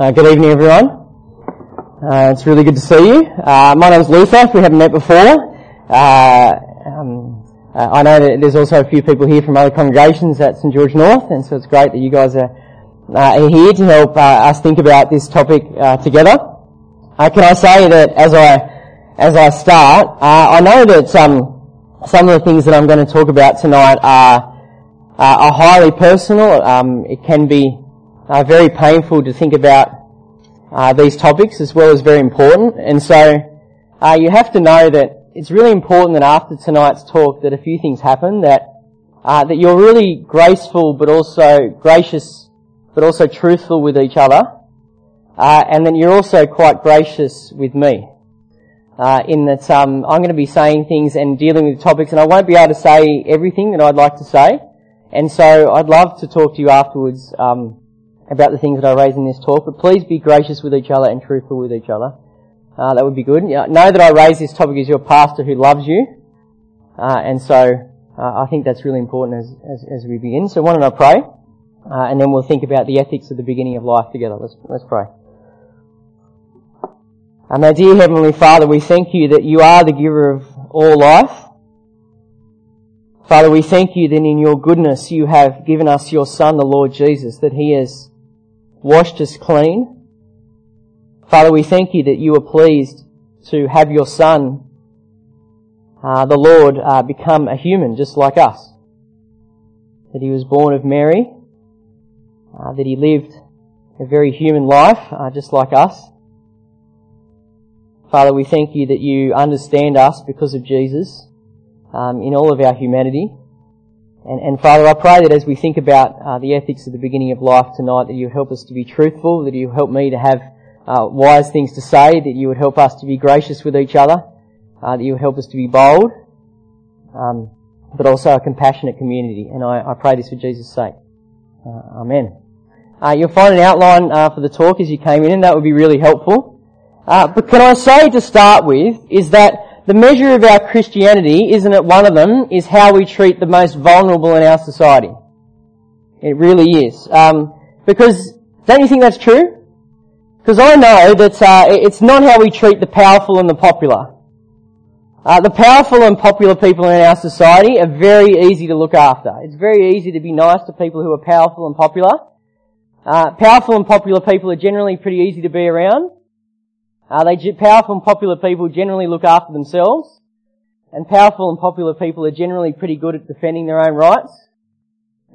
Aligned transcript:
Uh, 0.00 0.10
good 0.10 0.26
evening, 0.26 0.48
everyone. 0.48 0.88
Uh, 2.02 2.32
it's 2.32 2.46
really 2.46 2.64
good 2.64 2.74
to 2.74 2.80
see 2.80 3.08
you. 3.08 3.26
Uh, 3.26 3.74
my 3.76 3.90
name's 3.90 4.08
Luther. 4.08 4.38
If 4.38 4.54
we 4.54 4.60
haven't 4.62 4.78
met 4.78 4.90
before, 4.90 5.54
uh, 5.90 6.54
um, 6.86 7.44
uh, 7.74 7.90
I 7.92 8.02
know 8.02 8.18
that 8.18 8.40
there's 8.40 8.56
also 8.56 8.80
a 8.80 8.84
few 8.88 9.02
people 9.02 9.26
here 9.26 9.42
from 9.42 9.58
other 9.58 9.70
congregations 9.70 10.40
at 10.40 10.56
St 10.56 10.72
George 10.72 10.94
North, 10.94 11.30
and 11.30 11.44
so 11.44 11.56
it's 11.56 11.66
great 11.66 11.92
that 11.92 11.98
you 11.98 12.08
guys 12.08 12.34
are, 12.36 12.56
uh, 13.14 13.46
here 13.50 13.74
to 13.74 13.84
help 13.84 14.16
us 14.16 14.62
think 14.62 14.78
about 14.78 15.10
this 15.10 15.28
topic 15.28 15.62
together. 16.02 16.38
can 17.18 17.44
I 17.44 17.52
say 17.52 17.86
that 17.86 18.14
as 18.14 18.32
I 18.32 18.70
as 19.18 19.36
I 19.36 19.50
start, 19.50 20.16
I 20.22 20.60
know 20.60 20.86
that 20.86 21.14
um, 21.14 21.68
some 22.06 22.30
of 22.30 22.40
the 22.40 22.44
things 22.46 22.64
that 22.64 22.72
I'm 22.72 22.86
going 22.86 23.04
to 23.04 23.12
talk 23.12 23.28
about 23.28 23.60
tonight 23.60 23.98
are 24.02 24.56
are 25.18 25.52
highly 25.52 25.90
personal. 25.90 26.62
Um, 26.62 27.04
it 27.04 27.22
can 27.24 27.46
be 27.46 27.81
uh, 28.32 28.42
very 28.42 28.70
painful 28.70 29.22
to 29.22 29.30
think 29.30 29.52
about 29.52 29.88
uh, 30.72 30.90
these 30.94 31.18
topics 31.18 31.60
as 31.60 31.74
well 31.74 31.90
as 31.90 32.00
very 32.00 32.18
important. 32.18 32.80
And 32.80 33.02
so 33.02 33.20
uh, 34.00 34.16
you 34.18 34.30
have 34.30 34.50
to 34.52 34.60
know 34.60 34.88
that 34.88 35.28
it's 35.34 35.50
really 35.50 35.70
important 35.70 36.14
that 36.14 36.22
after 36.22 36.56
tonight's 36.56 37.04
talk 37.04 37.42
that 37.42 37.52
a 37.52 37.58
few 37.58 37.78
things 37.78 38.00
happen, 38.00 38.40
that 38.40 38.62
uh, 39.22 39.44
that 39.44 39.56
you're 39.56 39.76
really 39.76 40.24
graceful 40.26 40.94
but 40.94 41.10
also 41.10 41.68
gracious 41.68 42.48
but 42.94 43.04
also 43.04 43.26
truthful 43.26 43.82
with 43.82 43.98
each 43.98 44.16
other, 44.16 44.42
uh, 45.36 45.64
and 45.68 45.84
then 45.86 45.94
you're 45.94 46.12
also 46.12 46.46
quite 46.46 46.82
gracious 46.82 47.52
with 47.54 47.74
me. 47.74 48.08
Uh, 48.98 49.22
in 49.28 49.44
that 49.46 49.70
um, 49.70 50.04
I'm 50.06 50.20
going 50.22 50.28
to 50.28 50.34
be 50.34 50.46
saying 50.46 50.86
things 50.86 51.16
and 51.16 51.38
dealing 51.38 51.66
with 51.68 51.80
topics, 51.80 52.12
and 52.12 52.20
I 52.20 52.24
won't 52.24 52.46
be 52.46 52.54
able 52.54 52.72
to 52.74 52.80
say 52.80 53.24
everything 53.28 53.72
that 53.72 53.82
I'd 53.82 53.94
like 53.94 54.16
to 54.16 54.24
say. 54.24 54.58
And 55.12 55.30
so 55.30 55.72
I'd 55.72 55.88
love 55.88 56.18
to 56.20 56.26
talk 56.26 56.56
to 56.56 56.60
you 56.62 56.70
afterwards 56.70 57.34
um, 57.38 57.81
about 58.32 58.50
the 58.50 58.58
things 58.58 58.80
that 58.80 58.88
I 58.88 59.04
raise 59.04 59.14
in 59.14 59.26
this 59.26 59.38
talk, 59.38 59.66
but 59.66 59.78
please 59.78 60.04
be 60.04 60.18
gracious 60.18 60.62
with 60.62 60.74
each 60.74 60.90
other 60.90 61.08
and 61.08 61.22
truthful 61.22 61.58
with 61.58 61.72
each 61.72 61.90
other. 61.90 62.14
Uh, 62.76 62.94
that 62.94 63.04
would 63.04 63.14
be 63.14 63.22
good. 63.22 63.48
Yeah, 63.48 63.66
know 63.66 63.92
that 63.92 64.00
I 64.00 64.10
raise 64.10 64.38
this 64.38 64.54
topic 64.54 64.78
as 64.78 64.88
your 64.88 64.98
pastor 64.98 65.44
who 65.44 65.54
loves 65.54 65.86
you, 65.86 66.06
uh, 66.98 67.18
and 67.18 67.40
so 67.40 67.90
uh, 68.18 68.42
I 68.42 68.46
think 68.48 68.64
that's 68.64 68.84
really 68.84 68.98
important 68.98 69.38
as, 69.38 69.54
as, 69.70 69.84
as, 69.84 70.06
we 70.06 70.16
begin. 70.16 70.48
So 70.48 70.62
why 70.62 70.72
don't 70.72 70.82
I 70.82 70.90
pray, 70.90 71.22
uh, 71.84 72.10
and 72.10 72.18
then 72.18 72.32
we'll 72.32 72.42
think 72.42 72.62
about 72.62 72.86
the 72.86 72.98
ethics 72.98 73.30
of 73.30 73.36
the 73.36 73.42
beginning 73.42 73.76
of 73.76 73.84
life 73.84 74.10
together. 74.10 74.36
Let's 74.40 74.56
let's 74.64 74.84
pray. 74.88 75.04
Uh, 77.50 77.58
my 77.58 77.74
dear 77.74 77.94
Heavenly 77.94 78.32
Father, 78.32 78.66
we 78.66 78.80
thank 78.80 79.12
you 79.12 79.28
that 79.28 79.44
you 79.44 79.60
are 79.60 79.84
the 79.84 79.92
giver 79.92 80.30
of 80.30 80.46
all 80.70 80.98
life. 80.98 81.48
Father, 83.28 83.50
we 83.50 83.60
thank 83.60 83.94
you 83.94 84.08
that 84.08 84.16
in 84.16 84.38
your 84.38 84.58
goodness 84.58 85.10
you 85.10 85.26
have 85.26 85.66
given 85.66 85.86
us 85.86 86.10
your 86.10 86.26
Son, 86.26 86.56
the 86.56 86.64
Lord 86.64 86.94
Jesus, 86.94 87.38
that 87.38 87.52
He 87.52 87.72
has 87.72 88.08
washed 88.82 89.20
us 89.20 89.36
clean. 89.36 90.08
Father, 91.28 91.52
we 91.52 91.62
thank 91.62 91.94
you 91.94 92.02
that 92.04 92.18
you 92.18 92.32
were 92.32 92.40
pleased 92.40 93.04
to 93.46 93.66
have 93.66 93.90
your 93.90 94.06
Son, 94.06 94.68
uh, 96.02 96.26
the 96.26 96.36
Lord, 96.36 96.76
uh, 96.78 97.02
become 97.02 97.48
a 97.48 97.56
human 97.56 97.96
just 97.96 98.16
like 98.16 98.36
us. 98.36 98.72
That 100.12 100.20
he 100.20 100.30
was 100.30 100.44
born 100.44 100.74
of 100.74 100.84
Mary, 100.84 101.32
uh, 102.58 102.72
that 102.72 102.84
he 102.84 102.96
lived 102.96 103.32
a 103.98 104.06
very 104.06 104.32
human 104.32 104.66
life 104.66 104.98
uh, 105.10 105.30
just 105.30 105.52
like 105.52 105.72
us. 105.72 106.00
Father, 108.10 108.34
we 108.34 108.44
thank 108.44 108.74
you 108.74 108.86
that 108.88 109.00
you 109.00 109.32
understand 109.32 109.96
us 109.96 110.20
because 110.26 110.52
of 110.52 110.64
Jesus 110.64 111.28
um, 111.94 112.20
in 112.20 112.34
all 112.34 112.52
of 112.52 112.60
our 112.60 112.74
humanity. 112.74 113.30
And, 114.24 114.40
and 114.40 114.60
Father, 114.60 114.86
I 114.86 114.94
pray 114.94 115.20
that 115.22 115.32
as 115.32 115.44
we 115.44 115.56
think 115.56 115.76
about 115.76 116.16
uh, 116.24 116.38
the 116.38 116.54
ethics 116.54 116.86
of 116.86 116.92
the 116.92 116.98
beginning 116.98 117.32
of 117.32 117.42
life 117.42 117.74
tonight, 117.76 118.06
that 118.06 118.14
you 118.14 118.28
help 118.28 118.52
us 118.52 118.62
to 118.64 118.74
be 118.74 118.84
truthful, 118.84 119.44
that 119.44 119.54
you 119.54 119.70
help 119.70 119.90
me 119.90 120.10
to 120.10 120.18
have 120.18 120.40
uh, 120.86 121.06
wise 121.06 121.50
things 121.50 121.72
to 121.74 121.80
say, 121.80 122.20
that 122.20 122.34
you 122.34 122.46
would 122.48 122.56
help 122.56 122.78
us 122.78 122.94
to 123.00 123.06
be 123.06 123.16
gracious 123.16 123.64
with 123.64 123.74
each 123.74 123.96
other, 123.96 124.22
uh, 124.82 124.96
that 124.96 125.02
you 125.02 125.12
would 125.12 125.20
help 125.20 125.38
us 125.38 125.46
to 125.48 125.56
be 125.56 125.66
bold, 125.66 126.12
um, 127.16 127.50
but 127.96 128.06
also 128.06 128.34
a 128.34 128.40
compassionate 128.40 128.96
community. 128.96 129.48
And 129.52 129.64
I, 129.64 129.82
I 129.90 129.94
pray 129.94 130.14
this 130.14 130.28
for 130.28 130.36
Jesus' 130.36 130.72
sake. 130.72 130.94
Uh, 131.66 132.00
amen. 132.00 132.36
Uh, 133.00 133.16
you'll 133.18 133.28
find 133.28 133.54
an 133.54 133.60
outline 133.60 134.12
uh, 134.12 134.30
for 134.30 134.40
the 134.40 134.48
talk 134.48 134.80
as 134.80 134.88
you 134.88 134.98
came 134.98 135.24
in, 135.24 135.32
and 135.32 135.42
that 135.42 135.52
would 135.56 135.64
be 135.64 135.72
really 135.72 135.98
helpful. 135.98 136.60
but 137.06 137.48
can 137.48 137.60
I 137.60 137.74
say 137.74 138.08
to 138.10 138.20
start 138.20 138.64
with 138.64 139.00
is 139.10 139.30
that 139.30 139.71
the 139.86 139.94
measure 139.94 140.34
of 140.34 140.44
our 140.44 140.60
Christianity, 140.70 141.52
isn't 141.52 141.72
it 141.72 141.84
one 141.84 142.06
of 142.06 142.14
them, 142.14 142.46
is 142.50 142.66
how 142.66 142.92
we 142.92 143.04
treat 143.04 143.40
the 143.40 143.46
most 143.46 143.74
vulnerable 143.74 144.36
in 144.36 144.42
our 144.44 144.58
society. 144.58 145.12
It 146.20 146.36
really 146.36 146.86
is. 146.86 147.08
Um, 147.10 147.54
because, 147.84 148.34
don't 148.66 148.80
you 148.80 148.86
think 148.86 149.02
that's 149.02 149.18
true? 149.18 149.66
Because 150.38 150.60
I 150.60 150.76
know 150.76 151.14
that 151.14 151.42
uh, 151.42 151.66
it's 151.68 152.00
not 152.00 152.22
how 152.22 152.38
we 152.38 152.50
treat 152.50 152.78
the 152.78 152.86
powerful 152.86 153.40
and 153.40 153.48
the 153.48 153.54
popular. 153.54 154.14
Uh, 155.24 155.40
the 155.40 155.50
powerful 155.50 156.02
and 156.02 156.18
popular 156.18 156.54
people 156.54 156.84
in 156.88 157.00
our 157.00 157.16
society 157.16 157.80
are 157.80 157.86
very 157.86 158.50
easy 158.50 158.66
to 158.68 158.76
look 158.76 158.94
after. 158.94 159.32
It's 159.42 159.54
very 159.54 159.96
easy 159.96 160.12
to 160.12 160.20
be 160.20 160.32
nice 160.32 160.64
to 160.66 160.72
people 160.72 161.02
who 161.02 161.12
are 161.12 161.18
powerful 161.18 161.66
and 161.66 161.76
popular. 161.76 162.12
Uh, 163.04 163.32
powerful 163.32 163.76
and 163.76 163.86
popular 163.86 164.20
people 164.20 164.50
are 164.50 164.56
generally 164.56 164.96
pretty 164.96 165.18
easy 165.18 165.42
to 165.42 165.48
be 165.48 165.66
around. 165.66 166.10
Uh, 167.12 167.24
they 167.24 167.52
powerful 167.52 167.96
and 167.96 168.02
popular 168.02 168.36
people 168.36 168.70
generally 168.70 169.06
look 169.06 169.22
after 169.22 169.52
themselves, 169.52 170.18
and 170.94 171.06
powerful 171.06 171.50
and 171.50 171.58
popular 171.58 171.92
people 171.92 172.24
are 172.24 172.30
generally 172.30 172.72
pretty 172.72 172.96
good 172.96 173.14
at 173.14 173.28
defending 173.28 173.66
their 173.66 173.80
own 173.80 173.94
rights. 173.94 174.32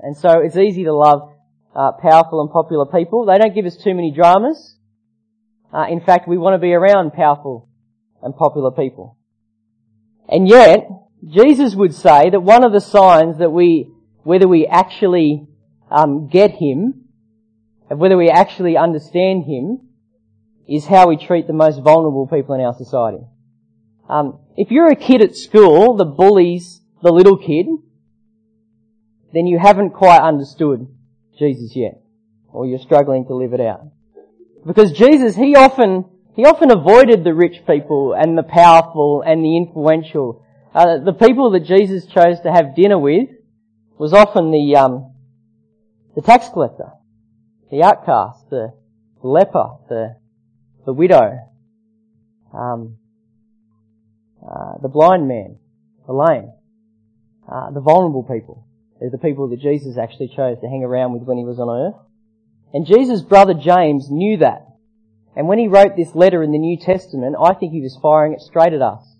And 0.01 0.17
so 0.17 0.39
it's 0.39 0.57
easy 0.57 0.85
to 0.85 0.93
love 0.93 1.33
uh, 1.75 1.91
powerful 2.01 2.41
and 2.41 2.49
popular 2.49 2.87
people. 2.87 3.27
They 3.27 3.37
don't 3.37 3.53
give 3.53 3.67
us 3.67 3.77
too 3.77 3.93
many 3.93 4.11
dramas. 4.11 4.75
Uh, 5.71 5.85
in 5.87 6.01
fact, 6.01 6.27
we 6.27 6.39
want 6.39 6.55
to 6.55 6.57
be 6.57 6.73
around 6.73 7.13
powerful 7.13 7.69
and 8.23 8.35
popular 8.35 8.71
people. 8.71 9.15
And 10.27 10.47
yet, 10.47 10.89
Jesus 11.29 11.75
would 11.75 11.93
say 11.93 12.31
that 12.31 12.41
one 12.41 12.65
of 12.65 12.71
the 12.71 12.81
signs 12.81 13.37
that 13.37 13.51
we, 13.51 13.91
whether 14.23 14.47
we 14.47 14.65
actually 14.65 15.47
um, 15.91 16.27
get 16.27 16.49
Him, 16.53 17.05
and 17.87 17.99
whether 17.99 18.17
we 18.17 18.31
actually 18.31 18.77
understand 18.77 19.43
Him, 19.43 19.86
is 20.67 20.85
how 20.85 21.07
we 21.07 21.17
treat 21.17 21.47
the 21.47 21.53
most 21.53 21.81
vulnerable 21.81 22.27
people 22.27 22.55
in 22.55 22.61
our 22.61 22.73
society. 22.73 23.23
Um, 24.09 24.39
if 24.55 24.71
you're 24.71 24.91
a 24.91 24.95
kid 24.95 25.21
at 25.21 25.35
school 25.35 25.95
that 25.97 26.05
bullies 26.05 26.81
the 27.01 27.11
little 27.11 27.37
kid, 27.37 27.67
then 29.33 29.47
you 29.47 29.59
haven't 29.59 29.91
quite 29.91 30.21
understood 30.21 30.87
Jesus 31.37 31.75
yet, 31.75 32.01
or 32.49 32.65
you're 32.65 32.79
struggling 32.79 33.25
to 33.27 33.35
live 33.35 33.53
it 33.53 33.61
out. 33.61 33.81
Because 34.65 34.91
Jesus, 34.91 35.35
he 35.35 35.55
often, 35.55 36.05
he 36.35 36.45
often 36.45 36.71
avoided 36.71 37.23
the 37.23 37.33
rich 37.33 37.65
people 37.65 38.13
and 38.13 38.37
the 38.37 38.43
powerful 38.43 39.23
and 39.25 39.43
the 39.43 39.55
influential. 39.55 40.43
Uh, 40.73 40.97
the 40.97 41.13
people 41.13 41.51
that 41.51 41.65
Jesus 41.65 42.05
chose 42.05 42.39
to 42.41 42.51
have 42.51 42.75
dinner 42.75 42.97
with 42.97 43.29
was 43.97 44.13
often 44.13 44.51
the, 44.51 44.75
um, 44.75 45.13
the 46.15 46.21
tax 46.21 46.49
collector, 46.49 46.91
the 47.71 47.83
outcast, 47.83 48.49
the 48.49 48.73
leper, 49.21 49.69
the 49.89 50.15
the 50.87 50.93
widow, 50.93 51.37
um, 52.53 52.97
uh, 54.41 54.77
the 54.81 54.87
blind 54.87 55.27
man, 55.27 55.57
the 56.07 56.13
lame, 56.13 56.49
uh, 57.51 57.69
the 57.71 57.81
vulnerable 57.81 58.23
people. 58.23 58.65
They're 58.97 59.09
the 59.11 59.17
people 59.17 59.49
that 59.49 59.59
Jesus 59.59 59.97
actually 59.97 60.29
chose 60.29 60.59
to 60.61 60.69
hang 60.69 60.85
around 60.85 61.11
with 61.11 61.23
when 61.23 61.37
he 61.37 61.43
was 61.43 61.59
on 61.59 61.69
earth. 61.69 62.01
And 62.73 62.87
Jesus' 62.87 63.21
brother 63.21 63.53
James 63.53 64.09
knew 64.09 64.37
that. 64.37 64.65
And 65.35 65.49
when 65.49 65.59
he 65.59 65.67
wrote 65.67 65.97
this 65.97 66.15
letter 66.15 66.41
in 66.41 66.51
the 66.51 66.57
New 66.57 66.77
Testament, 66.77 67.35
I 67.37 67.53
think 67.53 67.73
he 67.73 67.81
was 67.81 67.99
firing 68.01 68.33
it 68.33 68.39
straight 68.39 68.73
at 68.73 68.81
us. 68.81 69.17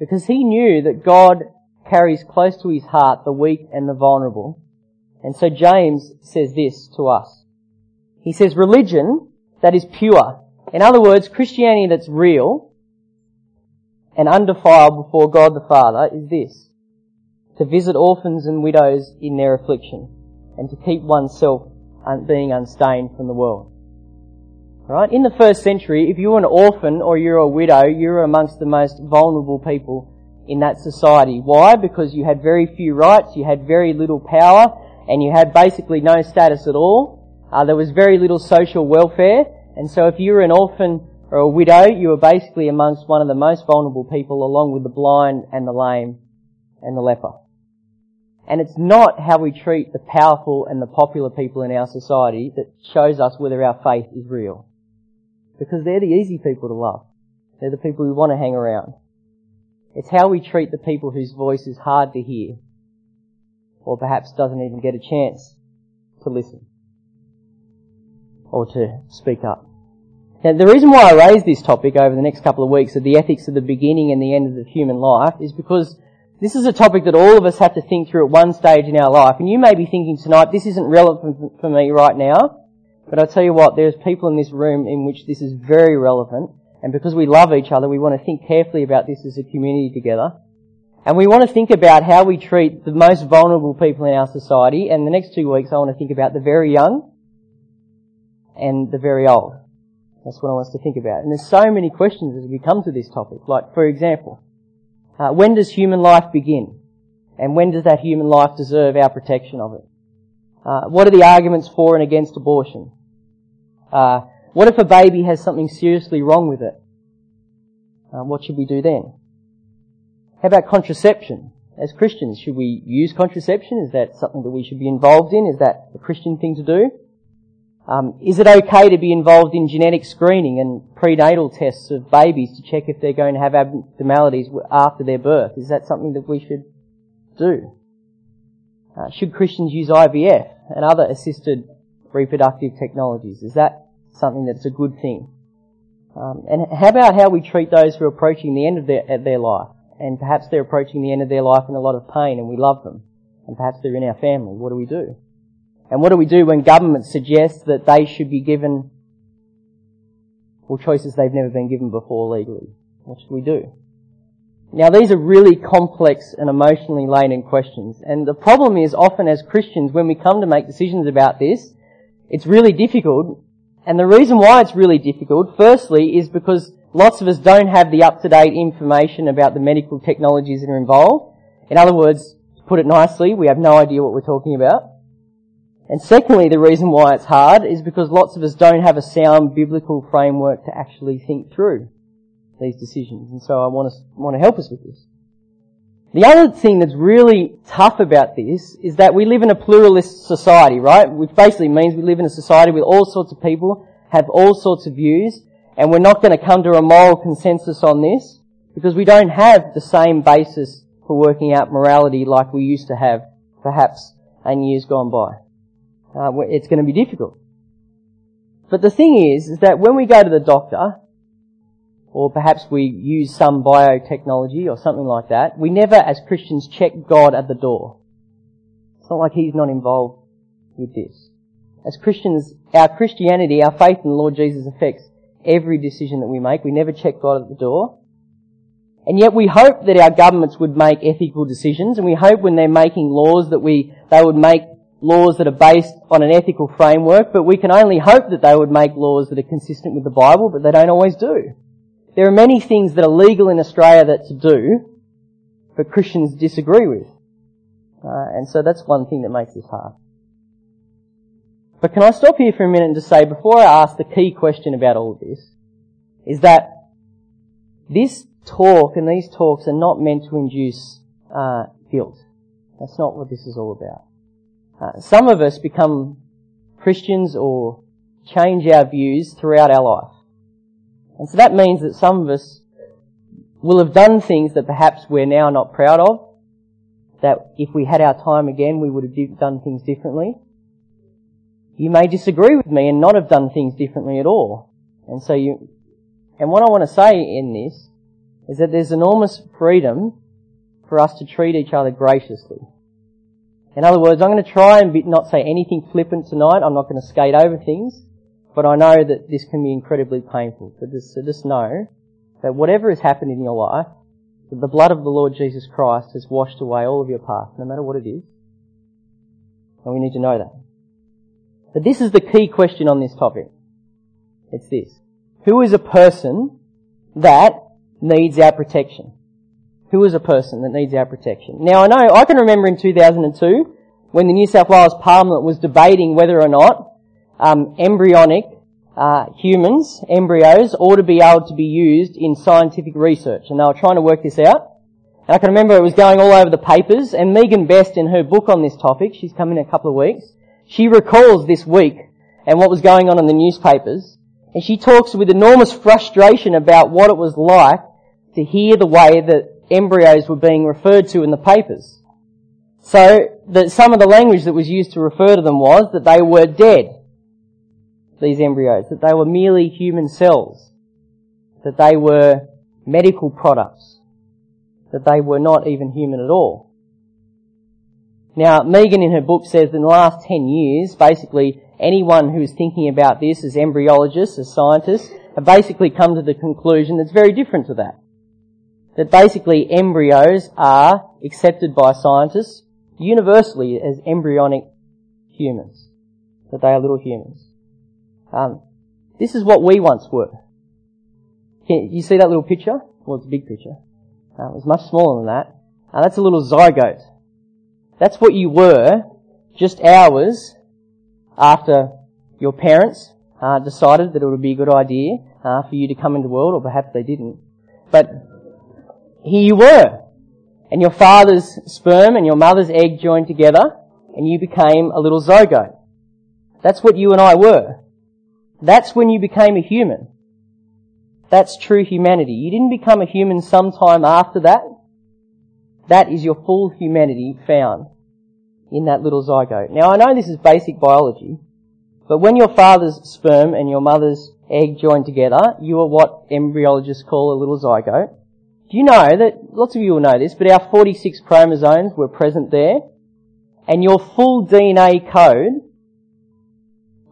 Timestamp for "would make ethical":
240.58-241.44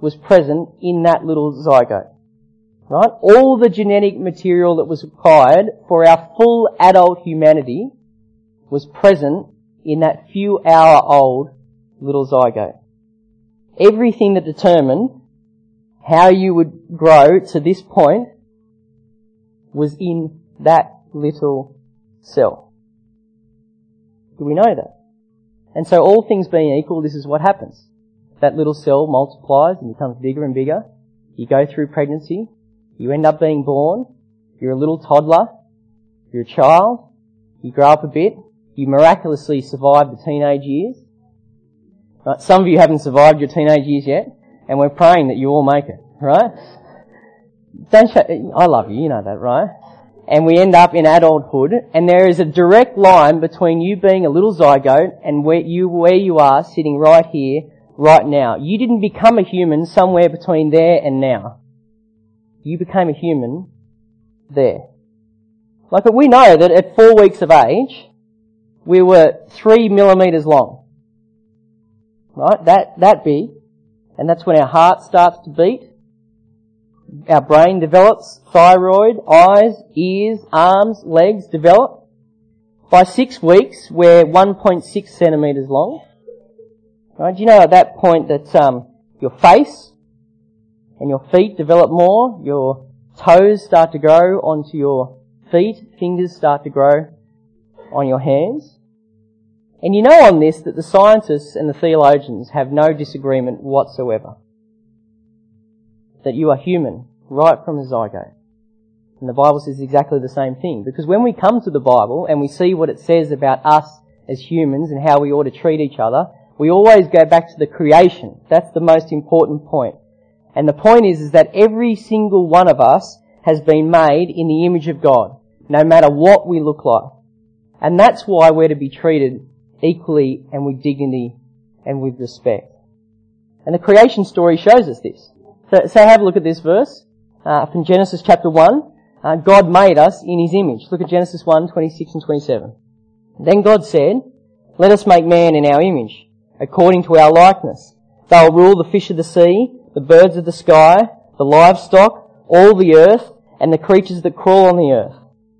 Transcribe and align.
was 0.00 0.14
present 0.14 0.68
in 0.80 1.02
that 1.02 1.24
little 1.24 1.52
zygote. 1.52 2.14
Right? 2.88 3.10
All 3.20 3.58
the 3.58 3.68
genetic 3.68 4.16
material 4.16 4.76
that 4.76 4.84
was 4.84 5.02
required 5.02 5.66
for 5.88 6.06
our 6.06 6.30
full 6.36 6.76
adult 6.78 7.22
humanity 7.24 7.90
was 8.70 8.86
present 8.86 9.48
in 9.84 10.00
that 10.00 10.30
few 10.30 10.60
hour 10.64 11.02
old 11.04 11.50
little 12.00 12.26
zygote. 12.26 12.78
Everything 13.80 14.34
that 14.34 14.44
determined 14.44 15.10
how 16.06 16.28
you 16.28 16.54
would 16.54 16.96
grow 16.96 17.40
to 17.40 17.60
this 17.60 17.82
point 17.82 18.28
was 19.72 19.96
in 19.98 20.40
that 20.60 20.97
little 21.12 21.76
cell. 22.22 22.72
Do 24.38 24.44
we 24.44 24.54
know 24.54 24.74
that? 24.74 24.96
And 25.74 25.86
so 25.86 26.02
all 26.02 26.22
things 26.22 26.48
being 26.48 26.76
equal, 26.78 27.02
this 27.02 27.14
is 27.14 27.26
what 27.26 27.40
happens. 27.40 27.86
That 28.40 28.56
little 28.56 28.74
cell 28.74 29.06
multiplies 29.06 29.76
and 29.80 29.92
becomes 29.94 30.16
bigger 30.20 30.44
and 30.44 30.54
bigger. 30.54 30.84
You 31.36 31.46
go 31.46 31.66
through 31.66 31.88
pregnancy. 31.88 32.48
You 32.98 33.12
end 33.12 33.26
up 33.26 33.40
being 33.40 33.64
born. 33.64 34.06
You're 34.60 34.72
a 34.72 34.78
little 34.78 34.98
toddler. 34.98 35.46
You're 36.32 36.42
a 36.42 36.46
child. 36.46 37.12
You 37.62 37.72
grow 37.72 37.88
up 37.88 38.04
a 38.04 38.08
bit. 38.08 38.34
You 38.74 38.86
miraculously 38.86 39.60
survive 39.60 40.10
the 40.10 40.22
teenage 40.24 40.62
years. 40.62 40.96
Right? 42.24 42.40
Some 42.40 42.62
of 42.62 42.68
you 42.68 42.78
haven't 42.78 43.00
survived 43.00 43.40
your 43.40 43.48
teenage 43.48 43.86
years 43.86 44.06
yet, 44.06 44.28
and 44.68 44.78
we're 44.78 44.90
praying 44.90 45.28
that 45.28 45.36
you 45.36 45.48
all 45.48 45.64
make 45.64 45.86
it, 45.86 45.98
right? 46.20 46.50
Don't 47.90 48.10
show, 48.10 48.52
I 48.56 48.66
love 48.66 48.90
you, 48.90 49.02
you 49.02 49.08
know 49.08 49.22
that, 49.22 49.38
right? 49.38 49.70
And 50.30 50.44
we 50.44 50.58
end 50.58 50.74
up 50.74 50.94
in 50.94 51.06
adulthood, 51.06 51.72
and 51.94 52.06
there 52.06 52.28
is 52.28 52.38
a 52.38 52.44
direct 52.44 52.98
line 52.98 53.40
between 53.40 53.80
you 53.80 53.96
being 53.96 54.26
a 54.26 54.30
little 54.30 54.54
zygote 54.54 55.18
and 55.24 55.42
where 55.42 55.60
you, 55.60 55.88
where 55.88 56.14
you 56.14 56.36
are 56.36 56.62
sitting 56.62 56.98
right 56.98 57.24
here, 57.24 57.62
right 57.96 58.26
now. 58.26 58.56
You 58.56 58.78
didn't 58.78 59.00
become 59.00 59.38
a 59.38 59.42
human 59.42 59.86
somewhere 59.86 60.28
between 60.28 60.70
there 60.70 61.00
and 61.02 61.18
now. 61.18 61.60
You 62.62 62.76
became 62.78 63.08
a 63.08 63.14
human 63.14 63.70
there. 64.50 64.88
Like 65.90 66.04
we 66.04 66.28
know 66.28 66.58
that 66.58 66.70
at 66.70 66.94
four 66.94 67.14
weeks 67.16 67.40
of 67.40 67.50
age, 67.50 68.10
we 68.84 69.00
were 69.00 69.38
three 69.50 69.88
millimeters 69.88 70.44
long. 70.44 70.84
Right? 72.34 72.62
That, 72.66 73.00
that 73.00 73.24
big. 73.24 73.48
And 74.18 74.28
that's 74.28 74.44
when 74.44 74.58
our 74.58 74.66
heart 74.66 75.02
starts 75.02 75.38
to 75.44 75.50
beat. 75.50 75.87
Our 77.28 77.40
brain 77.40 77.80
develops, 77.80 78.40
thyroid, 78.52 79.16
eyes, 79.30 79.74
ears, 79.94 80.40
arms, 80.52 81.02
legs 81.04 81.46
develop. 81.46 82.06
By 82.90 83.04
six 83.04 83.42
weeks, 83.42 83.90
we're 83.90 84.24
1.6 84.24 85.08
centimeters 85.08 85.68
long. 85.68 86.04
Right? 87.18 87.34
Do 87.34 87.40
you 87.40 87.46
know 87.46 87.60
at 87.60 87.70
that 87.70 87.96
point 87.96 88.28
that 88.28 88.54
um, 88.54 88.88
your 89.20 89.30
face 89.30 89.92
and 91.00 91.08
your 91.08 91.26
feet 91.32 91.56
develop 91.56 91.90
more, 91.90 92.40
your 92.44 92.86
toes 93.18 93.64
start 93.64 93.92
to 93.92 93.98
grow 93.98 94.38
onto 94.40 94.76
your 94.76 95.18
feet, 95.50 95.76
fingers 95.98 96.36
start 96.36 96.64
to 96.64 96.70
grow 96.70 97.06
on 97.92 98.06
your 98.06 98.20
hands. 98.20 98.78
And 99.82 99.94
you 99.94 100.02
know 100.02 100.24
on 100.24 100.40
this 100.40 100.60
that 100.62 100.76
the 100.76 100.82
scientists 100.82 101.56
and 101.56 101.68
the 101.68 101.74
theologians 101.74 102.50
have 102.50 102.70
no 102.70 102.92
disagreement 102.92 103.62
whatsoever. 103.62 104.36
That 106.24 106.34
you 106.34 106.50
are 106.50 106.56
human, 106.56 107.06
right 107.28 107.58
from 107.64 107.76
the 107.76 107.84
zygote. 107.84 108.32
And 109.20 109.28
the 109.28 109.34
Bible 109.34 109.60
says 109.60 109.80
exactly 109.80 110.20
the 110.20 110.28
same 110.28 110.54
thing. 110.54 110.84
Because 110.84 111.06
when 111.06 111.22
we 111.22 111.32
come 111.32 111.60
to 111.62 111.70
the 111.70 111.80
Bible 111.80 112.26
and 112.28 112.40
we 112.40 112.48
see 112.48 112.74
what 112.74 112.90
it 112.90 113.00
says 113.00 113.32
about 113.32 113.64
us 113.64 113.88
as 114.28 114.40
humans 114.40 114.90
and 114.90 115.02
how 115.02 115.20
we 115.20 115.32
ought 115.32 115.44
to 115.44 115.50
treat 115.50 115.80
each 115.80 115.98
other, 115.98 116.26
we 116.58 116.70
always 116.70 117.08
go 117.08 117.24
back 117.24 117.48
to 117.48 117.56
the 117.58 117.66
creation. 117.66 118.40
That's 118.48 118.72
the 118.72 118.80
most 118.80 119.12
important 119.12 119.66
point. 119.66 119.96
And 120.54 120.68
the 120.68 120.72
point 120.72 121.06
is, 121.06 121.20
is 121.20 121.30
that 121.32 121.50
every 121.54 121.94
single 121.94 122.48
one 122.48 122.68
of 122.68 122.80
us 122.80 123.18
has 123.42 123.60
been 123.60 123.90
made 123.90 124.28
in 124.28 124.48
the 124.48 124.66
image 124.66 124.88
of 124.88 125.00
God, 125.00 125.38
no 125.68 125.84
matter 125.84 126.10
what 126.10 126.46
we 126.46 126.60
look 126.60 126.84
like. 126.84 127.10
And 127.80 127.98
that's 127.98 128.22
why 128.22 128.50
we're 128.50 128.68
to 128.68 128.74
be 128.74 128.90
treated 128.90 129.48
equally 129.82 130.44
and 130.52 130.66
with 130.66 130.82
dignity 130.82 131.36
and 131.86 132.00
with 132.00 132.18
respect. 132.18 132.72
And 133.64 133.74
the 133.74 133.78
creation 133.78 134.24
story 134.24 134.56
shows 134.56 134.88
us 134.88 135.00
this. 135.00 135.30
So, 135.70 135.86
so 135.86 136.00
have 136.00 136.20
a 136.20 136.24
look 136.24 136.36
at 136.36 136.44
this 136.44 136.60
verse 136.60 137.04
uh, 137.44 137.66
from 137.66 137.84
Genesis 137.84 138.22
chapter 138.22 138.48
1. 138.48 138.92
Uh, 139.22 139.36
God 139.36 139.68
made 139.68 139.98
us 139.98 140.22
in 140.22 140.38
His 140.38 140.54
image. 140.54 140.86
Look 140.90 141.00
at 141.00 141.08
Genesis 141.08 141.44
1, 141.44 141.68
26 141.68 142.14
and 142.14 142.24
27. 142.24 142.74
Then 143.40 143.62
God 143.62 143.84
said, 143.84 144.22
Let 144.78 144.92
us 144.92 145.06
make 145.06 145.26
man 145.26 145.54
in 145.54 145.66
our 145.66 145.82
image, 145.82 146.28
according 146.60 147.02
to 147.04 147.18
our 147.18 147.32
likeness. 147.32 147.94
They 148.28 148.42
will 148.42 148.56
rule 148.56 148.82
the 148.82 148.90
fish 148.90 149.10
of 149.10 149.16
the 149.16 149.24
sea, 149.24 149.72
the 149.94 150.00
birds 150.00 150.36
of 150.36 150.44
the 150.44 150.52
sky, 150.52 151.08
the 151.36 151.44
livestock, 151.44 152.44
all 152.46 152.74
the 152.74 152.94
earth, 152.94 153.32
and 153.60 153.72
the 153.72 153.78
creatures 153.78 154.22
that 154.22 154.36
crawl 154.36 154.68
on 154.68 154.76
the 154.76 154.92
earth. 154.92 155.16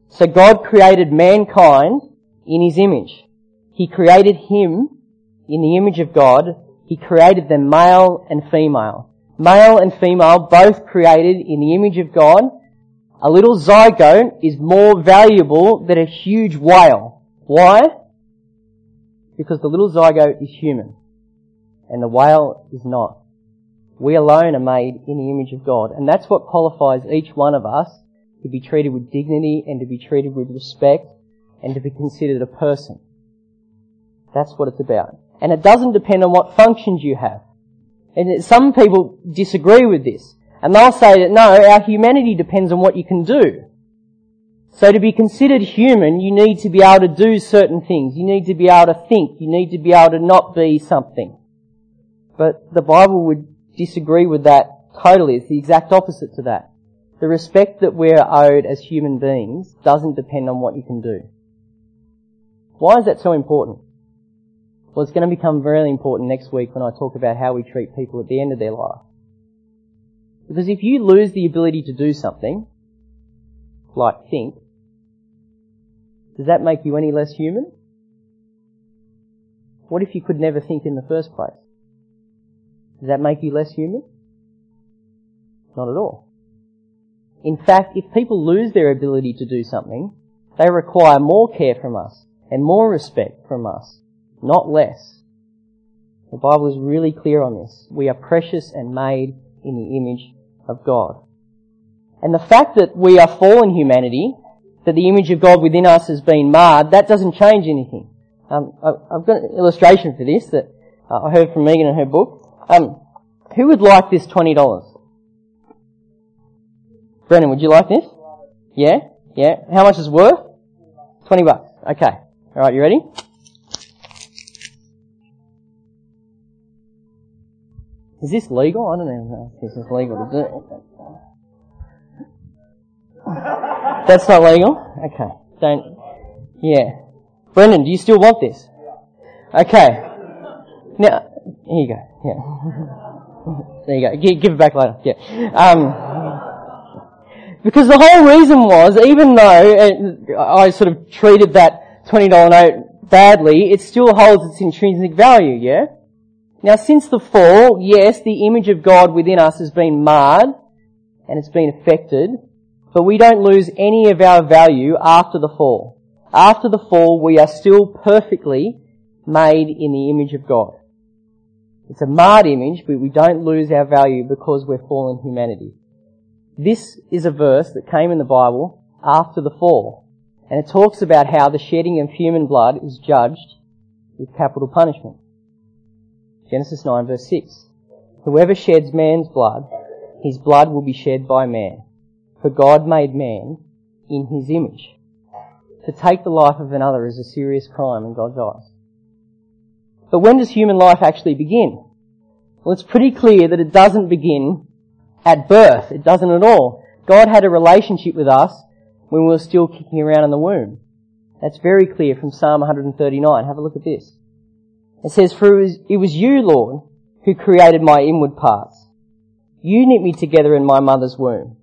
So 0.09 0.27
God 0.27 0.65
created 0.65 1.12
mankind 1.12 2.03
in 2.47 2.62
His 2.62 2.79
image. 2.79 3.25
He 3.79 3.87
created 3.87 4.35
him 4.35 4.88
in 5.49 5.62
the 5.62 5.77
image 5.77 6.00
of 6.00 6.12
God. 6.12 6.57
He 6.87 6.97
created 6.97 7.49
them 7.49 7.69
male 7.69 8.27
and 8.29 8.43
female. 8.50 9.08
Male 9.38 9.78
and 9.78 9.95
female 9.95 10.49
both 10.50 10.85
created 10.85 11.47
in 11.47 11.61
the 11.61 11.75
image 11.75 11.97
of 11.99 12.12
God. 12.12 12.42
A 13.23 13.30
little 13.30 13.57
zygote 13.57 14.40
is 14.42 14.57
more 14.59 15.00
valuable 15.00 15.87
than 15.87 15.97
a 15.97 16.04
huge 16.04 16.57
whale. 16.57 17.23
Why? 17.47 17.83
Because 19.37 19.61
the 19.61 19.68
little 19.68 19.92
zygote 19.92 20.42
is 20.42 20.50
human 20.50 20.97
and 21.88 22.02
the 22.02 22.09
whale 22.09 22.68
is 22.73 22.85
not. 22.85 23.18
We 24.00 24.16
alone 24.16 24.57
are 24.57 24.61
made 24.61 25.02
in 25.07 25.18
the 25.18 25.30
image 25.30 25.52
of 25.52 25.64
God 25.64 25.92
and 25.92 26.09
that's 26.09 26.28
what 26.28 26.47
qualifies 26.47 27.07
each 27.11 27.30
one 27.35 27.54
of 27.54 27.64
us 27.64 27.88
to 28.42 28.49
be 28.49 28.61
treated 28.61 28.92
with 28.92 29.12
dignity 29.12 29.64
and 29.66 29.80
to 29.80 29.87
be 29.87 29.99
treated 29.99 30.35
with 30.35 30.50
respect 30.50 31.07
and 31.62 31.75
to 31.75 31.80
be 31.80 31.90
considered 31.90 32.42
a 32.42 32.47
person. 32.47 32.99
That's 34.35 34.52
what 34.57 34.68
it's 34.68 34.80
about. 34.80 35.16
And 35.40 35.52
it 35.52 35.62
doesn't 35.62 35.92
depend 35.92 36.25
on 36.25 36.33
what 36.33 36.57
functions 36.57 37.02
you 37.02 37.16
have. 37.16 37.42
And 38.17 38.45
some 38.45 38.73
people 38.73 39.19
disagree 39.31 39.87
with 39.87 40.05
this. 40.05 40.35
And 40.62 40.75
they'll 40.75 40.93
say 40.93 41.21
that 41.21 41.31
no, 41.31 41.71
our 41.71 41.81
humanity 41.83 42.35
depends 42.35 42.73
on 42.73 42.81
what 42.81 42.97
you 42.97 43.05
can 43.05 43.25
do. 43.25 43.65
So 44.73 44.93
to 44.93 45.00
be 45.00 45.12
considered 45.12 45.62
human, 45.62 46.21
you 46.21 46.33
need 46.33 46.61
to 46.61 46.71
be 46.71 46.83
able 46.83 47.09
to 47.09 47.15
do 47.15 47.38
certain 47.38 47.81
things. 47.81 48.17
You 48.17 48.25
need 48.25 48.47
to 48.47 48.55
be 48.55 48.69
able 48.69 48.95
to 48.95 49.07
think. 49.09 49.41
You 49.41 49.49
need 49.49 49.71
to 49.71 49.79
be 49.79 49.93
able 49.93 50.12
to 50.12 50.19
not 50.19 50.55
be 50.55 50.79
something. 50.79 51.37
But 52.37 52.73
the 52.73 52.83
Bible 52.83 53.27
would 53.27 53.47
disagree 53.77 54.27
with 54.27 54.45
that 54.45 54.67
totally. 55.03 55.37
It's 55.37 55.49
the 55.49 55.59
exact 55.59 55.93
opposite 55.93 56.35
to 56.37 56.43
that. 56.43 56.71
The 57.21 57.27
respect 57.27 57.81
that 57.81 57.95
we're 57.95 58.25
owed 58.25 58.67
as 58.67 58.81
human 58.81 59.19
beings 59.19 59.75
doesn't 59.83 60.15
depend 60.15 60.49
on 60.49 60.61
what 60.61 60.77
you 60.77 60.83
can 60.83 61.00
do. 61.00 61.29
Why 62.75 62.99
is 62.99 63.07
that 63.07 63.21
so 63.21 63.33
important? 63.33 63.81
Well, 64.99 65.05
it's 65.05 65.12
going 65.12 65.31
to 65.31 65.37
become 65.37 65.62
very 65.62 65.88
important 65.88 66.28
next 66.28 66.52
week 66.52 66.75
when 66.75 66.83
I 66.83 66.90
talk 66.90 67.14
about 67.14 67.37
how 67.37 67.52
we 67.52 67.62
treat 67.62 67.95
people 67.95 68.19
at 68.19 68.26
the 68.26 68.40
end 68.40 68.52
of 68.52 68.59
their 68.59 68.73
life. 68.73 69.02
Because 70.49 70.69
if 70.69 70.83
you 70.83 71.05
lose 71.05 71.31
the 71.31 71.47
ability 71.47 71.83
to 71.83 71.93
do 71.93 72.12
something, 72.12 72.67
like 73.95 74.28
think, 74.28 74.57
does 76.37 76.47
that 76.49 76.62
make 76.62 76.81
you 76.83 76.97
any 76.97 77.12
less 77.12 77.31
human? 77.31 77.71
What 79.87 80.02
if 80.02 80.17
you 80.17 80.21
could 80.21 80.40
never 80.40 80.61
think 80.61 80.85
in 80.85 80.97
the 80.97 81.07
first 81.07 81.33
place? 81.33 81.55
Does 82.99 83.09
that 83.09 83.21
make 83.21 83.40
you 83.40 83.52
less 83.52 83.71
human? 83.71 84.02
Not 85.76 85.88
at 85.88 85.97
all. 85.97 86.26
In 87.45 87.57
fact, 87.57 87.97
if 87.97 88.12
people 88.12 88.45
lose 88.45 88.73
their 88.73 88.90
ability 88.90 89.35
to 89.35 89.47
do 89.47 89.62
something, 89.62 90.12
they 90.59 90.69
require 90.69 91.21
more 91.21 91.57
care 91.57 91.76
from 91.81 91.95
us 91.95 92.26
and 92.50 92.64
more 92.64 92.90
respect 92.90 93.47
from 93.47 93.64
us, 93.64 94.00
not 94.42 94.68
less. 94.68 95.21
The 96.30 96.38
Bible 96.38 96.71
is 96.71 96.78
really 96.78 97.12
clear 97.12 97.42
on 97.42 97.54
this. 97.54 97.87
We 97.90 98.09
are 98.09 98.14
precious 98.14 98.73
and 98.73 98.95
made 98.95 99.35
in 99.64 99.76
the 99.76 99.97
image 99.97 100.35
of 100.68 100.85
God. 100.85 101.25
And 102.23 102.35
the 102.35 102.38
fact 102.38 102.76
that 102.76 102.97
we 102.97 103.18
are 103.18 103.28
fallen 103.28 103.71
humanity, 103.71 104.35
that 104.85 104.95
the 104.95 105.09
image 105.09 105.30
of 105.30 105.40
God 105.40 105.62
within 105.62 105.87
us 105.87 106.09
has 106.09 106.21
been 106.21 106.50
marred, 106.50 106.90
that 106.90 107.09
doesn't 107.09 107.35
change 107.35 107.66
anything. 107.66 108.11
Um, 108.50 108.73
I've 108.83 109.26
got 109.26 109.42
an 109.42 109.50
illustration 109.57 110.16
for 110.16 110.25
this 110.25 110.47
that 110.47 110.71
uh, 111.11 111.23
I 111.23 111.30
heard 111.30 111.52
from 111.52 111.64
Megan 111.64 111.87
in 111.87 111.95
her 111.95 112.04
book. 112.04 112.66
Um, 112.68 113.00
who 113.54 113.66
would 113.68 113.80
like 113.80 114.11
this 114.11 114.26
twenty 114.26 114.54
dollars? 114.54 114.85
Brendan, 117.28 117.50
would 117.50 117.61
you 117.61 117.68
like 117.68 117.88
this? 117.88 118.04
Yeah, 118.75 119.00
yeah. 119.37 119.57
How 119.73 119.85
much 119.85 119.99
is 119.99 120.07
it 120.07 120.12
worth? 120.12 120.40
Twenty 121.26 121.42
bucks. 121.42 121.71
Okay. 121.90 122.07
All 122.07 122.62
right. 122.62 122.75
You 122.75 122.80
ready? 122.80 123.00
Is 128.22 128.30
this 128.30 128.50
legal? 128.50 128.88
I 128.88 128.96
don't 128.96 129.06
even 129.06 129.30
know 129.30 129.52
if 129.54 129.60
this 129.60 129.76
is 129.76 129.87
legal 129.90 130.16
to 130.18 130.30
do. 130.32 130.82
That's 134.08 134.28
not 134.28 134.42
legal? 134.42 134.75
Okay. 135.06 135.28
Don't, 135.60 135.98
yeah. 136.62 137.00
Brendan, 137.54 137.84
do 137.84 137.90
you 137.90 137.98
still 137.98 138.18
want 138.18 138.40
this? 138.40 138.66
Okay. 139.54 140.02
Now, 140.98 141.28
here 141.66 141.78
you 141.78 141.88
go. 141.88 142.00
Yeah. 142.25 142.38
there 143.87 143.96
you 143.96 144.08
go. 144.08 144.16
Give, 144.16 144.40
give 144.42 144.52
it 144.52 144.58
back 144.58 144.75
later. 144.75 144.96
Yeah. 145.04 145.14
Um, 145.54 145.94
because 147.62 147.87
the 147.87 147.98
whole 147.98 148.25
reason 148.25 148.60
was, 148.60 148.96
even 149.04 149.34
though 149.34 150.37
I 150.38 150.70
sort 150.70 150.88
of 150.90 151.10
treated 151.10 151.52
that 151.52 152.06
$20 152.06 152.50
note 152.50 153.10
badly, 153.10 153.70
it 153.72 153.80
still 153.80 154.14
holds 154.14 154.44
its 154.52 154.60
intrinsic 154.60 155.14
value, 155.14 155.54
yeah? 155.54 155.87
Now 156.62 156.77
since 156.77 157.09
the 157.09 157.21
fall, 157.21 157.79
yes, 157.81 158.21
the 158.23 158.47
image 158.47 158.69
of 158.69 158.83
God 158.83 159.12
within 159.12 159.38
us 159.38 159.59
has 159.59 159.71
been 159.71 160.03
marred, 160.03 160.49
and 161.29 161.38
it's 161.38 161.49
been 161.49 161.79
affected, 161.81 162.31
but 162.93 163.05
we 163.05 163.19
don't 163.19 163.43
lose 163.43 163.71
any 163.77 164.11
of 164.11 164.21
our 164.21 164.43
value 164.43 164.97
after 165.00 165.38
the 165.38 165.49
fall. 165.49 166.01
After 166.33 166.68
the 166.68 166.79
fall, 166.90 167.21
we 167.23 167.38
are 167.38 167.47
still 167.47 167.87
perfectly 167.87 168.81
made 169.27 169.68
in 169.68 169.92
the 169.92 170.11
image 170.11 170.35
of 170.35 170.49
God. 170.49 170.75
It's 171.88 172.03
a 172.03 172.07
marred 172.07 172.47
image, 172.47 172.85
but 172.87 172.99
we 172.99 173.09
don't 173.09 173.44
lose 173.44 173.71
our 173.71 173.87
value 173.87 174.25
because 174.29 174.66
we're 174.66 174.87
fallen 174.88 175.23
humanity. 175.23 175.75
This 176.59 176.99
is 177.11 177.25
a 177.25 177.31
verse 177.31 177.71
that 177.73 177.90
came 177.90 178.11
in 178.11 178.18
the 178.18 178.25
Bible 178.25 178.85
after 179.03 179.40
the 179.40 179.57
fall. 179.59 180.07
And 180.51 180.62
it 180.62 180.71
talks 180.71 181.03
about 181.03 181.31
how 181.31 181.49
the 181.49 181.59
shedding 181.59 182.01
of 182.01 182.11
human 182.11 182.47
blood 182.47 182.85
is 182.85 182.99
judged 182.99 183.55
with 184.18 184.37
capital 184.37 184.68
punishment. 184.68 185.16
Genesis 186.50 186.84
9 186.84 187.06
verse 187.06 187.28
6. 187.28 187.66
Whoever 188.24 188.54
sheds 188.54 188.92
man's 188.92 189.28
blood, 189.28 189.68
his 190.22 190.38
blood 190.38 190.70
will 190.70 190.82
be 190.82 190.92
shed 190.92 191.28
by 191.28 191.46
man. 191.46 191.82
For 192.40 192.50
God 192.50 192.87
made 192.87 193.14
man 193.14 193.58
in 194.08 194.26
his 194.26 194.50
image. 194.50 194.96
To 195.87 195.92
take 195.92 196.24
the 196.24 196.30
life 196.30 196.61
of 196.61 196.72
another 196.72 197.06
is 197.06 197.18
a 197.18 197.24
serious 197.24 197.66
crime 197.66 198.04
in 198.04 198.14
God's 198.14 198.38
eyes. 198.38 198.70
But 200.11 200.20
when 200.20 200.38
does 200.38 200.50
human 200.50 200.76
life 200.76 201.02
actually 201.02 201.34
begin? 201.34 201.84
Well, 202.62 202.72
it's 202.72 202.82
pretty 202.82 203.11
clear 203.11 203.48
that 203.48 203.61
it 203.61 203.72
doesn't 203.72 204.08
begin 204.08 204.66
at 205.24 205.48
birth. 205.48 205.90
It 205.92 206.04
doesn't 206.04 206.30
at 206.30 206.42
all. 206.42 206.84
God 207.06 207.28
had 207.28 207.44
a 207.44 207.50
relationship 207.50 208.14
with 208.14 208.28
us 208.28 208.52
when 209.08 209.22
we 209.22 209.28
were 209.28 209.38
still 209.38 209.68
kicking 209.68 210.00
around 210.00 210.24
in 210.24 210.30
the 210.30 210.38
womb. 210.38 210.80
That's 211.40 211.58
very 211.58 211.87
clear 211.87 212.16
from 212.16 212.32
Psalm 212.32 212.61
139. 212.61 213.44
Have 213.44 213.56
a 213.56 213.61
look 213.61 213.76
at 213.76 213.84
this. 213.84 214.12
It 215.04 215.12
says, 215.12 215.32
For 215.32 215.61
it 215.61 215.96
was 215.96 216.14
you, 216.14 216.42
Lord, 216.42 216.82
who 217.24 217.34
created 217.34 217.82
my 217.82 218.00
inward 218.00 218.37
parts. 218.37 218.87
You 219.62 219.87
knit 219.87 220.02
me 220.02 220.12
together 220.12 220.54
in 220.54 220.64
my 220.64 220.80
mother's 220.80 221.16
womb. 221.18 221.56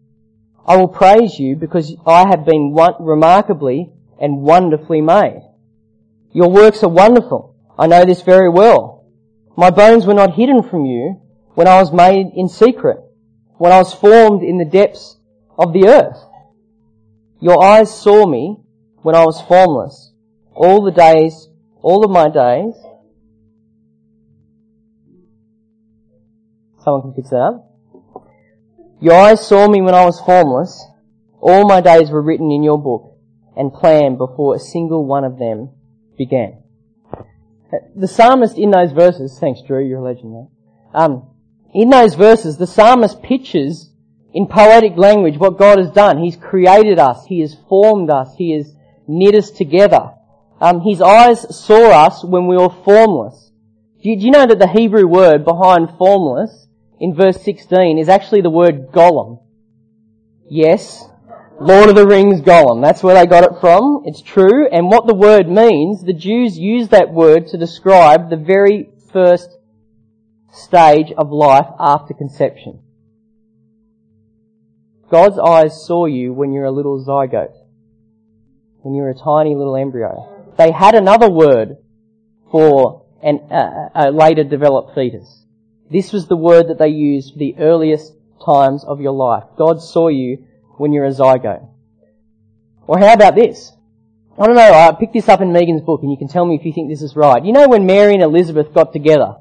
I 0.65 0.77
will 0.77 0.87
praise 0.87 1.39
you 1.39 1.55
because 1.55 1.95
I 2.05 2.27
have 2.27 2.45
been 2.45 2.75
remarkably 2.99 3.91
and 4.19 4.41
wonderfully 4.41 5.01
made. 5.01 5.41
Your 6.33 6.49
works 6.49 6.83
are 6.83 6.89
wonderful. 6.89 7.55
I 7.77 7.87
know 7.87 8.03
this 8.05 8.21
very 8.21 8.49
well. 8.49 9.05
My 9.55 9.69
bones 9.69 10.05
were 10.05 10.13
not 10.13 10.33
hidden 10.33 10.63
from 10.63 10.85
you 10.85 11.21
when 11.53 11.67
I 11.67 11.79
was 11.79 11.93
made 11.93 12.31
in 12.35 12.49
secret, 12.49 12.97
when 13.57 13.71
I 13.71 13.77
was 13.77 13.93
formed 13.93 14.43
in 14.43 14.57
the 14.57 14.65
depths 14.65 15.17
of 15.57 15.71
the 15.71 15.87
earth. 15.87 16.17
Your 17.39 17.63
eyes 17.63 17.93
saw 17.93 18.25
me 18.25 18.57
when 19.01 19.15
I 19.15 19.23
was 19.25 19.41
formless. 19.41 20.11
All 20.53 20.83
the 20.83 20.91
days, 20.91 21.47
all 21.81 22.03
of 22.03 22.11
my 22.11 22.27
days. 22.29 22.73
Someone 26.85 27.01
can 27.01 27.13
fix 27.15 27.31
that 27.31 27.37
up. 27.37 27.71
Your 29.01 29.15
eyes 29.15 29.45
saw 29.45 29.67
me 29.67 29.81
when 29.81 29.95
I 29.95 30.05
was 30.05 30.21
formless. 30.21 30.85
All 31.41 31.67
my 31.67 31.81
days 31.81 32.11
were 32.11 32.21
written 32.21 32.51
in 32.51 32.61
your 32.61 32.77
book 32.77 33.17
and 33.57 33.73
planned 33.73 34.19
before 34.19 34.55
a 34.55 34.59
single 34.59 35.03
one 35.03 35.23
of 35.23 35.39
them 35.39 35.71
began. 36.15 36.61
The 37.95 38.07
psalmist 38.07 38.57
in 38.57 38.69
those 38.69 38.91
verses, 38.91 39.35
thanks 39.39 39.61
Drew, 39.65 39.83
you're 39.83 39.99
a 39.99 40.03
legend 40.03 40.31
man. 40.31 40.47
Um, 40.93 41.29
in 41.73 41.89
those 41.89 42.13
verses, 42.13 42.57
the 42.57 42.67
psalmist 42.67 43.23
pictures 43.23 43.89
in 44.33 44.45
poetic 44.45 44.95
language 44.95 45.37
what 45.37 45.57
God 45.57 45.79
has 45.79 45.89
done. 45.89 46.23
He's 46.23 46.35
created 46.35 46.99
us. 46.99 47.25
He 47.25 47.41
has 47.41 47.55
formed 47.67 48.11
us. 48.11 48.35
He 48.37 48.51
has 48.51 48.73
knit 49.07 49.33
us 49.33 49.49
together. 49.49 50.11
Um, 50.61 50.81
his 50.81 51.01
eyes 51.01 51.65
saw 51.65 52.05
us 52.05 52.23
when 52.23 52.45
we 52.45 52.55
were 52.55 52.69
formless. 52.69 53.51
Do 54.03 54.09
you, 54.09 54.19
do 54.19 54.25
you 54.25 54.31
know 54.31 54.45
that 54.45 54.59
the 54.59 54.67
Hebrew 54.67 55.07
word 55.07 55.43
behind 55.43 55.89
formless 55.97 56.64
in 56.99 57.13
verse 57.13 57.41
16 57.43 57.97
is 57.97 58.10
actually 58.10 58.41
the 58.41 58.49
word 58.49 58.91
Gollum. 58.91 59.41
Yes, 60.49 61.03
Lord 61.60 61.89
of 61.89 61.95
the 61.95 62.05
Rings 62.05 62.41
Gollum. 62.41 62.81
That's 62.81 63.01
where 63.01 63.15
they 63.15 63.25
got 63.25 63.43
it 63.43 63.60
from. 63.60 64.03
It's 64.05 64.21
true. 64.21 64.67
And 64.67 64.89
what 64.89 65.08
the 65.08 65.15
word 65.15 65.49
means, 65.49 66.03
the 66.03 66.13
Jews 66.13 66.58
use 66.58 66.89
that 66.89 67.12
word 67.12 67.47
to 67.47 67.58
describe 67.58 68.29
the 68.29 68.38
very 68.38 68.89
first 69.12 69.49
stage 70.51 71.12
of 71.17 71.31
life 71.31 71.67
after 71.79 72.13
conception. 72.13 72.81
God's 75.10 75.39
eyes 75.39 75.86
saw 75.86 76.05
you 76.05 76.34
when 76.34 76.51
you're 76.51 76.65
a 76.65 76.71
little 76.71 77.03
zygote. 77.03 77.55
When 78.81 78.93
you're 78.93 79.10
a 79.10 79.15
tiny 79.15 79.55
little 79.55 79.75
embryo. 79.75 80.53
They 80.58 80.71
had 80.71 80.95
another 80.95 81.29
word 81.29 81.77
for 82.51 83.05
an, 83.21 83.39
uh, 83.51 83.89
a 83.95 84.12
later 84.12 84.43
developed 84.43 84.93
fetus. 84.93 85.44
This 85.91 86.11
was 86.11 86.27
the 86.27 86.35
word 86.35 86.69
that 86.69 86.79
they 86.79 86.89
used 86.89 87.33
for 87.33 87.39
the 87.39 87.55
earliest 87.59 88.13
times 88.43 88.83
of 88.83 89.01
your 89.01 89.13
life. 89.13 89.43
God 89.57 89.81
saw 89.81 90.07
you 90.07 90.45
when 90.77 90.91
you're 90.91 91.05
a 91.05 91.11
zygote. 91.11 91.67
Or 92.87 92.99
how 92.99 93.13
about 93.13 93.35
this? 93.35 93.71
I 94.37 94.45
don't 94.45 94.55
know, 94.55 94.73
I 94.73 94.91
picked 94.99 95.13
this 95.13 95.29
up 95.29 95.41
in 95.41 95.53
Megan's 95.53 95.81
book 95.81 96.01
and 96.01 96.11
you 96.11 96.17
can 96.17 96.27
tell 96.27 96.45
me 96.45 96.55
if 96.55 96.65
you 96.65 96.73
think 96.73 96.89
this 96.89 97.01
is 97.01 97.15
right. 97.15 97.43
You 97.45 97.53
know 97.53 97.69
when 97.69 97.85
Mary 97.85 98.13
and 98.13 98.23
Elizabeth 98.23 98.73
got 98.73 98.91
together? 98.91 99.37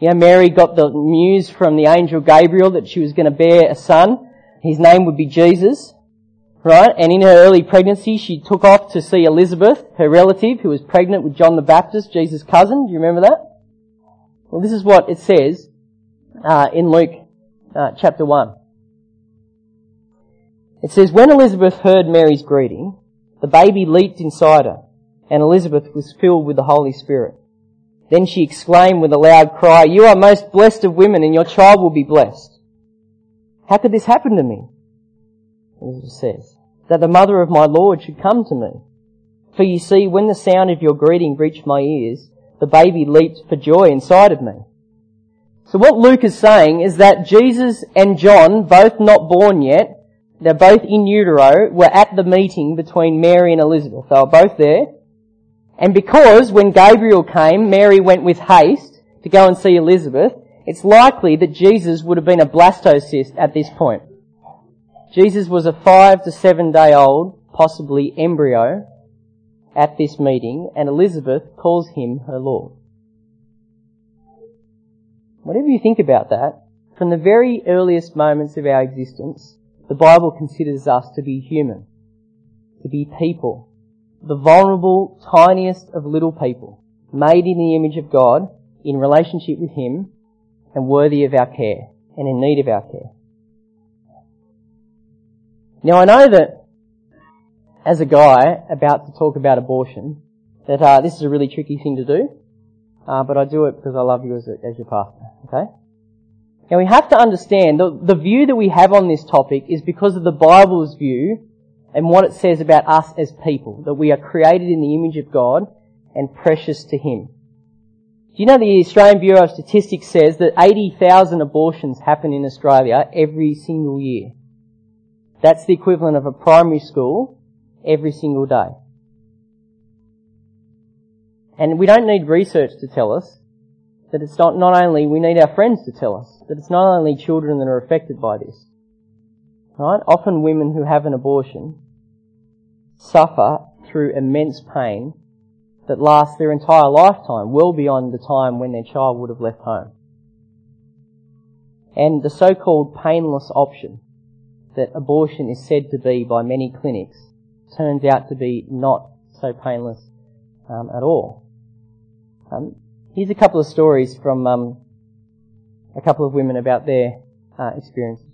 You 0.00 0.08
know, 0.08 0.14
Mary 0.14 0.48
got 0.48 0.76
the 0.76 0.88
news 0.88 1.50
from 1.50 1.76
the 1.76 1.86
angel 1.86 2.20
Gabriel 2.20 2.70
that 2.70 2.88
she 2.88 3.00
was 3.00 3.12
going 3.12 3.26
to 3.26 3.30
bear 3.30 3.70
a 3.70 3.74
son. 3.74 4.30
His 4.62 4.78
name 4.78 5.04
would 5.04 5.16
be 5.16 5.26
Jesus. 5.26 5.92
right? 6.62 6.90
And 6.96 7.12
in 7.12 7.22
her 7.22 7.28
early 7.28 7.62
pregnancy, 7.62 8.16
she 8.16 8.40
took 8.40 8.64
off 8.64 8.92
to 8.92 9.02
see 9.02 9.24
Elizabeth, 9.24 9.84
her 9.96 10.08
relative, 10.08 10.60
who 10.60 10.68
was 10.68 10.82
pregnant 10.82 11.24
with 11.24 11.34
John 11.34 11.56
the 11.56 11.62
Baptist, 11.62 12.12
Jesus' 12.12 12.42
cousin. 12.42 12.86
Do 12.86 12.92
you 12.92 12.98
remember 12.98 13.22
that? 13.22 13.38
Well, 14.50 14.62
this 14.62 14.72
is 14.72 14.84
what 14.84 15.10
it 15.10 15.18
says 15.18 15.67
uh, 16.44 16.68
in 16.72 16.90
Luke 16.90 17.10
uh, 17.74 17.92
chapter 17.96 18.24
1. 18.24 18.54
It 20.82 20.90
says, 20.92 21.10
When 21.10 21.30
Elizabeth 21.30 21.74
heard 21.78 22.06
Mary's 22.06 22.42
greeting, 22.42 22.96
the 23.40 23.46
baby 23.46 23.84
leaped 23.86 24.20
inside 24.20 24.64
her, 24.64 24.82
and 25.30 25.42
Elizabeth 25.42 25.94
was 25.94 26.14
filled 26.20 26.46
with 26.46 26.56
the 26.56 26.64
Holy 26.64 26.92
Spirit. 26.92 27.34
Then 28.10 28.26
she 28.26 28.42
exclaimed 28.42 29.00
with 29.00 29.12
a 29.12 29.18
loud 29.18 29.54
cry, 29.58 29.84
You 29.84 30.04
are 30.04 30.16
most 30.16 30.50
blessed 30.52 30.84
of 30.84 30.94
women, 30.94 31.22
and 31.22 31.34
your 31.34 31.44
child 31.44 31.80
will 31.80 31.90
be 31.90 32.04
blessed. 32.04 32.58
How 33.68 33.76
could 33.76 33.92
this 33.92 34.06
happen 34.06 34.36
to 34.36 34.42
me? 34.42 34.68
Elizabeth 35.80 36.12
says, 36.12 36.56
That 36.88 37.00
the 37.00 37.08
mother 37.08 37.42
of 37.42 37.50
my 37.50 37.66
Lord 37.66 38.02
should 38.02 38.22
come 38.22 38.44
to 38.44 38.54
me. 38.54 38.80
For 39.56 39.62
you 39.64 39.78
see, 39.78 40.06
when 40.06 40.28
the 40.28 40.34
sound 40.34 40.70
of 40.70 40.80
your 40.80 40.94
greeting 40.94 41.36
reached 41.36 41.66
my 41.66 41.80
ears, 41.80 42.30
the 42.60 42.66
baby 42.66 43.04
leaped 43.04 43.40
for 43.48 43.56
joy 43.56 43.88
inside 43.90 44.32
of 44.32 44.40
me. 44.40 44.64
So 45.70 45.78
what 45.78 45.98
Luke 45.98 46.24
is 46.24 46.38
saying 46.38 46.80
is 46.80 46.96
that 46.96 47.26
Jesus 47.26 47.84
and 47.94 48.18
John, 48.18 48.66
both 48.66 48.98
not 48.98 49.28
born 49.28 49.60
yet, 49.60 50.06
they're 50.40 50.54
both 50.54 50.82
in 50.82 51.06
utero, 51.06 51.68
were 51.70 51.92
at 51.92 52.16
the 52.16 52.24
meeting 52.24 52.74
between 52.74 53.20
Mary 53.20 53.52
and 53.52 53.60
Elizabeth. 53.60 54.06
They 54.08 54.18
were 54.18 54.26
both 54.26 54.56
there. 54.56 54.86
And 55.78 55.92
because 55.92 56.50
when 56.50 56.70
Gabriel 56.70 57.22
came, 57.22 57.68
Mary 57.68 58.00
went 58.00 58.22
with 58.22 58.38
haste 58.38 59.02
to 59.24 59.28
go 59.28 59.46
and 59.46 59.58
see 59.58 59.76
Elizabeth, 59.76 60.32
it's 60.64 60.84
likely 60.84 61.36
that 61.36 61.52
Jesus 61.52 62.02
would 62.02 62.16
have 62.16 62.24
been 62.24 62.40
a 62.40 62.46
blastocyst 62.46 63.36
at 63.36 63.52
this 63.52 63.68
point. 63.76 64.02
Jesus 65.12 65.48
was 65.48 65.66
a 65.66 65.72
five 65.72 66.24
to 66.24 66.32
seven 66.32 66.72
day 66.72 66.94
old, 66.94 67.40
possibly 67.52 68.14
embryo, 68.16 68.86
at 69.76 69.98
this 69.98 70.18
meeting, 70.18 70.70
and 70.74 70.88
Elizabeth 70.88 71.42
calls 71.56 71.90
him 71.90 72.20
her 72.26 72.38
Lord. 72.38 72.77
Whatever 75.48 75.68
you 75.68 75.80
think 75.82 75.98
about 75.98 76.28
that, 76.28 76.60
from 76.98 77.08
the 77.08 77.16
very 77.16 77.62
earliest 77.66 78.14
moments 78.14 78.58
of 78.58 78.66
our 78.66 78.82
existence, 78.82 79.56
the 79.88 79.94
Bible 79.94 80.30
considers 80.30 80.86
us 80.86 81.06
to 81.16 81.22
be 81.22 81.40
human, 81.40 81.86
to 82.82 82.88
be 82.90 83.10
people, 83.18 83.70
the 84.22 84.36
vulnerable, 84.36 85.18
tiniest 85.34 85.88
of 85.94 86.04
little 86.04 86.32
people, 86.32 86.84
made 87.14 87.46
in 87.46 87.56
the 87.56 87.74
image 87.74 87.96
of 87.96 88.10
God, 88.10 88.50
in 88.84 88.98
relationship 88.98 89.58
with 89.58 89.70
Him, 89.70 90.12
and 90.74 90.84
worthy 90.86 91.24
of 91.24 91.32
our 91.32 91.46
care, 91.46 91.88
and 92.18 92.28
in 92.28 92.42
need 92.42 92.60
of 92.60 92.68
our 92.68 92.82
care. 92.82 93.10
Now 95.82 95.96
I 95.96 96.04
know 96.04 96.28
that 96.28 96.66
as 97.86 98.02
a 98.02 98.04
guy 98.04 98.64
about 98.68 99.06
to 99.06 99.18
talk 99.18 99.36
about 99.36 99.56
abortion 99.56 100.20
that 100.66 100.82
uh, 100.82 101.00
this 101.00 101.14
is 101.14 101.22
a 101.22 101.28
really 101.30 101.48
tricky 101.48 101.80
thing 101.82 101.96
to 101.96 102.04
do, 102.04 102.38
uh, 103.08 103.22
but 103.22 103.38
I 103.38 103.44
do 103.44 103.64
it 103.64 103.76
because 103.76 103.96
I 103.96 104.02
love 104.02 104.24
you 104.24 104.36
as, 104.36 104.48
a, 104.48 104.56
as 104.64 104.76
your 104.76 104.86
pastor. 104.86 105.24
Okay. 105.46 105.70
Now 106.70 106.76
we 106.76 106.86
have 106.86 107.08
to 107.08 107.18
understand 107.18 107.80
the, 107.80 107.98
the 108.02 108.14
view 108.14 108.44
that 108.46 108.56
we 108.56 108.68
have 108.68 108.92
on 108.92 109.08
this 109.08 109.24
topic 109.24 109.64
is 109.68 109.80
because 109.80 110.16
of 110.16 110.24
the 110.24 110.32
Bible's 110.32 110.94
view 110.94 111.48
and 111.94 112.06
what 112.06 112.24
it 112.24 112.34
says 112.34 112.60
about 112.60 112.86
us 112.86 113.06
as 113.16 113.32
people, 113.42 113.82
that 113.84 113.94
we 113.94 114.12
are 114.12 114.18
created 114.18 114.68
in 114.68 114.82
the 114.82 114.94
image 114.94 115.16
of 115.16 115.32
God 115.32 115.74
and 116.14 116.34
precious 116.34 116.84
to 116.84 116.98
Him. 116.98 117.26
Do 117.26 118.42
you 118.42 118.46
know 118.46 118.58
the 118.58 118.80
Australian 118.80 119.20
Bureau 119.20 119.44
of 119.44 119.50
Statistics 119.50 120.08
says 120.08 120.36
that 120.36 120.52
80,000 120.58 121.40
abortions 121.40 122.00
happen 122.00 122.34
in 122.34 122.44
Australia 122.44 123.08
every 123.14 123.54
single 123.54 123.98
year? 123.98 124.32
That's 125.42 125.64
the 125.64 125.72
equivalent 125.72 126.16
of 126.16 126.26
a 126.26 126.32
primary 126.32 126.80
school 126.80 127.40
every 127.86 128.12
single 128.12 128.44
day. 128.44 128.68
And 131.58 131.78
we 131.78 131.86
don't 131.86 132.06
need 132.06 132.28
research 132.28 132.70
to 132.80 132.86
tell 132.86 133.12
us 133.12 133.38
that 134.12 134.22
it's 134.22 134.38
not, 134.38 134.56
not 134.56 134.80
only, 134.80 135.06
we 135.06 135.20
need 135.20 135.38
our 135.38 135.52
friends 135.54 135.84
to 135.84 135.92
tell 135.92 136.16
us 136.16 136.42
that 136.48 136.56
it's 136.56 136.70
not 136.70 136.96
only 136.96 137.16
children 137.16 137.58
that 137.58 137.66
are 137.66 137.78
affected 137.78 138.20
by 138.20 138.38
this. 138.38 138.66
Right? 139.76 140.00
Often 140.06 140.42
women 140.42 140.72
who 140.74 140.84
have 140.84 141.04
an 141.04 141.14
abortion 141.14 141.80
suffer 142.96 143.58
through 143.86 144.16
immense 144.16 144.62
pain 144.72 145.14
that 145.88 146.00
lasts 146.00 146.36
their 146.38 146.52
entire 146.52 146.88
lifetime, 146.88 147.52
well 147.52 147.72
beyond 147.72 148.12
the 148.12 148.18
time 148.18 148.58
when 148.58 148.72
their 148.72 148.82
child 148.82 149.18
would 149.18 149.30
have 149.30 149.40
left 149.40 149.60
home. 149.60 149.92
And 151.96 152.22
the 152.22 152.30
so-called 152.30 152.96
painless 153.02 153.50
option 153.54 154.00
that 154.76 154.90
abortion 154.94 155.50
is 155.50 155.66
said 155.66 155.90
to 155.90 155.98
be 155.98 156.24
by 156.24 156.42
many 156.42 156.72
clinics 156.80 157.18
turns 157.76 158.04
out 158.04 158.28
to 158.28 158.34
be 158.34 158.64
not 158.70 159.10
so 159.40 159.52
painless 159.52 160.00
um, 160.68 160.90
at 160.94 161.02
all. 161.02 161.47
Um, 162.50 162.76
here's 163.14 163.28
a 163.28 163.34
couple 163.34 163.60
of 163.60 163.66
stories 163.66 164.16
from 164.16 164.46
um, 164.46 164.78
a 165.94 166.00
couple 166.00 166.26
of 166.26 166.32
women 166.32 166.56
about 166.56 166.86
their 166.86 167.20
uh, 167.58 167.72
experiences. 167.76 168.24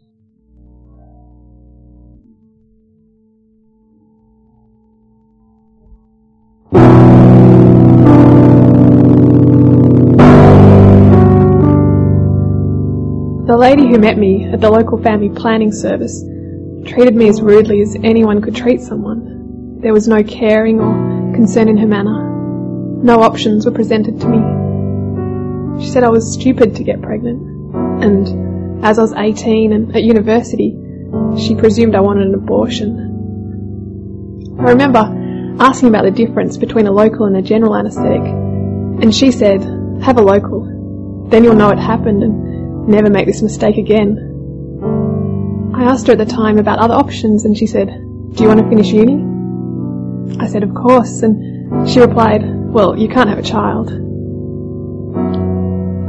The 13.47 13.57
lady 13.59 13.89
who 13.89 13.99
met 13.99 14.17
me 14.17 14.49
at 14.53 14.61
the 14.61 14.71
local 14.71 15.03
family 15.03 15.29
planning 15.29 15.73
service 15.73 16.23
treated 16.87 17.17
me 17.17 17.29
as 17.29 17.43
rudely 17.43 17.83
as 17.83 17.97
anyone 18.05 18.41
could 18.41 18.55
treat 18.55 18.81
someone. 18.81 19.81
There 19.81 19.93
was 19.93 20.07
no 20.07 20.23
caring 20.23 20.81
or 20.81 21.35
concern 21.35 21.69
in 21.69 21.77
her 21.79 21.87
manner. 21.87 22.34
No 23.05 23.21
options 23.21 23.67
were 23.67 23.73
presented 23.73 24.19
to 24.21 24.27
me. 24.27 24.39
She 25.85 25.91
said 25.91 26.05
I 26.05 26.09
was 26.09 26.33
stupid 26.33 26.77
to 26.77 26.85
get 26.85 27.03
pregnant, 27.03 27.39
and 28.03 28.83
as 28.83 28.99
I 28.99 29.03
was 29.03 29.13
18 29.13 29.75
and 29.75 29.95
at 29.95 30.03
university, 30.03 30.75
she 31.39 31.55
presumed 31.55 31.95
I 31.95 32.01
wanted 32.01 32.29
an 32.29 32.35
abortion. 32.35 34.57
I 34.59 34.71
remember 34.71 35.01
asking 35.61 35.91
about 35.91 36.05
the 36.05 36.13
difference 36.13 36.57
between 36.57 36.87
a 36.87 36.93
local 36.93 37.27
and 37.27 37.37
a 37.37 37.43
general 37.43 37.77
anaesthetic, 37.77 38.23
and 38.23 39.15
she 39.15 39.31
said, 39.31 39.61
have 40.01 40.17
a 40.17 40.23
local, 40.23 41.27
then 41.29 41.45
you'll 41.45 41.57
know 41.57 41.69
it 41.69 41.79
happened 41.79 42.23
and 42.23 42.89
never 42.89 43.11
make 43.11 43.27
this 43.27 43.43
mistake 43.43 43.77
again. 43.77 44.17
I 45.75 45.85
asked 45.85 46.07
her 46.07 46.13
at 46.13 46.19
the 46.19 46.25
time 46.25 46.57
about 46.57 46.79
other 46.79 46.95
options 46.95 47.45
and 47.45 47.55
she 47.55 47.67
said, 47.67 47.89
do 47.89 48.43
you 48.43 48.49
want 48.49 48.61
to 48.61 48.69
finish 48.71 48.93
uni? 48.93 49.23
I 50.41 50.47
said, 50.47 50.63
of 50.63 50.73
course, 50.73 51.23
and 51.23 51.54
she 51.87 52.01
replied, 52.01 52.43
well, 52.45 52.99
you 52.99 53.09
can't 53.09 53.29
have 53.29 53.39
a 53.39 53.43
child. 53.43 53.91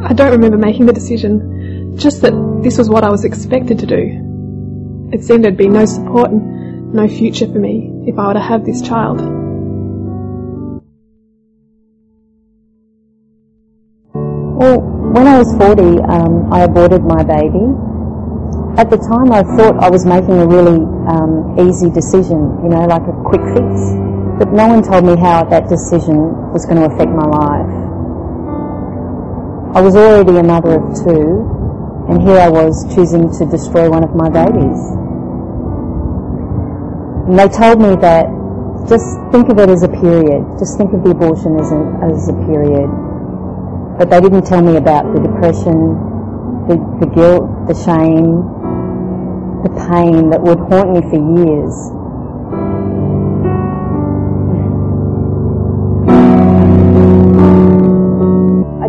I 0.03 0.13
don't 0.13 0.31
remember 0.31 0.57
making 0.57 0.85
the 0.85 0.93
decision, 0.93 1.97
just 1.97 2.21
that 2.21 2.33
this 2.63 2.77
was 2.77 2.89
what 2.89 3.03
I 3.03 3.09
was 3.09 3.25
expected 3.25 3.79
to 3.79 3.85
do. 3.85 5.09
It 5.11 5.23
seemed 5.23 5.43
there'd 5.43 5.57
be 5.57 5.67
no 5.67 5.85
support 5.85 6.31
and 6.31 6.93
no 6.93 7.07
future 7.07 7.47
for 7.47 7.59
me 7.59 7.91
if 8.05 8.17
I 8.17 8.27
were 8.27 8.33
to 8.33 8.39
have 8.39 8.65
this 8.65 8.81
child. 8.81 9.21
Well, 14.57 14.79
when 15.13 15.27
I 15.27 15.37
was 15.37 15.53
40, 15.57 15.99
um, 16.01 16.53
I 16.53 16.61
aborted 16.61 17.03
my 17.03 17.23
baby 17.23 17.65
at 18.77 18.89
the 18.89 18.97
time 18.97 19.31
I 19.31 19.41
thought 19.55 19.81
I 19.81 19.89
was 19.89 20.05
making 20.05 20.37
a 20.37 20.45
really 20.45 20.83
um, 21.07 21.55
easy 21.59 21.89
decision, 21.89 22.59
you 22.61 22.69
know, 22.69 22.85
like 22.85 23.03
a 23.07 23.15
quick 23.23 23.41
fix. 23.55 24.04
But 24.37 24.51
no 24.51 24.67
one 24.67 24.83
told 24.83 25.05
me 25.05 25.15
how 25.15 25.45
that 25.45 25.69
decision 25.69 26.51
was 26.51 26.65
going 26.65 26.77
to 26.77 26.91
affect 26.91 27.11
my 27.11 27.23
life. 27.23 27.71
I 29.75 29.81
was 29.81 29.95
already 29.95 30.37
a 30.37 30.43
mother 30.43 30.79
of 30.79 30.95
two, 31.03 31.43
and 32.11 32.21
here 32.21 32.39
I 32.39 32.49
was 32.49 32.83
choosing 32.93 33.31
to 33.39 33.45
destroy 33.45 33.89
one 33.89 34.03
of 34.03 34.13
my 34.15 34.27
babies. 34.27 34.79
And 37.27 37.39
they 37.39 37.47
told 37.47 37.79
me 37.79 37.95
that 38.03 38.27
just 38.87 39.07
think 39.31 39.49
of 39.49 39.57
it 39.57 39.69
as 39.69 39.83
a 39.83 39.89
period. 39.89 40.43
Just 40.59 40.77
think 40.77 40.93
of 40.93 41.03
the 41.03 41.11
abortion 41.11 41.57
as 41.57 41.71
a, 41.71 41.81
as 42.03 42.27
a 42.27 42.35
period. 42.45 42.91
But 43.97 44.11
they 44.11 44.19
didn't 44.19 44.45
tell 44.45 44.61
me 44.61 44.75
about 44.75 45.07
the 45.15 45.23
depression, 45.23 45.95
the, 46.67 46.75
the 46.99 47.07
guilt, 47.07 47.47
the 47.71 47.73
shame, 47.73 48.43
the 49.63 49.71
pain 49.89 50.29
that 50.29 50.43
would 50.43 50.59
haunt 50.69 50.91
me 50.91 51.01
for 51.07 51.17
years. 51.17 51.94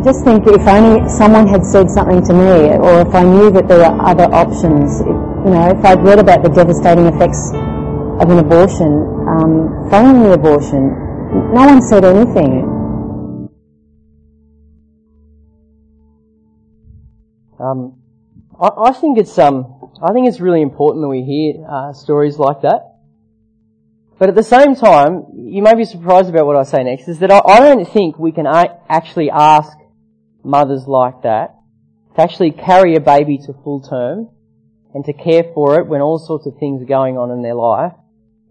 Just 0.06 0.22
think 0.24 0.46
if 0.46 0.62
only 0.68 1.08
someone 1.08 1.48
had 1.48 1.66
said 1.66 1.90
something 1.90 2.24
to 2.26 2.32
me, 2.32 2.78
or 2.78 3.00
if 3.00 3.12
I 3.12 3.24
knew 3.24 3.50
that 3.50 3.66
there 3.66 3.78
were 3.78 4.00
other 4.06 4.32
options, 4.32 5.00
you 5.00 5.50
know, 5.50 5.66
if 5.76 5.84
I'd 5.84 6.00
read 6.00 6.20
about 6.20 6.44
the 6.44 6.48
devastating 6.48 7.06
effects 7.06 7.50
of 8.22 8.30
an 8.30 8.38
abortion, 8.38 9.02
um, 9.26 9.90
following 9.90 10.22
the 10.22 10.32
abortion, 10.32 10.94
no 11.52 11.66
one 11.66 11.82
said 11.82 12.04
anything. 12.04 12.62
Um, 17.58 18.00
I, 18.60 18.90
I 18.90 18.92
think 18.92 19.18
it's 19.18 19.36
um, 19.38 19.90
I 20.00 20.12
think 20.12 20.28
it's 20.28 20.38
really 20.38 20.62
important 20.62 21.02
that 21.02 21.08
we 21.08 21.22
hear 21.22 21.66
uh, 21.68 21.92
stories 21.92 22.38
like 22.38 22.62
that 22.62 22.96
But 24.18 24.28
at 24.28 24.34
the 24.34 24.42
same 24.42 24.74
time, 24.76 25.26
you 25.34 25.62
may 25.62 25.74
be 25.74 25.84
surprised 25.84 26.28
about 26.30 26.46
what 26.46 26.56
I 26.56 26.62
say 26.62 26.84
next, 26.84 27.08
is 27.08 27.18
that 27.18 27.30
I, 27.30 27.40
I 27.44 27.58
don't 27.60 27.84
think 27.86 28.18
we 28.18 28.32
can 28.32 28.46
a- 28.46 28.78
actually 28.88 29.30
ask 29.30 29.76
mothers 30.46 30.86
like 30.86 31.22
that 31.22 31.54
to 32.14 32.22
actually 32.22 32.50
carry 32.50 32.94
a 32.94 33.00
baby 33.00 33.38
to 33.38 33.52
full 33.64 33.80
term 33.80 34.28
and 34.94 35.04
to 35.04 35.12
care 35.12 35.44
for 35.54 35.78
it 35.78 35.86
when 35.86 36.00
all 36.00 36.18
sorts 36.18 36.46
of 36.46 36.56
things 36.58 36.80
are 36.82 36.86
going 36.86 37.18
on 37.18 37.30
in 37.30 37.42
their 37.42 37.54
life 37.54 37.92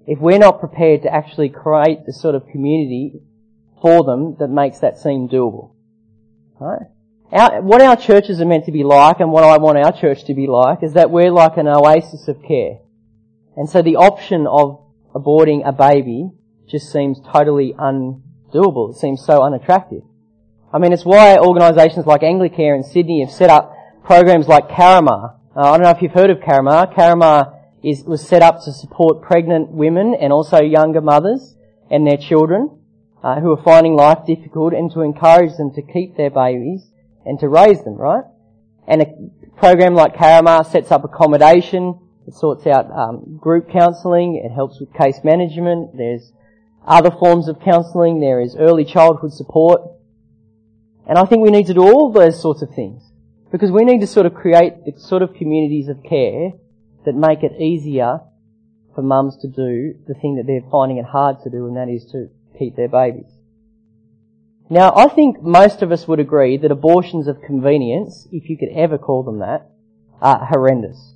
if 0.07 0.19
we're 0.19 0.37
not 0.37 0.59
prepared 0.59 1.01
to 1.03 1.13
actually 1.13 1.49
create 1.49 2.05
the 2.05 2.13
sort 2.13 2.35
of 2.35 2.47
community 2.47 3.21
for 3.81 4.03
them 4.03 4.35
that 4.39 4.49
makes 4.49 4.79
that 4.79 4.97
seem 4.97 5.27
doable. 5.27 5.71
Right? 6.59 6.87
Our, 7.31 7.61
what 7.61 7.81
our 7.81 7.95
churches 7.95 8.39
are 8.39 8.45
meant 8.45 8.65
to 8.65 8.71
be 8.71 8.83
like 8.83 9.19
and 9.19 9.31
what 9.31 9.43
I 9.43 9.57
want 9.57 9.77
our 9.77 9.91
church 9.91 10.25
to 10.25 10.33
be 10.33 10.47
like 10.47 10.83
is 10.83 10.93
that 10.93 11.09
we're 11.09 11.31
like 11.31 11.57
an 11.57 11.67
oasis 11.67 12.27
of 12.27 12.41
care. 12.43 12.79
And 13.57 13.69
so 13.69 13.81
the 13.81 13.95
option 13.95 14.45
of 14.47 14.81
aborting 15.13 15.67
a 15.67 15.71
baby 15.71 16.29
just 16.67 16.91
seems 16.91 17.19
totally 17.33 17.73
undoable. 17.73 18.91
It 18.91 18.99
seems 18.99 19.25
so 19.25 19.41
unattractive. 19.41 20.03
I 20.75 20.77
mean, 20.77 20.91
it's 20.91 21.05
why 21.05 21.37
organisations 21.37 22.05
like 22.05 22.19
Anglicare 22.19 22.75
in 22.75 22.83
Sydney 22.83 23.21
have 23.23 23.31
set 23.31 23.49
up 23.49 23.73
programs 24.03 24.49
like 24.49 24.67
Caramar. 24.67 25.39
Uh, 25.55 25.71
I 25.71 25.77
don't 25.77 25.83
know 25.83 25.91
if 25.91 26.01
you've 26.01 26.11
heard 26.11 26.29
of 26.29 26.41
Caramar. 26.41 26.93
Caramar 26.93 27.53
is, 27.81 28.03
was 28.03 28.27
set 28.27 28.41
up 28.41 28.61
to 28.65 28.73
support 28.73 29.21
pregnant 29.21 29.71
women 29.71 30.13
and 30.19 30.33
also 30.33 30.61
younger 30.61 30.99
mothers 30.99 31.55
and 31.89 32.05
their 32.05 32.17
children 32.17 32.77
uh, 33.23 33.39
who 33.39 33.53
are 33.53 33.63
finding 33.63 33.95
life 33.95 34.25
difficult 34.27 34.73
and 34.73 34.91
to 34.91 34.99
encourage 34.99 35.55
them 35.55 35.71
to 35.75 35.81
keep 35.81 36.17
their 36.17 36.29
babies 36.29 36.91
and 37.25 37.39
to 37.39 37.47
raise 37.47 37.81
them, 37.85 37.95
right? 37.95 38.25
And 38.85 39.01
a 39.01 39.05
program 39.57 39.95
like 39.95 40.17
Caramar 40.17 40.65
sets 40.65 40.91
up 40.91 41.05
accommodation 41.05 42.01
it 42.27 42.33
sorts 42.33 42.67
out 42.67 42.91
um, 42.91 43.37
group 43.39 43.69
counselling. 43.71 44.41
It 44.43 44.53
helps 44.53 44.81
with 44.81 44.91
case 44.93 45.19
management. 45.23 45.95
There's 45.95 46.33
other 46.85 47.11
forms 47.11 47.47
of 47.47 47.61
counselling. 47.61 48.19
There 48.19 48.41
is 48.41 48.57
early 48.57 48.83
childhood 48.83 49.31
support. 49.31 49.94
And 51.07 51.17
I 51.17 51.25
think 51.25 51.43
we 51.43 51.51
need 51.51 51.67
to 51.67 51.73
do 51.73 51.83
all 51.83 52.11
those 52.11 52.41
sorts 52.41 52.61
of 52.61 52.69
things. 52.75 53.03
Because 53.51 53.71
we 53.71 53.85
need 53.85 54.01
to 54.01 54.07
sort 54.07 54.25
of 54.25 54.33
create 54.33 54.85
the 54.85 54.99
sort 54.99 55.21
of 55.21 55.35
communities 55.35 55.87
of 55.87 56.03
care 56.03 56.51
that 57.05 57.15
make 57.15 57.43
it 57.43 57.61
easier 57.61 58.19
for 58.95 59.01
mums 59.01 59.37
to 59.41 59.47
do 59.47 59.93
the 60.07 60.13
thing 60.15 60.35
that 60.35 60.47
they're 60.47 60.69
finding 60.71 60.97
it 60.97 61.05
hard 61.05 61.37
to 61.43 61.49
do, 61.49 61.67
and 61.67 61.77
that 61.77 61.89
is 61.89 62.05
to 62.11 62.29
keep 62.57 62.75
their 62.75 62.87
babies. 62.87 63.31
Now, 64.69 64.93
I 64.95 65.07
think 65.09 65.41
most 65.43 65.83
of 65.83 65.91
us 65.91 66.07
would 66.07 66.19
agree 66.19 66.57
that 66.57 66.71
abortions 66.71 67.27
of 67.27 67.41
convenience, 67.41 68.27
if 68.31 68.49
you 68.49 68.57
could 68.57 68.69
ever 68.75 68.97
call 68.97 69.23
them 69.23 69.39
that, 69.39 69.69
are 70.21 70.45
horrendous. 70.45 71.13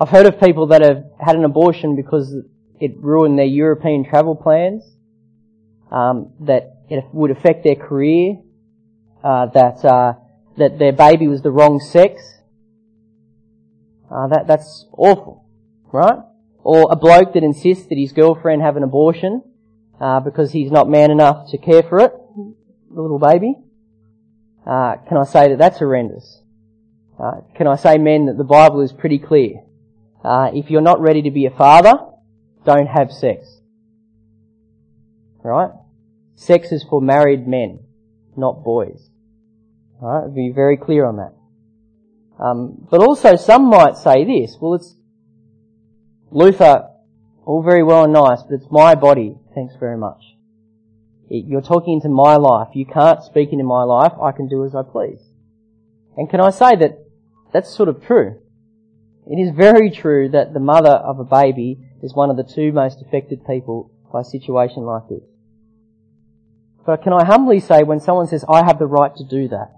I've 0.00 0.10
heard 0.10 0.26
of 0.26 0.38
people 0.38 0.68
that 0.68 0.82
have 0.82 1.04
had 1.18 1.36
an 1.36 1.44
abortion 1.44 1.96
because 1.96 2.34
it 2.78 2.92
ruined 2.98 3.38
their 3.38 3.46
European 3.46 4.04
travel 4.08 4.36
plans, 4.36 4.84
um, 5.90 6.32
that 6.40 6.76
it 6.88 7.04
would 7.12 7.30
affect 7.30 7.64
their 7.64 7.74
career, 7.74 8.36
uh, 9.22 9.46
that 9.46 9.84
uh, 9.84 10.14
that 10.56 10.78
their 10.78 10.92
baby 10.92 11.28
was 11.28 11.42
the 11.42 11.50
wrong 11.50 11.80
sex. 11.80 12.22
Uh, 14.10 14.26
that 14.28 14.46
that's 14.46 14.86
awful, 14.92 15.44
right? 15.92 16.18
Or 16.62 16.88
a 16.90 16.96
bloke 16.96 17.34
that 17.34 17.42
insists 17.42 17.86
that 17.86 17.98
his 17.98 18.12
girlfriend 18.12 18.62
have 18.62 18.76
an 18.76 18.82
abortion 18.82 19.42
uh, 20.00 20.20
because 20.20 20.52
he's 20.52 20.70
not 20.70 20.88
man 20.88 21.10
enough 21.10 21.50
to 21.50 21.58
care 21.58 21.82
for 21.82 22.00
it, 22.00 22.12
the 22.94 23.00
little 23.00 23.18
baby. 23.18 23.54
Uh, 24.66 24.96
can 25.08 25.16
I 25.16 25.24
say 25.24 25.48
that 25.48 25.58
that's 25.58 25.78
horrendous? 25.78 26.42
Uh, 27.18 27.42
can 27.54 27.66
I 27.66 27.76
say, 27.76 27.98
men, 27.98 28.26
that 28.26 28.38
the 28.38 28.44
Bible 28.44 28.80
is 28.80 28.92
pretty 28.92 29.18
clear? 29.18 29.62
Uh, 30.24 30.50
if 30.54 30.70
you're 30.70 30.80
not 30.80 31.00
ready 31.00 31.22
to 31.22 31.30
be 31.30 31.44
a 31.44 31.50
father, 31.50 31.98
don't 32.64 32.86
have 32.86 33.12
sex. 33.12 33.60
Right? 35.42 35.70
Sex 36.34 36.72
is 36.72 36.82
for 36.82 37.02
married 37.02 37.46
men, 37.46 37.80
not 38.36 38.64
boys. 38.64 39.09
Right? 40.00 40.34
Be 40.34 40.50
very 40.54 40.76
clear 40.76 41.04
on 41.06 41.16
that. 41.16 41.34
Um, 42.42 42.86
but 42.90 43.02
also 43.02 43.36
some 43.36 43.68
might 43.68 43.96
say 43.96 44.24
this, 44.24 44.56
well 44.60 44.74
it's 44.74 44.94
Luther, 46.30 46.88
all 47.44 47.62
very 47.62 47.82
well 47.82 48.04
and 48.04 48.12
nice, 48.12 48.42
but 48.42 48.54
it's 48.54 48.70
my 48.70 48.94
body, 48.94 49.36
thanks 49.54 49.74
very 49.78 49.98
much. 49.98 50.22
You're 51.28 51.60
talking 51.60 51.94
into 51.94 52.08
my 52.08 52.36
life. 52.36 52.68
You 52.74 52.84
can't 52.84 53.22
speak 53.22 53.52
into 53.52 53.64
my 53.64 53.84
life. 53.84 54.12
I 54.20 54.32
can 54.32 54.48
do 54.48 54.64
as 54.64 54.74
I 54.74 54.82
please. 54.82 55.20
And 56.16 56.28
can 56.28 56.40
I 56.40 56.50
say 56.50 56.74
that 56.74 56.98
that's 57.52 57.72
sort 57.72 57.88
of 57.88 58.04
true? 58.04 58.40
It 59.26 59.36
is 59.36 59.54
very 59.54 59.92
true 59.92 60.28
that 60.30 60.52
the 60.54 60.60
mother 60.60 60.90
of 60.90 61.20
a 61.20 61.24
baby 61.24 61.78
is 62.02 62.14
one 62.14 62.30
of 62.30 62.36
the 62.36 62.42
two 62.42 62.72
most 62.72 63.00
affected 63.00 63.46
people 63.46 63.92
by 64.12 64.22
a 64.22 64.24
situation 64.24 64.82
like 64.82 65.08
this. 65.08 65.22
But 66.84 67.04
can 67.04 67.12
I 67.12 67.24
humbly 67.24 67.60
say 67.60 67.84
when 67.84 68.00
someone 68.00 68.26
says, 68.26 68.44
I 68.48 68.64
have 68.64 68.80
the 68.80 68.86
right 68.86 69.14
to 69.14 69.24
do 69.24 69.46
that, 69.48 69.70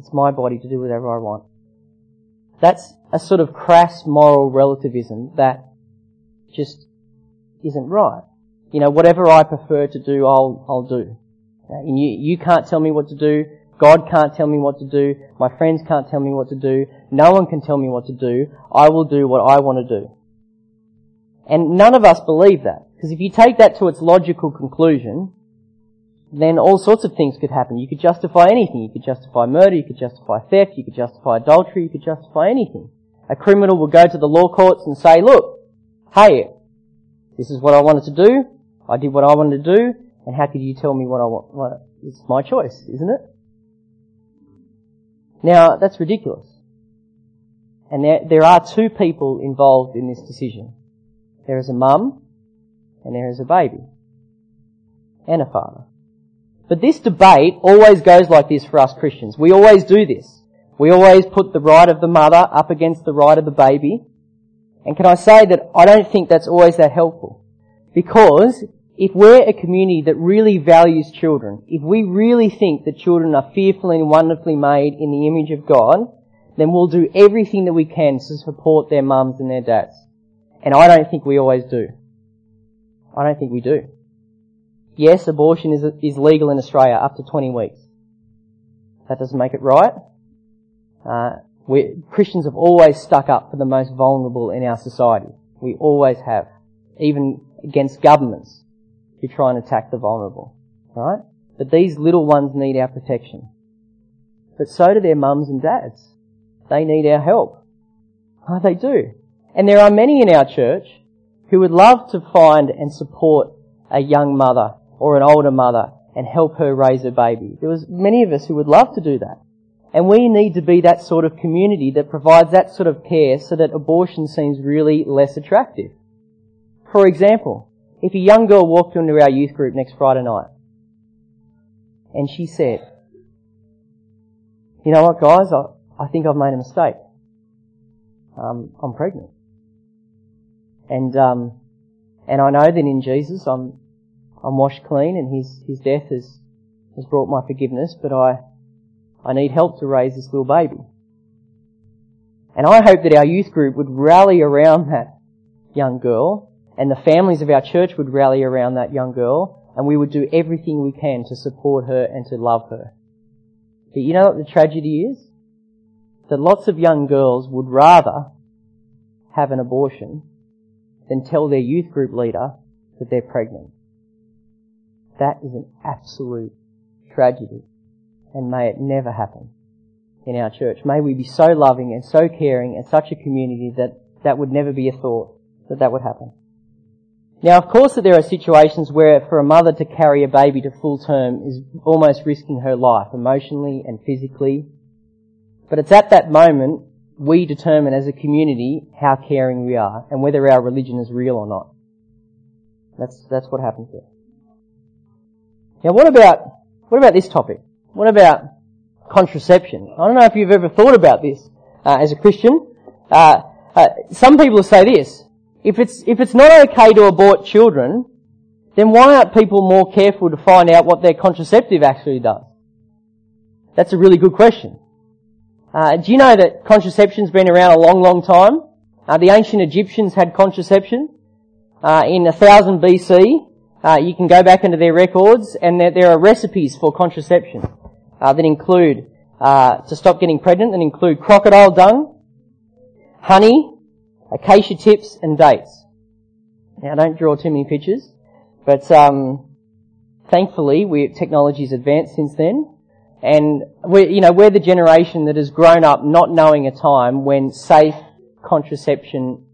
it's 0.00 0.12
my 0.12 0.30
body 0.30 0.58
to 0.58 0.68
do 0.68 0.80
whatever 0.80 1.14
I 1.14 1.18
want, 1.18 1.44
that's 2.60 2.92
a 3.12 3.18
sort 3.18 3.40
of 3.40 3.52
crass 3.52 4.04
moral 4.06 4.50
relativism 4.50 5.32
that 5.36 5.64
just 6.54 6.86
isn't 7.64 7.88
right. 7.88 8.22
You 8.72 8.80
know, 8.80 8.90
whatever 8.90 9.28
I 9.28 9.42
prefer 9.42 9.86
to 9.86 9.98
do, 9.98 10.26
I'll, 10.26 10.64
I'll 10.68 10.88
do. 10.88 11.16
And 11.68 11.98
you, 11.98 12.16
you 12.18 12.38
can't 12.38 12.66
tell 12.66 12.80
me 12.80 12.90
what 12.90 13.08
to 13.08 13.16
do. 13.16 13.44
God 13.78 14.08
can't 14.10 14.34
tell 14.34 14.46
me 14.46 14.58
what 14.58 14.78
to 14.78 14.84
do. 14.84 15.14
My 15.38 15.48
friends 15.56 15.82
can't 15.86 16.08
tell 16.08 16.20
me 16.20 16.30
what 16.30 16.48
to 16.48 16.54
do. 16.54 16.86
No 17.10 17.32
one 17.32 17.46
can 17.46 17.60
tell 17.60 17.76
me 17.76 17.88
what 17.88 18.06
to 18.06 18.12
do. 18.12 18.46
I 18.72 18.88
will 18.88 19.04
do 19.04 19.26
what 19.26 19.40
I 19.40 19.60
want 19.60 19.86
to 19.86 20.00
do. 20.00 20.10
And 21.48 21.76
none 21.76 21.94
of 21.94 22.04
us 22.04 22.20
believe 22.20 22.64
that. 22.64 22.86
Because 22.94 23.10
if 23.10 23.20
you 23.20 23.30
take 23.30 23.58
that 23.58 23.78
to 23.78 23.88
its 23.88 24.00
logical 24.00 24.50
conclusion, 24.50 25.32
then 26.32 26.58
all 26.58 26.78
sorts 26.78 27.04
of 27.04 27.14
things 27.16 27.36
could 27.40 27.50
happen. 27.50 27.78
You 27.78 27.88
could 27.88 28.00
justify 28.00 28.46
anything. 28.50 28.82
You 28.82 28.90
could 28.92 29.04
justify 29.04 29.46
murder, 29.46 29.74
you 29.74 29.84
could 29.84 29.98
justify 29.98 30.38
theft, 30.38 30.72
you 30.76 30.84
could 30.84 30.94
justify 30.94 31.38
adultery, 31.38 31.82
you 31.82 31.88
could 31.88 32.04
justify 32.04 32.50
anything. 32.50 32.90
A 33.28 33.36
criminal 33.36 33.78
would 33.78 33.92
go 33.92 34.06
to 34.06 34.18
the 34.18 34.28
law 34.28 34.48
courts 34.48 34.82
and 34.86 34.96
say, 34.96 35.22
look, 35.22 35.58
hey, 36.14 36.50
this 37.36 37.50
is 37.50 37.60
what 37.60 37.74
I 37.74 37.80
wanted 37.80 38.04
to 38.04 38.24
do, 38.24 38.44
I 38.88 38.96
did 38.96 39.08
what 39.08 39.24
I 39.24 39.34
wanted 39.34 39.64
to 39.64 39.76
do, 39.76 39.94
and 40.26 40.36
how 40.36 40.46
could 40.46 40.60
you 40.60 40.74
tell 40.74 40.94
me 40.94 41.06
what 41.06 41.20
I 41.20 41.24
want? 41.24 41.54
Well, 41.54 41.86
it's 42.02 42.22
my 42.28 42.42
choice, 42.42 42.82
isn't 42.92 43.10
it? 43.10 43.20
Now, 45.42 45.76
that's 45.76 45.98
ridiculous. 45.98 46.46
And 47.90 48.04
there, 48.04 48.20
there 48.28 48.44
are 48.44 48.64
two 48.64 48.88
people 48.88 49.40
involved 49.42 49.96
in 49.96 50.08
this 50.08 50.20
decision. 50.22 50.74
There 51.46 51.58
is 51.58 51.68
a 51.68 51.72
mum, 51.72 52.22
and 53.04 53.14
there 53.14 53.30
is 53.30 53.40
a 53.40 53.44
baby. 53.44 53.80
And 55.26 55.42
a 55.42 55.46
father. 55.46 55.84
But 56.70 56.80
this 56.80 57.00
debate 57.00 57.54
always 57.62 58.00
goes 58.00 58.30
like 58.30 58.48
this 58.48 58.64
for 58.64 58.78
us 58.78 58.94
Christians. 58.94 59.36
We 59.36 59.50
always 59.50 59.82
do 59.82 60.06
this. 60.06 60.40
We 60.78 60.90
always 60.90 61.26
put 61.26 61.52
the 61.52 61.58
right 61.58 61.88
of 61.88 62.00
the 62.00 62.06
mother 62.06 62.48
up 62.48 62.70
against 62.70 63.04
the 63.04 63.12
right 63.12 63.36
of 63.36 63.44
the 63.44 63.50
baby. 63.50 64.04
And 64.86 64.96
can 64.96 65.04
I 65.04 65.16
say 65.16 65.46
that 65.46 65.68
I 65.74 65.84
don't 65.84 66.10
think 66.10 66.28
that's 66.28 66.46
always 66.46 66.76
that 66.76 66.92
helpful? 66.92 67.44
Because 67.92 68.64
if 68.96 69.10
we're 69.16 69.42
a 69.42 69.52
community 69.52 70.02
that 70.02 70.14
really 70.14 70.58
values 70.58 71.10
children, 71.10 71.64
if 71.66 71.82
we 71.82 72.04
really 72.04 72.48
think 72.48 72.84
that 72.84 72.96
children 72.96 73.34
are 73.34 73.50
fearfully 73.52 73.96
and 73.96 74.08
wonderfully 74.08 74.54
made 74.54 74.94
in 74.94 75.10
the 75.10 75.26
image 75.26 75.50
of 75.50 75.66
God, 75.66 76.06
then 76.56 76.70
we'll 76.70 76.86
do 76.86 77.10
everything 77.16 77.64
that 77.64 77.72
we 77.72 77.84
can 77.84 78.20
to 78.20 78.38
support 78.38 78.90
their 78.90 79.02
mums 79.02 79.40
and 79.40 79.50
their 79.50 79.60
dads. 79.60 79.96
And 80.62 80.72
I 80.72 80.86
don't 80.86 81.10
think 81.10 81.26
we 81.26 81.36
always 81.36 81.64
do. 81.64 81.88
I 83.16 83.24
don't 83.24 83.40
think 83.40 83.50
we 83.50 83.60
do. 83.60 83.88
Yes, 84.96 85.28
abortion 85.28 85.72
is, 85.72 85.84
is 86.02 86.18
legal 86.18 86.50
in 86.50 86.58
Australia 86.58 86.94
up 86.94 87.16
to 87.16 87.22
20 87.22 87.50
weeks. 87.50 87.80
That 89.08 89.18
doesn't 89.18 89.38
make 89.38 89.54
it 89.54 89.62
right. 89.62 89.92
Uh, 91.04 91.36
Christians 92.10 92.44
have 92.44 92.54
always 92.54 93.00
stuck 93.00 93.28
up 93.28 93.50
for 93.50 93.56
the 93.56 93.64
most 93.64 93.92
vulnerable 93.94 94.50
in 94.50 94.64
our 94.64 94.76
society. 94.76 95.32
We 95.60 95.74
always 95.74 96.18
have. 96.26 96.48
Even 96.98 97.40
against 97.64 98.02
governments 98.02 98.62
who 99.20 99.28
try 99.28 99.50
and 99.50 99.58
attack 99.58 99.90
the 99.90 99.98
vulnerable. 99.98 100.54
Right? 100.94 101.20
But 101.56 101.70
these 101.70 101.96
little 101.96 102.26
ones 102.26 102.52
need 102.54 102.76
our 102.76 102.88
protection. 102.88 103.48
But 104.58 104.68
so 104.68 104.94
do 104.94 105.00
their 105.00 105.16
mums 105.16 105.48
and 105.48 105.62
dads. 105.62 106.14
They 106.68 106.84
need 106.84 107.08
our 107.08 107.20
help. 107.20 107.64
Oh, 108.48 108.60
they 108.62 108.74
do. 108.74 109.12
And 109.54 109.68
there 109.68 109.80
are 109.80 109.90
many 109.90 110.22
in 110.22 110.28
our 110.28 110.44
church 110.44 110.86
who 111.50 111.60
would 111.60 111.70
love 111.70 112.10
to 112.12 112.20
find 112.32 112.70
and 112.70 112.92
support 112.92 113.52
a 113.90 114.00
young 114.00 114.36
mother 114.36 114.74
or 115.00 115.16
an 115.16 115.24
older 115.24 115.50
mother 115.50 115.90
and 116.14 116.26
help 116.26 116.58
her 116.58 116.72
raise 116.72 117.04
a 117.04 117.10
baby. 117.10 117.56
There 117.60 117.68
was 117.68 117.86
many 117.88 118.22
of 118.22 118.32
us 118.32 118.46
who 118.46 118.54
would 118.54 118.68
love 118.68 118.94
to 118.94 119.00
do 119.00 119.18
that. 119.18 119.40
And 119.92 120.06
we 120.06 120.28
need 120.28 120.54
to 120.54 120.62
be 120.62 120.82
that 120.82 121.02
sort 121.02 121.24
of 121.24 121.36
community 121.36 121.90
that 121.96 122.10
provides 122.10 122.52
that 122.52 122.70
sort 122.70 122.86
of 122.86 123.02
care 123.04 123.38
so 123.38 123.56
that 123.56 123.72
abortion 123.74 124.28
seems 124.28 124.60
really 124.60 125.02
less 125.04 125.36
attractive. 125.36 125.90
For 126.92 127.08
example, 127.08 127.72
if 128.02 128.14
a 128.14 128.18
young 128.18 128.46
girl 128.46 128.66
walked 128.66 128.94
into 128.94 129.20
our 129.20 129.30
youth 129.30 129.54
group 129.54 129.74
next 129.74 129.94
Friday 129.98 130.22
night 130.22 130.46
and 132.14 132.28
she 132.30 132.46
said, 132.46 132.80
you 134.84 134.92
know 134.92 135.02
what 135.02 135.20
guys, 135.20 135.52
I, 135.52 136.04
I 136.04 136.08
think 136.08 136.26
I've 136.26 136.36
made 136.36 136.54
a 136.54 136.58
mistake. 136.58 136.94
Um, 138.36 138.72
I'm 138.82 138.94
pregnant. 138.94 139.30
And, 140.88 141.16
um, 141.16 141.60
And 142.28 142.40
I 142.40 142.50
know 142.50 142.60
that 142.60 142.76
in 142.76 143.02
Jesus 143.02 143.46
I'm, 143.46 143.79
I'm 144.42 144.56
washed 144.56 144.84
clean 144.84 145.16
and 145.16 145.34
His, 145.34 145.62
His 145.66 145.80
death 145.80 146.08
has, 146.10 146.38
has 146.96 147.04
brought 147.04 147.28
my 147.28 147.46
forgiveness, 147.46 147.96
but 148.00 148.12
I, 148.12 148.38
I 149.24 149.32
need 149.32 149.50
help 149.50 149.80
to 149.80 149.86
raise 149.86 150.14
this 150.14 150.26
little 150.26 150.44
baby. 150.44 150.80
And 152.56 152.66
I 152.66 152.82
hope 152.82 153.02
that 153.02 153.14
our 153.14 153.24
youth 153.24 153.52
group 153.52 153.76
would 153.76 153.90
rally 153.90 154.40
around 154.40 154.90
that 154.90 155.18
young 155.74 155.98
girl 155.98 156.52
and 156.76 156.90
the 156.90 156.96
families 156.96 157.42
of 157.42 157.50
our 157.50 157.60
church 157.60 157.92
would 157.96 158.10
rally 158.10 158.42
around 158.42 158.74
that 158.74 158.92
young 158.92 159.12
girl 159.12 159.72
and 159.76 159.86
we 159.86 159.96
would 159.96 160.10
do 160.10 160.28
everything 160.32 160.82
we 160.82 160.92
can 160.92 161.24
to 161.28 161.36
support 161.36 161.86
her 161.86 162.04
and 162.04 162.26
to 162.26 162.36
love 162.36 162.70
her. 162.70 162.92
But 163.92 164.00
you 164.00 164.14
know 164.14 164.24
what 164.24 164.38
the 164.38 164.50
tragedy 164.50 165.02
is? 165.02 165.18
That 166.28 166.40
lots 166.40 166.68
of 166.68 166.78
young 166.78 167.06
girls 167.06 167.48
would 167.48 167.68
rather 167.68 168.26
have 169.34 169.52
an 169.52 169.60
abortion 169.60 170.22
than 171.08 171.24
tell 171.24 171.48
their 171.48 171.58
youth 171.58 171.90
group 171.90 172.12
leader 172.12 172.52
that 172.98 173.10
they're 173.10 173.22
pregnant. 173.22 173.70
That 175.20 175.38
is 175.44 175.52
an 175.54 175.70
absolute 175.84 176.52
tragedy 177.14 177.62
and 178.34 178.50
may 178.50 178.68
it 178.68 178.76
never 178.78 179.12
happen 179.12 179.50
in 180.26 180.36
our 180.36 180.50
church. 180.50 180.78
May 180.84 181.00
we 181.00 181.14
be 181.14 181.24
so 181.24 181.46
loving 181.46 181.92
and 181.92 182.04
so 182.04 182.28
caring 182.28 182.76
and 182.76 182.86
such 182.86 183.12
a 183.12 183.16
community 183.16 183.74
that 183.76 184.00
that 184.24 184.38
would 184.38 184.50
never 184.50 184.72
be 184.72 184.88
a 184.88 184.92
thought 184.92 185.38
that 185.68 185.78
that 185.78 185.92
would 185.92 186.02
happen. 186.02 186.32
Now, 187.42 187.56
of 187.56 187.68
course, 187.68 187.94
that 187.94 188.02
there 188.02 188.18
are 188.18 188.22
situations 188.22 188.92
where 188.92 189.20
for 189.28 189.38
a 189.38 189.44
mother 189.44 189.72
to 189.72 189.84
carry 189.84 190.24
a 190.24 190.28
baby 190.28 190.60
to 190.62 190.70
full 190.70 190.98
term 190.98 191.46
is 191.46 191.60
almost 191.84 192.22
risking 192.26 192.60
her 192.60 192.76
life, 192.76 193.08
emotionally 193.14 193.82
and 193.86 193.98
physically. 194.04 194.66
But 195.70 195.78
it's 195.78 195.92
at 195.92 196.10
that 196.10 196.30
moment 196.30 196.82
we 197.18 197.46
determine 197.46 197.94
as 197.94 198.06
a 198.06 198.12
community 198.12 198.88
how 198.98 199.16
caring 199.16 199.66
we 199.66 199.76
are 199.76 200.06
and 200.10 200.22
whether 200.22 200.50
our 200.50 200.62
religion 200.62 200.98
is 200.98 201.10
real 201.10 201.36
or 201.36 201.46
not. 201.46 201.72
That's, 202.98 203.26
that's 203.30 203.46
what 203.48 203.62
happens 203.62 203.88
there. 203.92 204.09
Now 205.82 205.92
what 205.92 206.06
about, 206.06 206.38
what 206.88 206.98
about 206.98 207.14
this 207.14 207.28
topic? 207.28 207.62
What 207.92 208.08
about 208.08 208.44
contraception? 209.10 209.94
I 209.98 210.06
don't 210.06 210.14
know 210.14 210.24
if 210.24 210.36
you've 210.36 210.50
ever 210.50 210.68
thought 210.68 210.94
about 210.94 211.22
this 211.22 211.48
uh, 211.84 211.98
as 212.00 212.12
a 212.12 212.16
Christian. 212.16 212.74
Uh, 213.10 213.42
uh, 213.74 213.88
some 214.12 214.38
people 214.38 214.62
say 214.62 214.84
this: 214.84 215.24
if 215.64 215.78
it's 215.78 216.02
if 216.06 216.20
it's 216.20 216.34
not 216.34 216.68
okay 216.68 216.92
to 216.92 217.04
abort 217.04 217.44
children, 217.44 218.04
then 218.76 218.90
why 218.90 219.16
aren't 219.16 219.34
people 219.34 219.68
more 219.68 219.92
careful 219.92 220.30
to 220.30 220.36
find 220.36 220.70
out 220.70 220.84
what 220.84 221.02
their 221.02 221.14
contraceptive 221.14 221.82
actually 221.82 222.20
does? 222.20 222.42
That's 223.74 223.92
a 223.92 223.98
really 223.98 224.16
good 224.16 224.32
question. 224.32 224.78
Uh, 225.72 225.96
do 225.96 226.10
you 226.12 226.18
know 226.18 226.34
that 226.34 226.64
contraception's 226.64 227.30
been 227.30 227.48
around 227.48 227.72
a 227.72 227.78
long, 227.78 228.02
long 228.02 228.22
time? 228.22 228.62
Uh, 229.06 229.18
the 229.18 229.30
ancient 229.30 229.62
Egyptians 229.62 230.14
had 230.14 230.34
contraception. 230.34 231.08
Uh, 231.82 232.02
in 232.06 232.24
1000 232.24 232.80
BC, 232.80 233.49
uh, 233.82 233.98
you 234.00 234.14
can 234.14 234.26
go 234.26 234.42
back 234.42 234.64
into 234.64 234.76
their 234.76 234.92
records 234.92 235.56
and 235.60 235.80
there, 235.80 235.90
there 235.90 236.10
are 236.10 236.18
recipes 236.18 236.76
for 236.76 236.92
contraception 236.92 237.62
uh, 238.20 238.32
that 238.32 238.44
include, 238.44 239.10
uh, 239.40 239.78
to 239.78 239.96
stop 239.96 240.20
getting 240.20 240.38
pregnant, 240.38 240.72
that 240.72 240.80
include 240.80 241.20
crocodile 241.20 241.70
dung, 241.70 242.20
honey, 243.20 243.72
acacia 244.32 244.74
tips 244.74 245.18
and 245.22 245.38
dates. 245.38 245.84
Now 246.82 246.94
don't 246.94 247.18
draw 247.18 247.36
too 247.36 247.50
many 247.50 247.64
pictures, 247.64 248.12
but 248.66 248.90
um, 248.90 249.56
thankfully 250.30 250.84
we, 250.84 251.08
technology's 251.08 251.72
advanced 251.72 252.14
since 252.14 252.34
then. 252.34 252.76
And 253.22 253.64
we're, 253.84 254.08
you 254.08 254.22
know, 254.22 254.32
we're 254.32 254.50
the 254.50 254.60
generation 254.60 255.26
that 255.26 255.36
has 255.36 255.50
grown 255.50 255.84
up 255.84 256.02
not 256.02 256.30
knowing 256.30 256.66
a 256.66 256.70
time 256.70 257.24
when 257.24 257.52
safe 257.52 257.94
contraception 258.42 259.46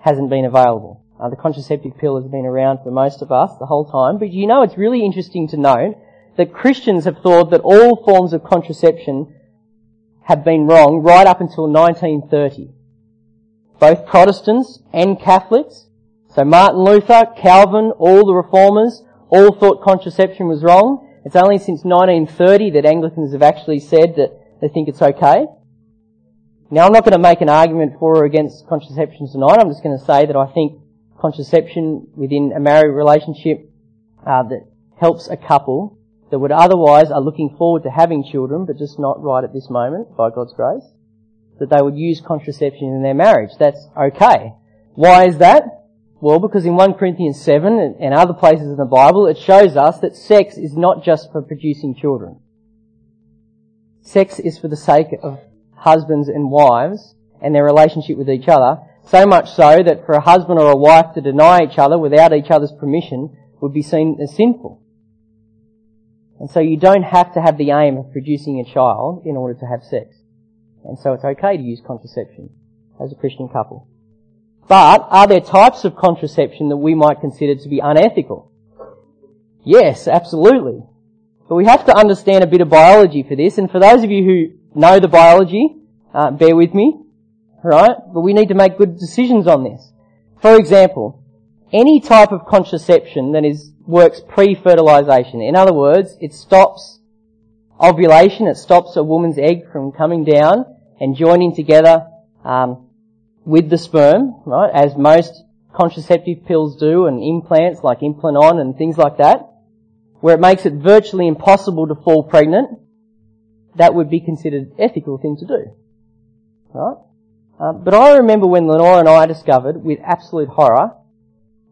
hasn't 0.00 0.30
been 0.30 0.44
available. 0.44 1.04
Uh, 1.20 1.28
the 1.28 1.36
contraceptive 1.36 1.98
pill 1.98 2.20
has 2.20 2.30
been 2.30 2.46
around 2.46 2.78
for 2.82 2.92
most 2.92 3.22
of 3.22 3.32
us 3.32 3.50
the 3.58 3.66
whole 3.66 3.90
time, 3.90 4.18
but 4.18 4.30
you 4.30 4.46
know 4.46 4.62
it's 4.62 4.78
really 4.78 5.04
interesting 5.04 5.48
to 5.48 5.56
note 5.56 5.96
that 6.36 6.52
Christians 6.52 7.04
have 7.04 7.18
thought 7.18 7.50
that 7.50 7.60
all 7.62 8.04
forms 8.04 8.32
of 8.32 8.44
contraception 8.44 9.34
have 10.26 10.44
been 10.44 10.66
wrong 10.66 11.02
right 11.02 11.26
up 11.26 11.40
until 11.40 11.66
1930. 11.68 12.70
Both 13.80 14.06
Protestants 14.06 14.80
and 14.92 15.20
Catholics, 15.20 15.86
so 16.34 16.44
Martin 16.44 16.80
Luther, 16.80 17.26
Calvin, 17.36 17.90
all 17.98 18.24
the 18.24 18.34
reformers, 18.34 19.02
all 19.28 19.52
thought 19.52 19.82
contraception 19.82 20.46
was 20.46 20.62
wrong. 20.62 21.04
It's 21.24 21.34
only 21.34 21.58
since 21.58 21.82
1930 21.82 22.70
that 22.70 22.86
Anglicans 22.86 23.32
have 23.32 23.42
actually 23.42 23.80
said 23.80 24.14
that 24.16 24.38
they 24.60 24.68
think 24.68 24.88
it's 24.88 25.02
okay. 25.02 25.46
Now 26.70 26.86
I'm 26.86 26.92
not 26.92 27.04
going 27.04 27.12
to 27.12 27.18
make 27.18 27.40
an 27.40 27.48
argument 27.48 27.94
for 27.98 28.18
or 28.18 28.24
against 28.24 28.68
contraception 28.68 29.28
tonight. 29.30 29.58
I'm 29.58 29.70
just 29.70 29.82
going 29.82 29.98
to 29.98 30.04
say 30.04 30.26
that 30.26 30.36
I 30.36 30.46
think 30.52 30.80
contraception 31.20 32.08
within 32.14 32.52
a 32.56 32.60
married 32.60 32.92
relationship 32.92 33.70
uh, 34.26 34.42
that 34.44 34.66
helps 35.00 35.28
a 35.28 35.36
couple 35.36 35.98
that 36.30 36.38
would 36.38 36.52
otherwise 36.52 37.10
are 37.10 37.20
looking 37.20 37.54
forward 37.56 37.82
to 37.82 37.90
having 37.90 38.24
children, 38.24 38.66
but 38.66 38.76
just 38.76 38.98
not 38.98 39.22
right 39.22 39.44
at 39.44 39.52
this 39.52 39.70
moment, 39.70 40.14
by 40.16 40.30
God's 40.30 40.52
grace, 40.52 40.84
that 41.58 41.70
they 41.70 41.82
would 41.82 41.96
use 41.96 42.20
contraception 42.20 42.88
in 42.88 43.02
their 43.02 43.14
marriage. 43.14 43.50
That's 43.58 43.86
okay. 43.96 44.52
Why 44.94 45.26
is 45.26 45.38
that? 45.38 45.64
Well, 46.20 46.40
because 46.40 46.66
in 46.66 46.74
1 46.74 46.94
Corinthians 46.94 47.40
7 47.40 47.96
and 48.00 48.12
other 48.14 48.34
places 48.34 48.66
in 48.66 48.76
the 48.76 48.84
Bible, 48.84 49.26
it 49.26 49.38
shows 49.38 49.76
us 49.76 50.00
that 50.00 50.16
sex 50.16 50.56
is 50.56 50.76
not 50.76 51.04
just 51.04 51.30
for 51.30 51.42
producing 51.42 51.94
children. 51.94 52.40
Sex 54.02 54.38
is 54.40 54.58
for 54.58 54.68
the 54.68 54.76
sake 54.76 55.08
of 55.22 55.38
husbands 55.76 56.28
and 56.28 56.50
wives 56.50 57.14
and 57.40 57.54
their 57.54 57.64
relationship 57.64 58.18
with 58.18 58.28
each 58.28 58.48
other, 58.48 58.80
so 59.10 59.24
much 59.26 59.52
so 59.52 59.82
that 59.82 60.04
for 60.04 60.12
a 60.12 60.20
husband 60.20 60.58
or 60.58 60.70
a 60.70 60.76
wife 60.76 61.14
to 61.14 61.20
deny 61.20 61.60
each 61.62 61.78
other 61.78 61.98
without 61.98 62.34
each 62.34 62.50
other's 62.50 62.72
permission 62.72 63.36
would 63.60 63.72
be 63.72 63.82
seen 63.82 64.18
as 64.22 64.34
sinful. 64.34 64.82
And 66.38 66.50
so 66.50 66.60
you 66.60 66.76
don't 66.76 67.02
have 67.02 67.34
to 67.34 67.40
have 67.40 67.58
the 67.58 67.70
aim 67.70 67.96
of 67.96 68.12
producing 68.12 68.60
a 68.60 68.72
child 68.72 69.22
in 69.24 69.36
order 69.36 69.58
to 69.58 69.66
have 69.66 69.82
sex. 69.82 70.14
And 70.84 70.98
so 70.98 71.12
it's 71.14 71.24
okay 71.24 71.56
to 71.56 71.62
use 71.62 71.80
contraception 71.84 72.50
as 73.02 73.10
a 73.10 73.16
Christian 73.16 73.48
couple. 73.48 73.88
But 74.68 75.06
are 75.08 75.26
there 75.26 75.40
types 75.40 75.84
of 75.84 75.96
contraception 75.96 76.68
that 76.68 76.76
we 76.76 76.94
might 76.94 77.20
consider 77.20 77.60
to 77.60 77.68
be 77.68 77.80
unethical? 77.80 78.52
Yes, 79.64 80.06
absolutely. 80.06 80.82
But 81.48 81.54
we 81.56 81.64
have 81.64 81.86
to 81.86 81.96
understand 81.96 82.44
a 82.44 82.46
bit 82.46 82.60
of 82.60 82.68
biology 82.68 83.22
for 83.22 83.34
this, 83.34 83.56
and 83.56 83.70
for 83.70 83.80
those 83.80 84.04
of 84.04 84.10
you 84.10 84.22
who 84.22 84.78
know 84.78 85.00
the 85.00 85.08
biology, 85.08 85.76
uh, 86.14 86.30
bear 86.30 86.54
with 86.54 86.74
me, 86.74 87.07
right? 87.62 87.96
But 88.12 88.20
we 88.20 88.32
need 88.32 88.48
to 88.48 88.54
make 88.54 88.78
good 88.78 88.98
decisions 88.98 89.46
on 89.46 89.64
this. 89.64 89.92
For 90.40 90.56
example, 90.56 91.22
any 91.72 92.00
type 92.00 92.32
of 92.32 92.46
contraception 92.46 93.32
that 93.32 93.44
is 93.44 93.72
works 93.86 94.20
pre-fertilization. 94.26 95.40
In 95.40 95.56
other 95.56 95.72
words, 95.72 96.16
it 96.20 96.32
stops 96.32 97.00
ovulation, 97.80 98.46
it 98.46 98.56
stops 98.56 98.96
a 98.96 99.02
woman's 99.02 99.38
egg 99.38 99.70
from 99.72 99.92
coming 99.92 100.24
down 100.24 100.64
and 101.00 101.16
joining 101.16 101.54
together 101.54 102.06
um, 102.44 102.88
with 103.44 103.70
the 103.70 103.78
sperm, 103.78 104.42
right? 104.44 104.70
As 104.74 104.96
most 104.96 105.44
contraceptive 105.72 106.44
pills 106.46 106.78
do, 106.78 107.06
and 107.06 107.22
implants 107.22 107.82
like 107.84 108.00
Implanon 108.00 108.60
and 108.60 108.76
things 108.76 108.98
like 108.98 109.18
that, 109.18 109.48
where 110.20 110.34
it 110.34 110.40
makes 110.40 110.66
it 110.66 110.72
virtually 110.72 111.28
impossible 111.28 111.86
to 111.88 111.94
fall 111.94 112.24
pregnant. 112.24 112.78
That 113.76 113.94
would 113.94 114.10
be 114.10 114.20
considered 114.20 114.72
ethical 114.78 115.18
thing 115.18 115.36
to 115.38 115.46
do, 115.46 115.76
right? 116.74 116.96
Um, 117.60 117.82
but 117.82 117.94
I 117.94 118.16
remember 118.18 118.46
when 118.46 118.66
Lenora 118.66 118.98
and 118.98 119.08
I 119.08 119.26
discovered, 119.26 119.82
with 119.82 119.98
absolute 120.04 120.48
horror, 120.48 120.92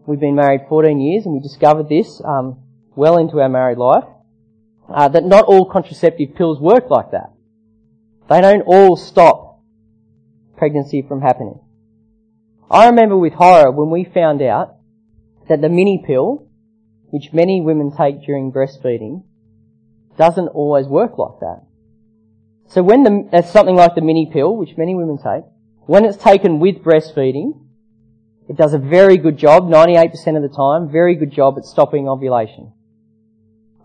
We've 0.06 0.20
been 0.20 0.36
married 0.36 0.62
14 0.68 1.00
years 1.00 1.26
and 1.26 1.34
we 1.34 1.40
discovered 1.40 1.88
this 1.88 2.22
um, 2.24 2.60
well 2.94 3.18
into 3.18 3.40
our 3.40 3.48
married 3.48 3.78
life, 3.78 4.04
uh, 4.88 5.08
that 5.08 5.24
not 5.24 5.44
all 5.46 5.68
contraceptive 5.68 6.36
pills 6.36 6.60
work 6.60 6.90
like 6.90 7.10
that. 7.10 7.32
They 8.28 8.40
don't 8.40 8.62
all 8.62 8.96
stop 8.96 9.62
pregnancy 10.56 11.02
from 11.02 11.22
happening. 11.22 11.58
I 12.70 12.86
remember 12.86 13.16
with 13.16 13.32
horror 13.32 13.72
when 13.72 13.90
we 13.90 14.04
found 14.04 14.42
out 14.42 14.76
that 15.48 15.60
the 15.60 15.68
mini 15.68 16.04
pill, 16.06 16.48
which 17.10 17.32
many 17.32 17.60
women 17.60 17.92
take 17.96 18.24
during 18.24 18.52
breastfeeding, 18.52 19.24
doesn't 20.16 20.48
always 20.48 20.86
work 20.86 21.18
like 21.18 21.40
that. 21.40 21.62
So 22.68 22.82
when 22.82 23.02
the, 23.02 23.28
uh, 23.32 23.42
something 23.42 23.74
like 23.76 23.96
the 23.96 24.00
mini 24.00 24.30
pill, 24.32 24.56
which 24.56 24.76
many 24.76 24.94
women 24.94 25.18
take, 25.18 25.44
when 25.86 26.04
it's 26.04 26.16
taken 26.16 26.58
with 26.58 26.82
breastfeeding, 26.82 27.62
it 28.48 28.56
does 28.56 28.74
a 28.74 28.78
very 28.78 29.16
good 29.16 29.36
job, 29.36 29.64
98% 29.68 30.36
of 30.36 30.42
the 30.42 30.54
time, 30.54 30.90
very 30.90 31.14
good 31.14 31.32
job 31.32 31.56
at 31.58 31.64
stopping 31.64 32.08
ovulation. 32.08 32.72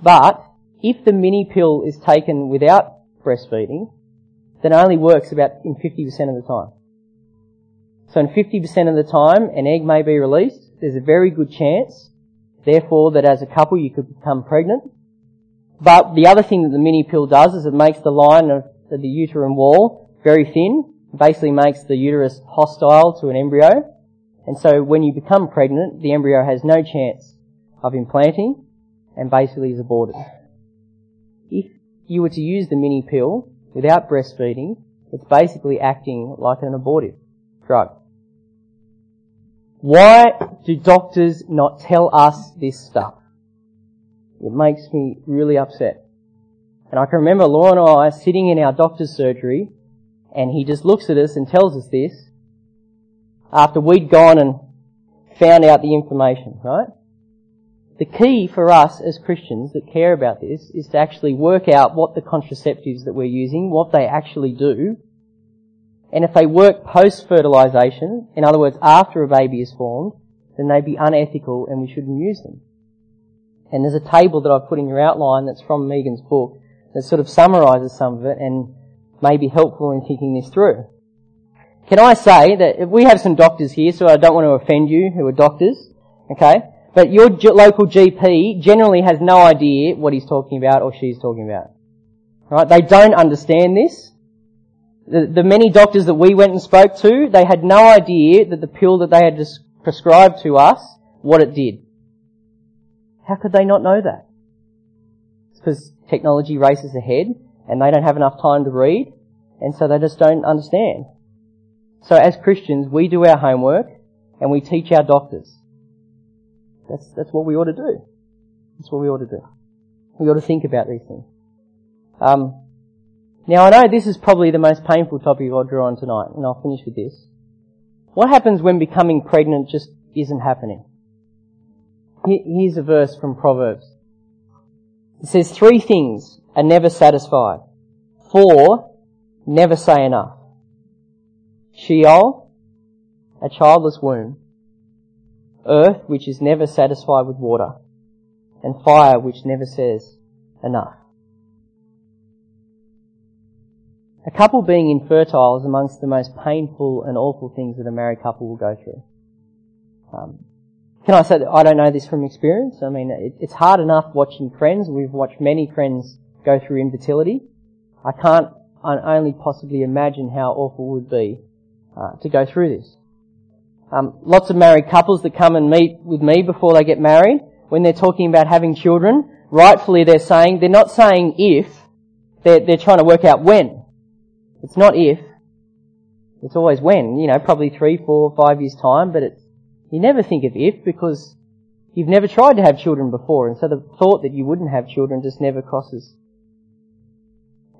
But, 0.02 0.43
if 0.84 1.06
the 1.06 1.14
mini 1.14 1.47
pill 1.52 1.84
is 1.86 1.97
taken 1.97 2.49
without 2.49 2.93
breastfeeding, 3.24 3.93
then 4.62 4.72
it 4.72 4.76
only 4.76 4.97
works 4.97 5.32
about 5.32 5.52
in 5.64 5.76
50% 5.76 6.08
of 6.30 6.36
the 6.36 6.47
time. 6.47 6.74
So 8.12 8.20
in 8.20 8.28
50% 8.28 8.89
of 8.89 8.95
the 8.95 9.10
time, 9.10 9.49
an 9.56 9.68
egg 9.68 9.84
may 9.84 10.02
be 10.02 10.18
released. 10.18 10.80
There's 10.82 10.95
a 10.95 11.02
very 11.02 11.30
good 11.30 11.52
chance, 11.52 12.10
therefore, 12.66 13.12
that 13.12 13.26
as 13.26 13.41
a 13.41 13.45
couple 13.45 13.78
you 13.78 13.91
could 13.91 14.20
become 14.20 14.43
pregnant. 14.43 14.84
But 15.80 16.14
the 16.14 16.28
other 16.28 16.43
thing 16.43 16.64
that 16.64 16.70
the 16.70 16.80
mini 16.80 17.04
pill 17.10 17.26
does 17.26 17.56
is 17.56 17.66
it 17.66 17.74
makes 17.74 17.99
the 17.99 18.12
line 18.12 18.52
of 18.52 18.64
the 18.89 19.08
uterine 19.08 19.56
wall 19.56 20.10
very 20.24 20.45
thin, 20.45 20.93
basically 21.18 21.51
makes 21.51 21.84
the 21.84 21.95
uterus 21.95 22.41
hostile 22.47 23.20
to 23.20 23.30
an 23.30 23.36
embryo 23.36 23.93
And 24.47 24.57
so 24.57 24.82
when 24.82 25.03
you 25.03 25.14
become 25.14 25.49
pregnant, 25.49 26.01
the 26.01 26.14
embryo 26.14 26.43
has 26.43 26.64
no 26.64 26.82
chance 26.82 27.36
of 27.84 27.93
implanting 27.93 28.66
and 29.18 29.30
basically 29.30 29.72
is 29.72 29.80
aborted. 29.80 30.16
If 31.49 31.72
you 32.07 32.22
were 32.22 32.30
to 32.30 32.41
use 32.41 32.70
the 32.70 32.76
mini 32.76 33.05
pill 33.07 33.49
without 33.74 34.09
breastfeeding, 34.09 34.82
it's 35.12 35.26
basically 35.26 35.80
acting 35.80 36.36
like 36.38 36.59
an 36.62 36.74
abortive 36.74 37.16
drug. 37.68 37.89
Why 39.80 40.32
do 40.66 40.76
doctors 40.76 41.43
not 41.49 41.80
tell 41.80 42.14
us 42.14 42.51
this 42.51 42.80
stuff? 42.80 43.16
It 44.39 44.51
makes 44.51 44.91
me 44.93 45.18
really 45.26 45.57
upset. 45.57 46.05
And 46.89 46.99
I 46.99 47.05
can 47.05 47.20
remember 47.20 47.45
Laura 47.45 47.72
and 47.82 48.14
I 48.14 48.16
sitting 48.16 48.49
in 48.49 48.59
our 48.59 48.74
doctor's 48.74 49.16
surgery 49.16 49.70
and 50.36 50.52
he 50.52 50.64
just 50.64 50.86
looks 50.86 51.10
at 51.10 51.18
us 51.18 51.36
and 51.36 51.48
tells 51.48 51.76
us 51.76 51.90
this 51.92 52.30
after 53.52 53.80
we'd 53.80 54.10
gone 54.10 54.38
and 54.38 54.56
found 55.38 55.66
out 55.66 55.82
the 55.82 55.94
information, 55.94 56.60
right? 56.64 56.88
The 58.00 58.06
key 58.06 58.48
for 58.48 58.72
us 58.72 59.02
as 59.02 59.20
Christians 59.24 59.74
that 59.74 59.92
care 59.92 60.14
about 60.14 60.42
this 60.42 60.72
is 60.74 60.88
to 60.88 60.98
actually 60.98 61.34
work 61.34 61.68
out 61.68 61.96
what 61.96 62.16
the 62.16 62.22
contraceptives 62.22 63.06
that 63.06 63.14
we're 63.14 63.26
using, 63.26 63.70
what 63.70 63.92
they 63.92 64.06
actually 64.06 64.54
do, 64.54 64.98
and 66.14 66.26
if 66.26 66.34
they 66.34 66.46
work 66.46 66.84
post-fertilization, 66.84 68.30
in 68.36 68.44
other 68.44 68.60
words, 68.60 68.78
after 68.82 69.24
a 69.24 69.28
baby 69.28 69.62
is 69.62 69.74
formed, 69.74 70.14
then 70.58 70.68
they'd 70.68 70.86
be 70.86 70.98
unethical 71.00 71.68
and 71.68 71.82
we 71.82 71.94
shouldn't 71.94 72.20
use 72.20 72.42
them. 72.42 72.62
And 73.72 73.84
there's 73.84 73.94
a 73.94 74.12
table 74.12 74.42
that 74.42 74.52
I've 74.52 74.68
put 74.68 74.80
in 74.80 74.90
your 74.90 75.00
outline 75.00 75.46
that's 75.46 75.62
from 75.62 75.88
Megan's 75.88 76.22
book 76.22 76.60
that 76.94 77.04
sort 77.04 77.22
of 77.22 77.30
summarizes 77.30 77.98
some 77.98 78.18
of 78.18 78.26
it 78.26 78.38
and 78.40 78.76
may 79.22 79.38
be 79.38 79.47
helpful 79.47 79.91
in 79.91 80.01
thinking 80.01 80.34
this 80.34 80.49
through. 80.49 80.86
Can 81.88 81.99
I 81.99 82.13
say 82.13 82.55
that 82.55 82.82
if 82.82 82.89
we 82.89 83.03
have 83.03 83.19
some 83.19 83.36
doctors 83.36 83.74
here, 83.74 83.91
so 83.91 84.07
I 84.07 84.17
don't 84.17 84.34
want 84.34 84.45
to 84.45 84.63
offend 84.63 84.89
you 84.89 85.11
who 85.13 85.28
are 85.28 85.32
doctors, 85.32 85.89
okay? 86.32 86.61
But 86.93 87.11
your 87.11 87.30
local 87.30 87.86
GP 87.86 88.61
generally 88.61 89.01
has 89.01 89.19
no 89.22 89.38
idea 89.38 89.95
what 89.95 90.13
he's 90.13 90.26
talking 90.26 90.57
about 90.57 90.82
or 90.82 90.93
she's 90.93 91.19
talking 91.19 91.49
about. 91.49 91.72
Right? 92.49 92.67
They 92.67 92.82
don't 92.82 93.13
understand 93.13 93.78
this. 93.78 94.11
The, 95.07 95.26
the 95.34 95.43
many 95.43 95.69
doctors 95.69 96.05
that 96.05 96.13
we 96.13 96.34
went 96.34 96.51
and 96.51 96.61
spoke 96.61 96.97
to, 96.97 97.30
they 97.32 97.45
had 97.45 97.63
no 97.63 97.88
idea 97.88 98.45
that 98.45 98.61
the 98.61 98.67
pill 98.67 98.99
that 98.99 99.09
they 99.09 99.24
had 99.24 99.39
prescribed 99.84 100.43
to 100.43 100.57
us, 100.57 100.82
what 101.22 101.41
it 101.41 101.53
did. 101.53 101.86
How 103.28 103.36
could 103.36 103.51
they 103.51 103.65
not 103.65 103.82
know 103.82 104.01
that? 104.01 104.28
It's 105.51 105.59
because 105.59 105.93
technology 106.09 106.57
races 106.57 106.95
ahead 106.95 107.28
and 107.72 107.82
they 107.82 107.89
don't 107.89 108.03
have 108.03 108.17
enough 108.17 108.39
time 108.41 108.65
to 108.65 108.69
read 108.69 109.13
and 109.61 109.74
so 109.74 109.88
they 109.88 109.99
just 109.99 110.19
don't 110.19 110.43
understand. 110.43 111.05
So 112.03 112.15
as 112.15 112.36
Christians, 112.36 112.88
we 112.89 113.07
do 113.07 113.24
our 113.26 113.38
homework 113.38 113.88
and 114.41 114.51
we 114.51 114.59
teach 114.59 114.91
our 114.91 115.03
doctors. 115.03 115.55
That's, 116.89 117.07
that's 117.15 117.30
what 117.32 117.45
we 117.45 117.55
ought 117.55 117.65
to 117.65 117.74
do. 117.74 118.01
That's 118.78 118.91
what 118.91 119.01
we 119.01 119.07
ought 119.07 119.19
to 119.19 119.28
do. 119.28 119.47
We 120.19 120.28
ought 120.28 120.34
to 120.34 120.41
think 120.41 120.63
about 120.65 120.88
these 120.89 121.01
things. 121.07 121.24
Um, 122.19 122.65
now 123.47 123.65
I 123.65 123.69
know 123.69 123.88
this 123.89 124.07
is 124.07 124.17
probably 124.17 124.51
the 124.51 124.59
most 124.59 124.84
painful 124.84 125.19
topic 125.19 125.49
I'll 125.51 125.63
draw 125.63 125.88
on 125.88 125.97
tonight, 125.97 126.28
and 126.36 126.45
I'll 126.45 126.61
finish 126.61 126.82
with 126.86 126.95
this. 126.95 127.26
What 128.13 128.30
happens 128.30 128.61
when 128.61 128.78
becoming 128.78 129.24
pregnant 129.24 129.69
just 129.69 129.89
isn't 130.15 130.41
happening? 130.41 130.84
Here's 132.26 132.78
a 132.78 132.84
verse 132.84 133.15
from 133.15 133.36
Proverbs. 133.36 133.86
It 135.22 135.28
says, 135.28 135.51
three 135.51 135.80
things 135.80 136.41
are 136.56 136.64
never 136.64 136.89
satisfied. 136.89 137.60
Four 138.32 138.95
never 139.45 139.76
say 139.76 140.06
enough. 140.06 140.38
Sheol, 141.74 142.52
a 143.41 143.49
childless 143.49 143.99
womb. 144.02 144.38
Earth, 145.66 146.04
which 146.08 146.28
is 146.28 146.41
never 146.41 146.66
satisfied 146.68 147.28
with 147.28 147.38
water. 147.38 147.74
And 148.64 148.82
fire, 148.84 149.20
which 149.20 149.45
never 149.45 149.66
says 149.66 150.18
enough. 150.64 150.95
A 154.26 154.32
couple 154.32 154.62
being 154.62 154.91
infertile 154.91 155.58
is 155.58 155.66
amongst 155.66 155.99
the 155.99 156.08
most 156.08 156.32
painful 156.43 157.04
and 157.04 157.18
awful 157.18 157.49
things 157.49 157.78
that 157.78 157.88
a 157.88 157.91
married 157.91 158.22
couple 158.22 158.49
will 158.49 158.56
go 158.56 158.76
through. 158.76 159.04
Um, 160.14 160.45
can 161.06 161.16
I 161.16 161.24
say 161.24 161.39
that 161.39 161.47
I 161.47 161.64
don't 161.64 161.78
know 161.78 161.89
this 161.89 162.08
from 162.08 162.24
experience? 162.24 162.84
I 162.84 162.89
mean, 162.89 163.10
it, 163.10 163.34
it's 163.39 163.54
hard 163.54 163.80
enough 163.80 164.14
watching 164.14 164.52
friends. 164.52 164.89
We've 164.89 165.12
watched 165.12 165.41
many 165.41 165.72
friends 165.74 166.18
go 166.44 166.60
through 166.60 166.82
infertility. 166.82 167.42
I 168.04 168.12
can't 168.12 168.48
I 168.84 169.16
only 169.18 169.34
possibly 169.34 169.84
imagine 169.84 170.30
how 170.30 170.54
awful 170.54 170.86
it 170.86 171.02
would 171.02 171.10
be 171.10 171.39
uh, 171.96 172.14
to 172.22 172.30
go 172.30 172.46
through 172.46 172.78
this. 172.78 172.96
Um, 173.92 174.18
lots 174.24 174.50
of 174.50 174.56
married 174.56 174.89
couples 174.89 175.22
that 175.24 175.36
come 175.36 175.56
and 175.56 175.70
meet 175.70 176.00
with 176.00 176.22
me 176.22 176.42
before 176.42 176.74
they 176.74 176.84
get 176.84 177.00
married, 177.00 177.42
when 177.70 177.84
they're 177.84 177.94
talking 177.94 178.28
about 178.28 178.48
having 178.48 178.74
children, 178.74 179.38
rightfully 179.52 180.04
they're 180.04 180.20
saying, 180.20 180.60
they're 180.60 180.70
not 180.70 180.92
saying 180.92 181.36
if, 181.38 181.68
they're, 182.44 182.66
they're 182.66 182.78
trying 182.78 182.98
to 182.98 183.04
work 183.04 183.24
out 183.24 183.44
when. 183.44 183.84
It's 184.64 184.78
not 184.78 184.96
if, 184.96 185.20
it's 186.42 186.56
always 186.56 186.82
when, 186.82 187.20
you 187.20 187.28
know, 187.28 187.38
probably 187.38 187.70
three, 187.70 187.98
four, 187.98 188.34
five 188.36 188.62
years 188.62 188.76
time, 188.82 189.12
but 189.12 189.22
it's, 189.22 189.42
you 189.92 190.00
never 190.00 190.24
think 190.24 190.44
of 190.46 190.54
if 190.56 190.84
because 190.84 191.36
you've 191.94 192.08
never 192.08 192.28
tried 192.28 192.54
to 192.54 192.64
have 192.64 192.80
children 192.80 193.12
before, 193.12 193.48
and 193.48 193.58
so 193.58 193.68
the 193.68 193.86
thought 194.00 194.24
that 194.24 194.34
you 194.34 194.46
wouldn't 194.46 194.72
have 194.72 194.88
children 194.88 195.22
just 195.22 195.39
never 195.39 195.62
crosses 195.62 196.16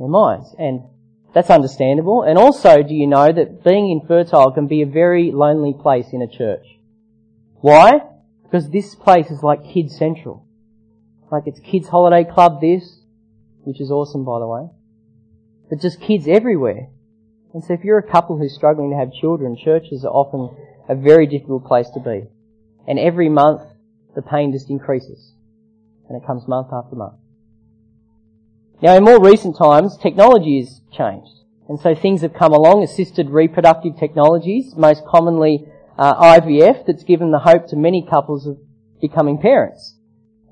their 0.02 0.10
minds. 0.10 0.54
And 0.60 0.84
that's 1.34 1.50
understandable. 1.50 2.24
And 2.24 2.38
also, 2.38 2.84
do 2.84 2.94
you 2.94 3.08
know 3.08 3.32
that 3.32 3.64
being 3.64 3.90
infertile 3.90 4.52
can 4.52 4.68
be 4.68 4.82
a 4.82 4.86
very 4.86 5.32
lonely 5.32 5.74
place 5.74 6.08
in 6.12 6.22
a 6.22 6.28
church? 6.28 6.66
Why? 7.62 8.02
Because 8.44 8.70
this 8.70 8.96
place 8.96 9.32
is 9.32 9.42
like 9.42 9.64
Kids 9.64 9.98
Central. 9.98 10.46
Like 11.32 11.44
it's 11.46 11.60
Kids 11.62 11.88
Holiday 11.88 12.30
Club 12.30 12.60
this, 12.60 13.00
which 13.64 13.80
is 13.80 13.92
awesome 13.92 14.26
by 14.26 14.40
the 14.40 14.48
way. 14.48 14.68
But 15.70 15.80
just 15.80 16.02
kids 16.02 16.28
everywhere. 16.28 16.90
And 17.54 17.64
so 17.64 17.74
if 17.74 17.86
you're 17.86 17.98
a 17.98 18.12
couple 18.12 18.38
who's 18.38 18.54
struggling 18.54 18.92
to 18.92 18.98
have 18.98 19.14
children, 19.14 19.56
churches 19.56 20.04
are 20.04 20.12
often 20.12 20.50
a 20.90 20.96
very 20.96 21.28
difficult 21.28 21.66
place 21.66 21.90
to 21.94 22.02
be. 22.02 22.28
And 22.88 23.00
every 23.00 23.30
month, 23.30 23.62
the 24.16 24.22
pain 24.22 24.52
just 24.52 24.70
increases. 24.70 25.34
And 26.10 26.22
it 26.22 26.28
comes 26.28 26.48
month 26.48 26.68
after 26.74 26.98
month. 26.98 27.21
Now 28.82 28.96
in 28.96 29.04
more 29.04 29.22
recent 29.22 29.58
times, 29.58 29.98
technology 29.98 30.60
has 30.60 30.82
changed. 30.92 31.42
And 31.70 31.80
so 31.80 31.94
things 31.94 32.22
have 32.22 32.34
come 32.34 32.52
along, 32.52 32.84
assisted 32.84 33.30
reproductive 33.30 33.98
technologies, 33.98 34.74
most 34.76 35.06
commonly 35.06 35.68
uh, 35.98 36.40
IVF, 36.40 36.86
that's 36.86 37.04
given 37.04 37.32
the 37.32 37.40
hope 37.40 37.68
to 37.68 37.76
many 37.76 38.06
couples 38.06 38.48
of 38.48 38.58
becoming 39.00 39.38
parents. 39.38 39.96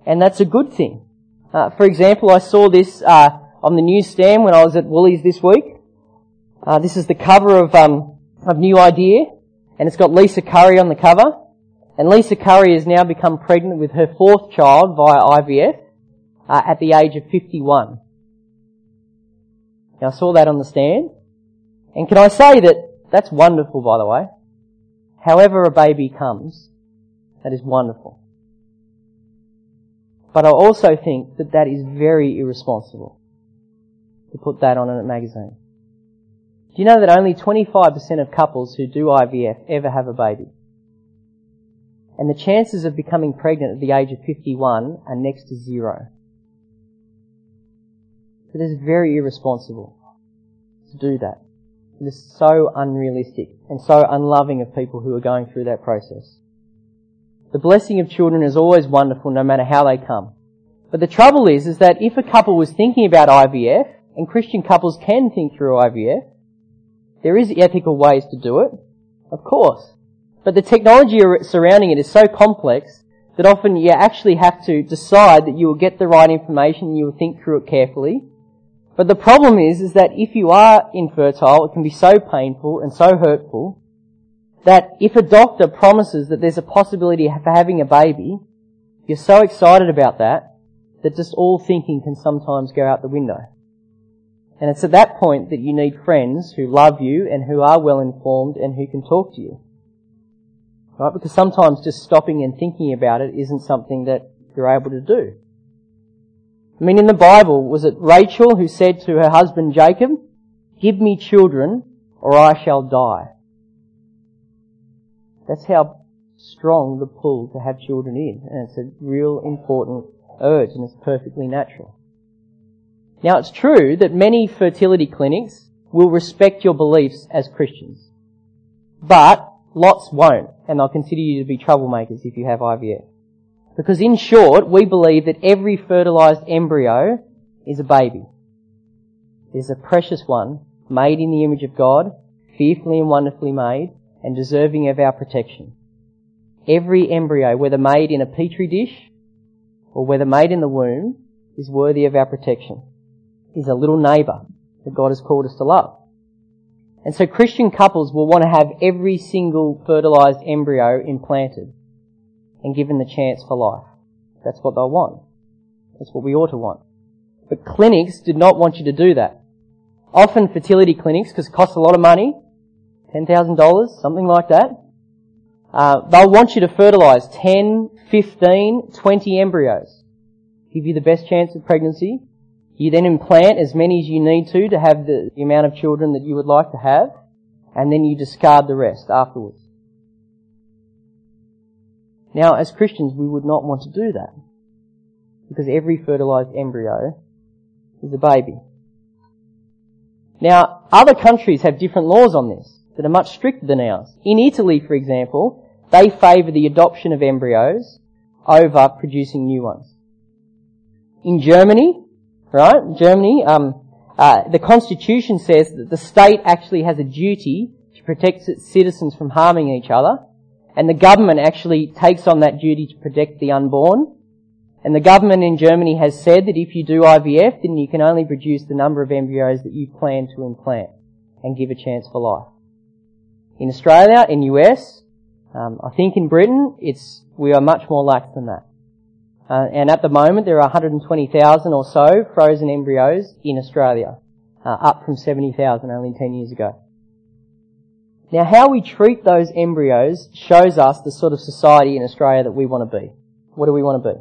And 0.06 0.22
that's 0.22 0.40
a 0.40 0.46
good 0.46 0.72
thing. 0.72 1.06
Uh, 1.54 1.72
for 1.72 1.86
example, 1.86 2.30
I 2.30 2.38
saw 2.40 2.70
this 2.70 3.02
uh, 3.02 3.30
on 3.64 3.76
the 3.76 3.82
newsstand 3.82 4.44
when 4.44 4.54
I 4.54 4.64
was 4.64 4.76
at 4.76 4.86
Woolies 4.86 5.24
this 5.24 5.42
week. 5.42 5.66
Uh, 6.66 6.78
this 6.80 6.96
is 6.96 7.08
the 7.08 7.16
cover 7.16 7.58
of, 7.58 7.74
um, 7.74 8.20
of 8.46 8.58
New 8.58 8.78
Idea, 8.78 9.26
and 9.80 9.88
it's 9.88 9.98
got 9.98 10.14
Lisa 10.14 10.42
Curry 10.42 10.78
on 10.78 10.88
the 10.88 10.96
cover. 10.96 11.38
And 11.98 12.08
Lisa 12.08 12.36
Curry 12.36 12.76
has 12.76 12.86
now 12.86 13.04
become 13.04 13.40
pregnant 13.40 13.80
with 13.80 13.92
her 13.92 14.08
fourth 14.18 14.52
child 14.52 14.96
via 14.96 15.42
IVF 15.42 15.80
uh, 16.48 16.62
at 16.66 16.80
the 16.80 16.94
age 16.94 17.16
of 17.16 17.24
51. 17.30 18.00
Now 20.02 20.08
I 20.08 20.12
saw 20.12 20.34
that 20.34 20.48
on 20.48 20.58
the 20.58 20.66
stand. 20.66 21.12
And 21.96 22.08
can 22.08 22.18
I 22.18 22.28
say 22.28 22.60
that 22.60 22.90
that's 23.12 23.32
wonderful 23.32 23.82
by 23.82 23.98
the 23.98 24.06
way. 24.06 24.28
However 25.24 25.64
a 25.64 25.72
baby 25.72 26.10
comes, 26.10 26.70
that 27.44 27.54
is 27.54 27.62
wonderful. 27.62 28.20
But 30.34 30.46
I 30.46 30.50
also 30.50 30.96
think 30.96 31.38
that 31.38 31.52
that 31.54 31.68
is 31.68 31.84
very 31.84 32.40
irresponsible 32.40 33.20
to 34.32 34.38
put 34.38 34.62
that 34.62 34.78
on 34.78 34.90
a 34.90 35.04
magazine. 35.04 35.56
Do 36.76 36.82
you 36.82 36.86
know 36.86 37.00
that 37.00 37.10
only 37.10 37.34
25% 37.34 38.22
of 38.22 38.32
couples 38.32 38.76
who 38.76 38.88
do 38.88 39.06
IVF 39.06 39.66
ever 39.68 39.90
have 39.90 40.08
a 40.08 40.14
baby? 40.14 40.52
And 42.18 42.30
the 42.30 42.40
chances 42.40 42.86
of 42.86 42.96
becoming 42.96 43.34
pregnant 43.34 43.74
at 43.74 43.80
the 43.80 43.92
age 43.92 44.12
of 44.12 44.20
51 44.26 45.02
are 45.08 45.16
next 45.16 45.46
to 45.46 45.56
zero. 45.56 46.08
It 48.54 48.62
is 48.62 48.80
very 48.80 49.16
irresponsible 49.18 49.96
to 50.92 50.98
do 50.98 51.18
that. 51.20 51.42
It 52.02 52.06
is 52.06 52.34
so 52.38 52.72
unrealistic 52.76 53.50
and 53.70 53.80
so 53.80 54.06
unloving 54.10 54.62
of 54.62 54.74
people 54.74 55.02
who 55.02 55.14
are 55.16 55.20
going 55.20 55.46
through 55.46 55.66
that 55.66 55.84
process. 55.84 56.38
The 57.52 57.60
blessing 57.60 58.00
of 58.00 58.10
children 58.10 58.42
is 58.42 58.56
always 58.56 58.88
wonderful 58.88 59.32
no 59.32 59.44
matter 59.44 59.64
how 59.64 59.84
they 59.84 59.98
come. 59.98 60.34
But 60.92 61.00
the 61.00 61.08
trouble 61.08 61.48
is, 61.48 61.68
is 61.68 61.78
that 61.78 62.02
if 62.02 62.18
a 62.18 62.24
couple 62.24 62.58
was 62.58 62.72
thinking 62.72 63.06
about 63.06 63.30
IVF, 63.30 63.94
and 64.16 64.28
Christian 64.28 64.64
couples 64.64 64.98
can 65.02 65.30
think 65.30 65.56
through 65.56 65.76
IVF, 65.76 66.24
there 67.24 67.38
is 67.38 67.54
ethical 67.56 67.98
ways 67.98 68.26
to 68.32 68.38
do 68.38 68.60
it, 68.62 68.72
of 69.32 69.44
course. 69.44 69.94
But 70.44 70.56
the 70.56 70.62
technology 70.62 71.20
surrounding 71.44 71.92
it 71.92 72.00
is 72.00 72.10
so 72.10 72.28
complex 72.28 73.04
that 73.38 73.46
often 73.46 73.76
you 73.76 73.92
actually 73.92 74.36
have 74.36 74.66
to 74.66 74.82
decide 74.84 75.46
that 75.46 75.58
you 75.58 75.68
will 75.68 75.76
get 75.76 76.00
the 76.00 76.08
right 76.08 76.30
information, 76.30 76.96
you 76.96 77.06
will 77.06 77.18
think 77.18 77.44
through 77.44 77.58
it 77.58 77.68
carefully, 77.68 78.24
but 79.00 79.08
the 79.08 79.16
problem 79.16 79.58
is, 79.58 79.80
is 79.80 79.94
that 79.94 80.12
if 80.12 80.36
you 80.36 80.50
are 80.50 80.90
infertile, 80.94 81.64
it 81.64 81.72
can 81.72 81.84
be 81.84 81.90
so 81.90 82.20
painful 82.20 82.82
and 82.82 82.92
so 82.92 83.16
hurtful 83.16 83.82
that 84.66 84.90
if 85.00 85.16
a 85.16 85.22
doctor 85.22 85.70
promises 85.70 86.28
that 86.28 86.42
there's 86.42 86.58
a 86.58 86.62
possibility 86.62 87.30
for 87.42 87.50
having 87.50 87.80
a 87.80 87.86
baby, 87.86 88.40
you're 89.08 89.16
so 89.16 89.42
excited 89.42 89.90
about 89.90 90.18
that 90.18 90.58
that 91.02 91.16
just 91.16 91.34
all 91.36 91.58
thinking 91.58 92.02
can 92.04 92.18
sometimes 92.18 92.74
go 92.74 92.86
out 92.86 93.02
the 93.02 93.08
window. 93.08 93.38
And 94.60 94.70
it's 94.70 94.84
at 94.84 94.92
that 94.92 95.16
point 95.16 95.50
that 95.52 95.60
you 95.60 95.72
need 95.72 96.04
friends 96.04 96.52
who 96.58 96.68
love 96.68 97.00
you 97.00 97.26
and 97.32 97.46
who 97.50 97.62
are 97.62 97.80
well 97.80 98.02
informed 98.02 98.58
and 98.58 98.76
who 98.76 98.86
can 98.86 99.02
talk 99.02 99.34
to 99.36 99.42
you. 99.42 99.62
Right? 100.98 101.14
Because 101.14 101.32
sometimes 101.32 101.86
just 101.86 102.04
stopping 102.04 102.44
and 102.44 102.60
thinking 102.60 102.92
about 102.92 103.22
it 103.22 103.34
isn't 103.34 103.62
something 103.62 104.04
that 104.12 104.30
you're 104.58 104.70
able 104.70 104.92
to 104.92 105.00
do. 105.00 105.38
I 106.80 106.84
mean, 106.84 106.98
in 106.98 107.08
the 107.08 107.14
Bible, 107.14 107.68
was 107.68 107.84
it 107.84 107.96
Rachel 107.98 108.56
who 108.56 108.68
said 108.68 109.02
to 109.02 109.18
her 109.18 109.30
husband 109.30 109.74
Jacob, 109.74 110.12
give 110.82 111.00
me 111.00 111.18
children 111.18 111.84
or 112.22 112.38
I 112.38 112.64
shall 112.64 112.84
die? 112.84 113.32
That's 115.48 115.66
how 115.66 116.06
strong 116.38 117.00
the 117.00 117.06
pull 117.06 117.50
to 117.50 117.60
have 117.60 117.82
children 117.82 118.16
is. 118.16 118.42
And 118.50 118.70
it's 118.70 118.78
a 118.78 118.92
real 119.02 119.42
important 119.44 120.06
urge 120.42 120.70
and 120.72 120.86
it's 120.86 120.96
perfectly 121.04 121.48
natural. 121.48 121.96
Now 123.24 123.40
it's 123.40 123.52
true 123.52 123.98
that 123.98 124.14
many 124.14 124.48
fertility 124.48 125.06
clinics 125.06 125.70
will 125.92 126.10
respect 126.10 126.64
your 126.64 126.76
beliefs 126.76 127.28
as 127.30 127.50
Christians. 127.50 128.10
But 129.02 129.52
lots 129.74 130.12
won't, 130.14 130.50
and 130.68 130.80
they'll 130.80 130.88
consider 130.88 131.20
you 131.20 131.44
to 131.44 131.48
be 131.48 131.58
troublemakers 131.58 132.24
if 132.24 132.38
you 132.38 132.46
have 132.46 132.60
IVF. 132.60 133.06
Because 133.78 134.02
in 134.02 134.18
short, 134.18 134.68
we 134.68 134.86
believe 134.86 135.26
that 135.26 135.44
every 135.44 135.78
fertilized 135.78 136.42
embryo 136.48 137.24
is 137.66 137.80
a 137.80 137.84
baby. 137.84 138.26
It 139.54 139.58
is 139.58 139.70
a 139.70 139.76
precious 139.76 140.24
one, 140.26 140.60
made 140.90 141.20
in 141.20 141.32
the 141.32 141.44
image 141.44 141.64
of 141.64 141.76
God, 141.76 142.12
fearfully 142.58 143.00
and 143.00 143.08
wonderfully 143.08 143.52
made, 143.52 143.94
and 144.24 144.36
deserving 144.36 144.90
of 144.90 145.00
our 145.00 145.14
protection. 145.14 145.74
Every 146.68 147.10
embryo, 147.12 147.56
whether 147.56 147.78
made 147.78 148.12
in 148.12 148.22
a 148.22 148.26
petri 148.26 148.68
dish 148.68 149.10
or 149.94 150.06
whether 150.06 150.26
made 150.26 150.52
in 150.52 150.60
the 150.60 150.68
womb, 150.68 151.24
is 151.58 151.70
worthy 151.70 152.06
of 152.06 152.16
our 152.16 152.26
protection 152.26 152.84
is 153.56 153.68
a 153.68 153.74
little 153.74 154.00
neighbour 154.00 154.46
that 154.86 154.94
God 154.94 155.10
has 155.10 155.22
called 155.22 155.46
us 155.46 155.56
to 155.56 155.64
love. 155.64 155.98
And 157.04 157.16
so 157.16 157.26
Christian 157.26 157.72
couples 157.72 158.14
will 158.14 158.28
want 158.28 158.44
to 158.44 158.50
have 158.50 158.78
every 158.82 159.18
single 159.18 159.82
fertilized 159.86 160.40
embryo 160.46 161.02
implanted 161.06 161.74
and 162.64 162.76
given 162.76 162.98
the 162.98 163.06
chance 163.06 163.44
for 163.48 163.58
life. 163.58 163.88
That's 164.44 164.60
what 164.62 164.76
they'll 164.76 164.90
want. 164.90 165.22
That's 165.98 166.12
what 166.14 166.24
we 166.24 166.36
ought 166.36 166.52
to 166.52 166.58
want. 166.58 166.82
But 167.50 167.66
clinics 167.66 168.20
did 168.20 168.38
not 168.38 168.58
want 168.58 168.78
you 168.78 168.86
to 168.86 168.92
do 168.92 169.14
that. 169.16 169.42
Often 170.14 170.50
fertility 170.50 170.94
clinics, 170.94 171.30
because 171.30 171.48
it 171.48 171.54
costs 171.54 171.76
a 171.76 171.80
lot 171.80 171.96
of 171.96 172.02
money, 172.02 172.34
$10,000, 173.14 174.02
something 174.02 174.26
like 174.26 174.50
that, 174.50 174.72
uh, 175.74 176.02
they'll 176.10 176.32
want 176.32 176.56
you 176.56 176.62
to 176.62 176.68
fertilize 176.68 177.28
10, 177.30 177.90
15, 178.10 178.92
20 178.94 179.40
embryos. 179.40 180.04
Give 180.74 180.86
you 180.86 180.94
the 180.94 181.02
best 181.02 181.28
chance 181.28 181.56
of 181.56 181.66
pregnancy, 181.66 182.20
you 182.76 182.92
then 182.92 183.06
implant 183.06 183.60
as 183.60 183.76
many 183.76 184.00
as 184.00 184.08
you 184.08 184.22
need 184.22 184.48
to 184.54 184.70
to 184.70 184.80
have 184.80 185.06
the, 185.06 185.30
the 185.36 185.44
amount 185.44 185.68
of 185.68 185.76
children 185.76 186.14
that 186.14 186.24
you 186.24 186.36
would 186.36 186.46
like 186.46 186.72
to 186.72 186.78
have, 186.78 187.10
and 187.76 187.92
then 187.92 188.06
you 188.06 188.18
discard 188.18 188.68
the 188.68 188.76
rest 188.76 189.10
afterwards. 189.10 189.59
Now, 192.34 192.56
as 192.56 192.72
Christians, 192.72 193.14
we 193.16 193.28
would 193.28 193.46
not 193.46 193.64
want 193.64 193.82
to 193.84 193.90
do 193.90 194.12
that. 194.14 194.34
Because 195.48 195.68
every 195.68 195.98
fertilized 195.98 196.56
embryo 196.56 197.20
is 198.04 198.14
a 198.14 198.18
baby. 198.18 198.60
Now, 200.42 200.88
other 200.92 201.16
countries 201.16 201.64
have 201.64 201.80
different 201.80 202.08
laws 202.08 202.36
on 202.36 202.50
this 202.50 202.80
that 202.96 203.06
are 203.06 203.10
much 203.10 203.32
stricter 203.32 203.66
than 203.66 203.80
ours. 203.80 204.14
In 204.24 204.40
Italy, 204.40 204.80
for 204.80 204.94
example, 204.94 205.66
they 205.92 206.10
favour 206.10 206.52
the 206.52 206.66
adoption 206.66 207.14
of 207.14 207.22
embryos 207.22 208.00
over 208.48 208.90
producing 208.90 209.48
new 209.48 209.64
ones. 209.64 209.94
In 211.24 211.42
Germany, 211.42 212.06
right? 212.52 212.82
Germany, 212.98 213.44
um, 213.46 213.86
uh, 214.18 214.48
the 214.50 214.60
constitution 214.60 215.40
says 215.40 215.72
that 215.72 215.90
the 215.90 215.98
state 215.98 216.42
actually 216.46 216.84
has 216.84 217.00
a 217.00 217.04
duty 217.04 217.72
to 217.96 218.04
protect 218.04 218.48
its 218.48 218.72
citizens 218.72 219.16
from 219.16 219.30
harming 219.30 219.70
each 219.70 219.90
other, 219.90 220.20
and 220.80 220.88
the 220.88 220.94
government 220.94 221.42
actually 221.42 221.88
takes 221.88 222.26
on 222.26 222.40
that 222.40 222.62
duty 222.62 222.88
to 222.88 222.96
protect 223.02 223.42
the 223.42 223.52
unborn. 223.52 224.16
And 224.82 224.96
the 224.96 225.02
government 225.02 225.44
in 225.44 225.58
Germany 225.58 225.98
has 225.98 226.24
said 226.24 226.46
that 226.46 226.56
if 226.56 226.74
you 226.74 226.86
do 226.86 227.02
IVF, 227.02 227.62
then 227.62 227.76
you 227.76 227.90
can 227.90 228.02
only 228.02 228.24
produce 228.24 228.64
the 228.64 228.76
number 228.76 229.02
of 229.02 229.12
embryos 229.12 229.62
that 229.64 229.74
you 229.74 229.88
plan 229.88 230.30
to 230.38 230.46
implant 230.46 230.92
and 231.44 231.58
give 231.58 231.70
a 231.70 231.76
chance 231.76 232.08
for 232.10 232.22
life. 232.22 232.48
In 233.60 233.68
Australia, 233.68 234.26
in 234.30 234.42
US, 234.44 235.04
um, 235.54 235.82
I 235.84 235.90
think 235.90 236.16
in 236.16 236.30
Britain, 236.30 236.78
it's 236.80 237.26
we 237.36 237.52
are 237.52 237.60
much 237.60 237.90
more 237.90 238.06
lax 238.06 238.28
than 238.34 238.46
that. 238.46 238.64
Uh, 239.50 239.68
and 239.74 239.92
at 239.92 240.02
the 240.02 240.08
moment, 240.08 240.46
there 240.46 240.62
are 240.62 240.72
120,000 240.72 241.74
or 241.74 241.84
so 241.84 242.24
frozen 242.34 242.70
embryos 242.70 243.34
in 243.44 243.58
Australia, 243.58 244.20
uh, 244.66 244.70
up 244.70 245.04
from 245.04 245.18
70,000 245.18 245.92
only 245.92 246.18
10 246.18 246.36
years 246.36 246.54
ago. 246.54 246.82
Now, 248.32 248.44
how 248.44 248.70
we 248.70 248.82
treat 248.82 249.24
those 249.24 249.52
embryos 249.56 250.30
shows 250.34 250.78
us 250.78 251.02
the 251.02 251.12
sort 251.12 251.34
of 251.34 251.40
society 251.40 251.98
in 251.98 252.04
Australia 252.04 252.44
that 252.44 252.52
we 252.52 252.66
want 252.66 252.90
to 252.90 253.00
be. 253.00 253.12
What 253.56 253.66
do 253.66 253.74
we 253.74 253.82
want 253.82 254.04
to 254.04 254.14
be? 254.14 254.20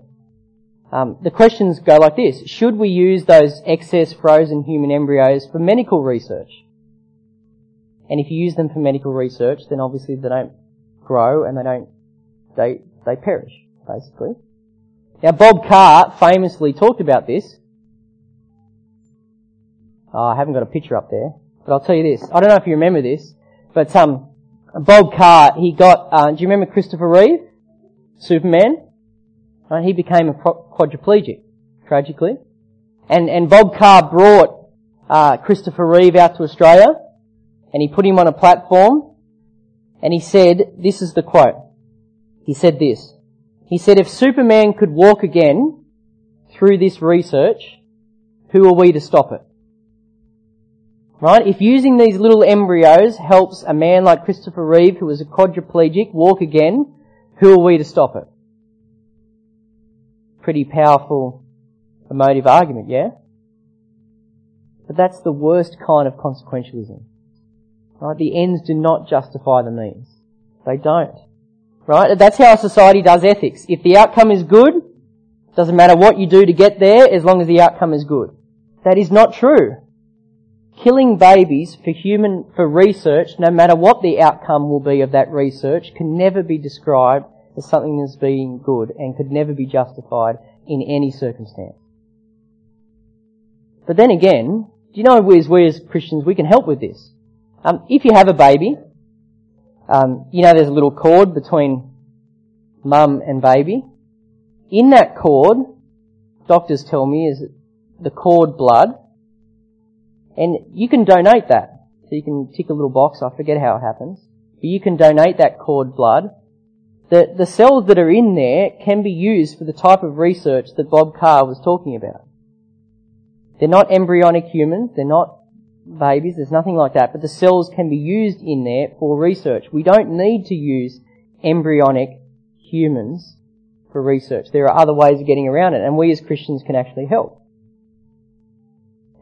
Um, 0.90 1.18
the 1.22 1.30
questions 1.30 1.80
go 1.80 1.98
like 1.98 2.16
this: 2.16 2.48
Should 2.48 2.76
we 2.76 2.88
use 2.88 3.26
those 3.26 3.60
excess 3.66 4.14
frozen 4.14 4.64
human 4.64 4.90
embryos 4.90 5.46
for 5.46 5.58
medical 5.58 6.02
research? 6.02 6.64
And 8.08 8.18
if 8.18 8.30
you 8.30 8.38
use 8.38 8.54
them 8.54 8.70
for 8.70 8.78
medical 8.78 9.12
research, 9.12 9.60
then 9.68 9.80
obviously 9.80 10.16
they 10.16 10.30
don't 10.30 10.52
grow 11.04 11.44
and 11.44 11.58
they 11.58 11.62
don't 11.62 11.88
they 12.56 12.80
they 13.04 13.16
perish 13.16 13.52
basically. 13.86 14.34
Now 15.22 15.32
Bob 15.32 15.66
Carr 15.66 16.16
famously 16.18 16.72
talked 16.72 17.00
about 17.00 17.26
this. 17.26 17.56
Oh, 20.14 20.24
I 20.24 20.36
haven't 20.36 20.54
got 20.54 20.62
a 20.62 20.66
picture 20.66 20.96
up 20.96 21.10
there, 21.10 21.34
but 21.66 21.72
I'll 21.72 21.84
tell 21.84 21.94
you 21.94 22.02
this. 22.02 22.26
I 22.32 22.40
don't 22.40 22.48
know 22.48 22.56
if 22.56 22.66
you 22.66 22.72
remember 22.72 23.02
this, 23.02 23.34
but 23.78 23.94
um, 23.94 24.30
Bob 24.74 25.14
Carr, 25.16 25.52
he 25.56 25.70
got. 25.70 26.08
Uh, 26.10 26.32
do 26.32 26.42
you 26.42 26.48
remember 26.48 26.66
Christopher 26.66 27.08
Reeve, 27.08 27.38
Superman? 28.18 28.88
Uh, 29.70 29.82
he 29.82 29.92
became 29.92 30.28
a 30.28 30.32
quadriplegic, 30.34 31.42
tragically, 31.86 32.38
and 33.08 33.30
and 33.30 33.48
Bob 33.48 33.76
Carr 33.76 34.10
brought 34.10 34.70
uh, 35.08 35.36
Christopher 35.36 35.86
Reeve 35.86 36.16
out 36.16 36.38
to 36.38 36.42
Australia, 36.42 36.88
and 37.72 37.80
he 37.80 37.86
put 37.86 38.04
him 38.04 38.18
on 38.18 38.26
a 38.26 38.32
platform, 38.32 39.14
and 40.02 40.12
he 40.12 40.18
said, 40.18 40.74
"This 40.76 41.00
is 41.00 41.14
the 41.14 41.22
quote." 41.22 41.54
He 42.44 42.54
said 42.54 42.80
this. 42.80 43.14
He 43.68 43.78
said 43.78 44.00
if 44.00 44.08
Superman 44.08 44.72
could 44.72 44.90
walk 44.90 45.22
again 45.22 45.84
through 46.52 46.78
this 46.78 47.00
research, 47.00 47.78
who 48.50 48.66
are 48.66 48.74
we 48.74 48.90
to 48.90 49.00
stop 49.00 49.30
it? 49.30 49.42
Right? 51.20 51.46
If 51.46 51.60
using 51.60 51.96
these 51.96 52.16
little 52.16 52.44
embryos 52.44 53.16
helps 53.16 53.64
a 53.64 53.74
man 53.74 54.04
like 54.04 54.24
Christopher 54.24 54.64
Reeve, 54.64 54.98
who 54.98 55.06
was 55.06 55.20
a 55.20 55.24
quadriplegic, 55.24 56.14
walk 56.14 56.40
again, 56.40 56.94
who 57.38 57.52
are 57.52 57.64
we 57.64 57.78
to 57.78 57.84
stop 57.84 58.14
it? 58.14 58.24
Pretty 60.42 60.64
powerful 60.64 61.44
emotive 62.10 62.46
argument, 62.46 62.88
yeah? 62.88 63.10
But 64.86 64.96
that's 64.96 65.20
the 65.20 65.32
worst 65.32 65.76
kind 65.84 66.06
of 66.08 66.14
consequentialism. 66.14 67.02
Right? 68.00 68.16
The 68.16 68.40
ends 68.40 68.62
do 68.62 68.74
not 68.74 69.08
justify 69.08 69.62
the 69.62 69.70
means. 69.70 70.08
They 70.64 70.76
don't. 70.76 71.16
Right? 71.86 72.16
That's 72.16 72.38
how 72.38 72.54
society 72.56 73.02
does 73.02 73.24
ethics. 73.24 73.66
If 73.68 73.82
the 73.82 73.96
outcome 73.96 74.30
is 74.30 74.44
good, 74.44 74.74
doesn't 75.56 75.74
matter 75.74 75.96
what 75.96 76.18
you 76.18 76.28
do 76.28 76.46
to 76.46 76.52
get 76.52 76.78
there 76.78 77.12
as 77.12 77.24
long 77.24 77.40
as 77.40 77.48
the 77.48 77.60
outcome 77.60 77.92
is 77.92 78.04
good. 78.04 78.30
That 78.84 78.96
is 78.96 79.10
not 79.10 79.34
true. 79.34 79.76
Killing 80.82 81.18
babies 81.18 81.76
for 81.82 81.90
human, 81.90 82.44
for 82.54 82.68
research, 82.68 83.30
no 83.38 83.50
matter 83.50 83.74
what 83.74 84.00
the 84.00 84.20
outcome 84.20 84.68
will 84.68 84.80
be 84.80 85.00
of 85.00 85.12
that 85.12 85.30
research, 85.30 85.92
can 85.96 86.16
never 86.16 86.42
be 86.42 86.58
described 86.58 87.26
as 87.56 87.68
something 87.68 88.00
that's 88.00 88.16
being 88.16 88.60
good 88.64 88.92
and 88.96 89.16
could 89.16 89.30
never 89.30 89.52
be 89.52 89.66
justified 89.66 90.36
in 90.66 90.82
any 90.82 91.10
circumstance. 91.10 91.76
But 93.86 93.96
then 93.96 94.10
again, 94.10 94.70
do 94.92 95.00
you 95.00 95.02
know 95.02 95.20
we 95.20 95.38
as, 95.38 95.48
we 95.48 95.66
as 95.66 95.80
Christians, 95.90 96.24
we 96.24 96.34
can 96.34 96.46
help 96.46 96.66
with 96.66 96.80
this. 96.80 97.10
Um, 97.64 97.84
if 97.88 98.04
you 98.04 98.12
have 98.14 98.28
a 98.28 98.34
baby, 98.34 98.76
um, 99.88 100.28
you 100.30 100.42
know, 100.42 100.52
there's 100.54 100.68
a 100.68 100.72
little 100.72 100.90
cord 100.90 101.34
between 101.34 101.90
mum 102.84 103.22
and 103.26 103.40
baby. 103.40 103.82
In 104.70 104.90
that 104.90 105.16
cord, 105.16 105.58
doctors 106.46 106.84
tell 106.84 107.06
me, 107.06 107.26
is 107.28 107.42
the 107.98 108.10
cord 108.10 108.56
blood, 108.56 108.90
and 110.38 110.58
you 110.72 110.88
can 110.88 111.04
donate 111.04 111.48
that. 111.48 111.74
So 112.04 112.14
you 112.14 112.22
can 112.22 112.52
tick 112.56 112.70
a 112.70 112.72
little 112.72 112.88
box. 112.88 113.20
I 113.22 113.28
forget 113.36 113.60
how 113.60 113.76
it 113.76 113.80
happens, 113.80 114.20
but 114.54 114.64
you 114.64 114.80
can 114.80 114.96
donate 114.96 115.38
that 115.38 115.58
cord 115.58 115.94
blood. 115.94 116.30
The 117.10 117.34
the 117.36 117.46
cells 117.46 117.86
that 117.86 117.98
are 117.98 118.10
in 118.10 118.34
there 118.34 118.70
can 118.82 119.02
be 119.02 119.10
used 119.10 119.58
for 119.58 119.64
the 119.64 119.72
type 119.72 120.02
of 120.02 120.16
research 120.16 120.68
that 120.76 120.90
Bob 120.90 121.16
Carr 121.18 121.44
was 121.44 121.60
talking 121.62 121.96
about. 121.96 122.26
They're 123.58 123.68
not 123.68 123.92
embryonic 123.92 124.44
humans. 124.46 124.92
They're 124.94 125.04
not 125.04 125.38
babies. 125.98 126.36
There's 126.36 126.50
nothing 126.50 126.76
like 126.76 126.94
that. 126.94 127.12
But 127.12 127.22
the 127.22 127.28
cells 127.28 127.70
can 127.74 127.90
be 127.90 127.96
used 127.96 128.40
in 128.40 128.64
there 128.64 128.88
for 128.98 129.18
research. 129.18 129.66
We 129.72 129.82
don't 129.82 130.16
need 130.16 130.46
to 130.46 130.54
use 130.54 131.00
embryonic 131.42 132.20
humans 132.58 133.36
for 133.92 134.02
research. 134.02 134.46
There 134.52 134.66
are 134.66 134.78
other 134.78 134.94
ways 134.94 135.20
of 135.20 135.26
getting 135.26 135.48
around 135.48 135.74
it, 135.74 135.82
and 135.82 135.96
we 135.96 136.12
as 136.12 136.20
Christians 136.20 136.62
can 136.64 136.76
actually 136.76 137.06
help. 137.06 137.37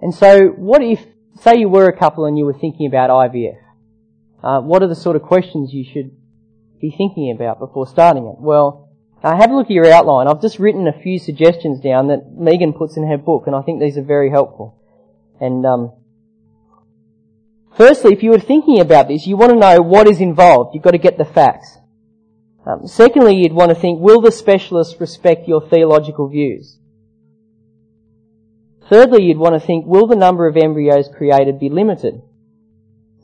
And 0.06 0.14
so, 0.14 0.50
what 0.50 0.84
if, 0.84 1.04
say 1.40 1.58
you 1.58 1.68
were 1.68 1.88
a 1.88 1.98
couple 1.98 2.26
and 2.26 2.38
you 2.38 2.44
were 2.44 2.56
thinking 2.56 2.86
about 2.86 3.10
IVF? 3.10 3.58
Uh, 4.40 4.60
what 4.60 4.80
are 4.84 4.86
the 4.86 4.94
sort 4.94 5.16
of 5.16 5.22
questions 5.22 5.74
you 5.74 5.82
should 5.82 6.12
be 6.80 6.94
thinking 6.96 7.32
about 7.34 7.58
before 7.58 7.88
starting 7.88 8.28
it? 8.28 8.36
Well, 8.38 8.88
uh, 9.24 9.36
have 9.36 9.50
a 9.50 9.56
look 9.56 9.66
at 9.66 9.72
your 9.72 9.90
outline. 9.90 10.28
I've 10.28 10.40
just 10.40 10.60
written 10.60 10.86
a 10.86 10.92
few 10.92 11.18
suggestions 11.18 11.80
down 11.80 12.06
that 12.06 12.30
Megan 12.38 12.72
puts 12.72 12.96
in 12.96 13.04
her 13.08 13.18
book, 13.18 13.48
and 13.48 13.56
I 13.56 13.62
think 13.62 13.80
these 13.80 13.98
are 13.98 14.04
very 14.04 14.30
helpful. 14.30 14.80
And 15.40 15.66
um, 15.66 15.92
firstly, 17.76 18.12
if 18.12 18.22
you 18.22 18.30
were 18.30 18.38
thinking 18.38 18.78
about 18.78 19.08
this, 19.08 19.26
you 19.26 19.36
want 19.36 19.54
to 19.54 19.58
know 19.58 19.82
what 19.82 20.06
is 20.06 20.20
involved. 20.20 20.72
You've 20.72 20.84
got 20.84 20.92
to 20.92 20.98
get 20.98 21.18
the 21.18 21.24
facts. 21.24 21.78
Um, 22.64 22.86
secondly, 22.86 23.34
you'd 23.34 23.52
want 23.52 23.70
to 23.70 23.74
think, 23.74 23.98
will 23.98 24.20
the 24.20 24.30
specialist 24.30 25.00
respect 25.00 25.48
your 25.48 25.68
theological 25.68 26.28
views? 26.28 26.78
Thirdly, 28.88 29.24
you'd 29.24 29.38
want 29.38 29.60
to 29.60 29.66
think, 29.66 29.86
will 29.86 30.06
the 30.06 30.16
number 30.16 30.46
of 30.46 30.56
embryos 30.56 31.08
created 31.08 31.58
be 31.58 31.68
limited? 31.68 32.22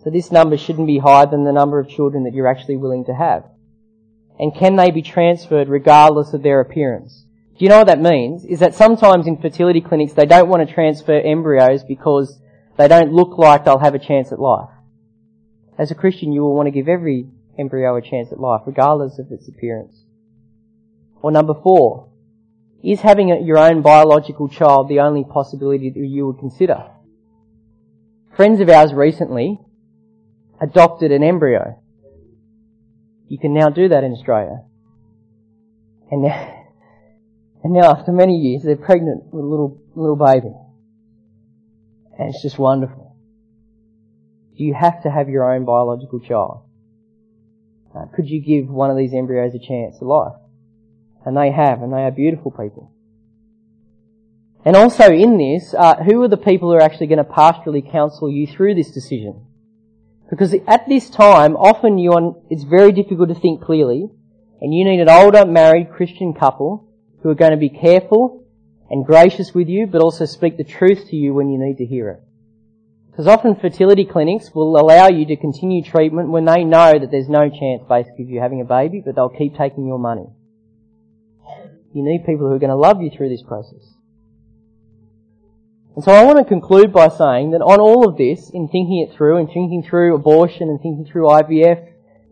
So 0.03 0.11
this 0.11 0.33
number 0.33 0.57
shouldn't 0.57 0.89
be 0.89 0.99
higher 0.99 1.27
than 1.27 1.45
the 1.45 1.53
number 1.53 1.79
of 1.79 1.89
children 1.89 2.25
that 2.25 2.35
you're 2.35 2.49
actually 2.49 2.77
willing 2.77 3.05
to 3.05 3.15
have. 3.15 3.45
And 4.39 4.55
can 4.55 4.75
they 4.77 4.91
be 4.91 5.03
transferred 5.03 5.69
regardless 5.69 6.35
of 6.35 6.43
their 6.43 6.61
appearance? 6.61 7.25
Do 7.57 7.65
you 7.65 7.69
know 7.69 7.79
what 7.79 7.87
that 7.87 8.01
means? 8.01 8.45
Is 8.45 8.59
that 8.61 8.75
sometimes 8.75 9.29
in 9.29 9.37
fertility 9.37 9.81
clinics 9.81 10.15
they 10.15 10.27
don't 10.27 10.49
want 10.49 10.67
to 10.67 10.75
transfer 10.75 11.21
embryos 11.21 11.85
because 11.85 12.41
they 12.77 12.89
don't 12.89 13.13
look 13.13 13.39
like 13.39 13.65
they'll 13.65 13.79
have 13.79 13.95
a 13.95 14.01
chance 14.01 14.33
at 14.33 14.41
life. 14.41 14.71
As 15.79 15.91
a 15.91 15.95
Christian, 15.95 16.33
you 16.33 16.43
will 16.43 16.57
want 16.57 16.67
to 16.67 16.73
give 16.73 16.89
every 16.89 17.29
embryo 17.59 17.97
a 17.97 18.03
chance 18.03 18.33
at 18.33 18.41
life, 18.41 18.63
regardless 18.67 19.19
of 19.19 19.31
its 19.31 19.49
appearance. 19.49 20.03
Or 21.21 21.31
number 21.31 21.55
four, 21.55 22.09
is 22.83 23.01
having 23.01 23.29
your 23.45 23.59
own 23.59 23.83
biological 23.83 24.49
child 24.49 24.89
the 24.89 25.01
only 25.01 25.25
possibility 25.25 25.91
that 25.91 26.01
you 26.01 26.27
would 26.27 26.39
consider? 26.39 26.91
Friends 28.37 28.61
of 28.61 28.69
ours 28.69 28.93
recently 28.93 29.61
adopted 30.61 31.13
an 31.13 31.23
embryo. 31.23 31.79
You 33.29 33.39
can 33.39 33.55
now 33.55 33.71
do 33.71 33.89
that 33.89 34.05
in 34.05 34.13
Australia. 34.13 34.63
And 36.11 36.23
now, 36.23 36.65
and 37.65 37.73
now 37.73 37.91
after 37.91 38.13
many 38.13 38.37
years, 38.37 38.63
they're 38.63 38.77
pregnant 38.77 39.33
with 39.33 39.45
a 39.45 39.49
little, 39.49 39.81
little 39.95 40.17
baby. 40.17 40.53
And 42.19 42.29
it's 42.29 42.43
just 42.43 42.59
wonderful. 42.59 43.17
You 44.55 44.75
have 44.75 45.03
to 45.05 45.11
have 45.11 45.29
your 45.29 45.55
own 45.55 45.65
biological 45.65 46.21
child? 46.21 46.65
Uh, 47.95 48.07
could 48.15 48.29
you 48.29 48.43
give 48.43 48.71
one 48.71 48.91
of 48.91 48.97
these 48.97 49.13
embryos 49.13 49.55
a 49.55 49.59
chance 49.59 49.97
at 50.01 50.07
life? 50.07 50.42
And 51.25 51.37
they 51.37 51.53
have, 51.53 51.83
and 51.83 51.93
they 51.93 52.03
are 52.03 52.11
beautiful 52.11 52.51
people. 52.51 52.93
And 54.65 54.77
also 54.77 55.13
in 55.13 55.39
this, 55.39 55.75
uh, 55.77 55.97
who 55.97 56.23
are 56.23 56.29
the 56.29 56.37
people 56.37 56.71
who 56.71 56.77
are 56.77 56.83
actually 56.83 57.09
going 57.09 57.19
to 57.19 57.25
pastorally 57.25 57.91
counsel 57.91 58.31
you 58.31 58.47
through 58.47 58.75
this 58.75 58.93
decision? 58.93 59.47
Because 60.31 60.55
at 60.67 60.89
this 60.89 61.11
time, 61.11 61.57
often 61.57 61.99
are, 62.09 62.35
it's 62.49 62.65
very 62.65 62.93
difficult 62.93 63.29
to 63.29 63.35
think 63.35 63.63
clearly, 63.63 64.09
and 64.61 64.73
you 64.73 64.85
need 64.85 65.01
an 65.01 65.11
older 65.11 65.45
married 65.45 65.91
Christian 65.91 66.33
couple 66.33 66.89
who 67.23 67.29
are 67.29 67.35
going 67.35 67.51
to 67.51 67.57
be 67.57 67.69
careful 67.69 68.47
and 68.89 69.05
gracious 69.05 69.53
with 69.55 69.69
you, 69.69 69.87
but 69.87 70.01
also 70.01 70.25
speak 70.25 70.57
the 70.57 70.65
truth 70.65 71.09
to 71.09 71.17
you 71.17 71.35
when 71.35 71.49
you 71.49 71.59
need 71.59 71.79
to 71.79 71.87
hear 71.87 72.11
it. 72.11 72.21
Because 73.11 73.27
often 73.27 73.57
fertility 73.57 74.07
clinics 74.07 74.55
will 74.55 74.79
allow 74.79 75.09
you 75.09 75.27
to 75.27 75.37
continue 75.37 75.83
treatment 75.83 76.31
when 76.31 76.47
they 76.47 76.65
know 76.65 76.99
that 76.99 77.11
there's 77.11 77.29
no 77.29 77.51
chance 77.51 77.83
basically 77.89 78.25
of 78.25 78.31
you 78.31 78.41
having 78.41 78.61
a 78.61 78.65
baby, 78.65 79.03
but 79.05 79.15
they'll 79.15 79.29
keep 79.29 79.57
taking 79.57 79.87
your 79.87 79.99
money. 79.99 80.27
You 81.93 82.03
need 82.03 82.25
people 82.25 82.49
who 82.49 82.55
are 82.55 82.59
going 82.59 82.71
to 82.71 82.77
love 82.77 83.03
you 83.03 83.11
through 83.11 83.29
this 83.29 83.43
process. 83.43 83.95
And 85.95 86.03
so 86.03 86.13
I 86.13 86.25
want 86.25 86.39
to 86.39 86.45
conclude 86.45 86.93
by 86.93 87.09
saying 87.09 87.51
that 87.51 87.61
on 87.61 87.79
all 87.79 88.09
of 88.09 88.17
this, 88.17 88.51
in 88.51 88.69
thinking 88.69 89.07
it 89.07 89.15
through, 89.15 89.37
and 89.37 89.47
thinking 89.47 89.85
through 89.89 90.15
abortion, 90.15 90.71
and 90.71 90.81
thinking 90.81 91.05
through 91.05 91.29
IVF, 91.29 91.87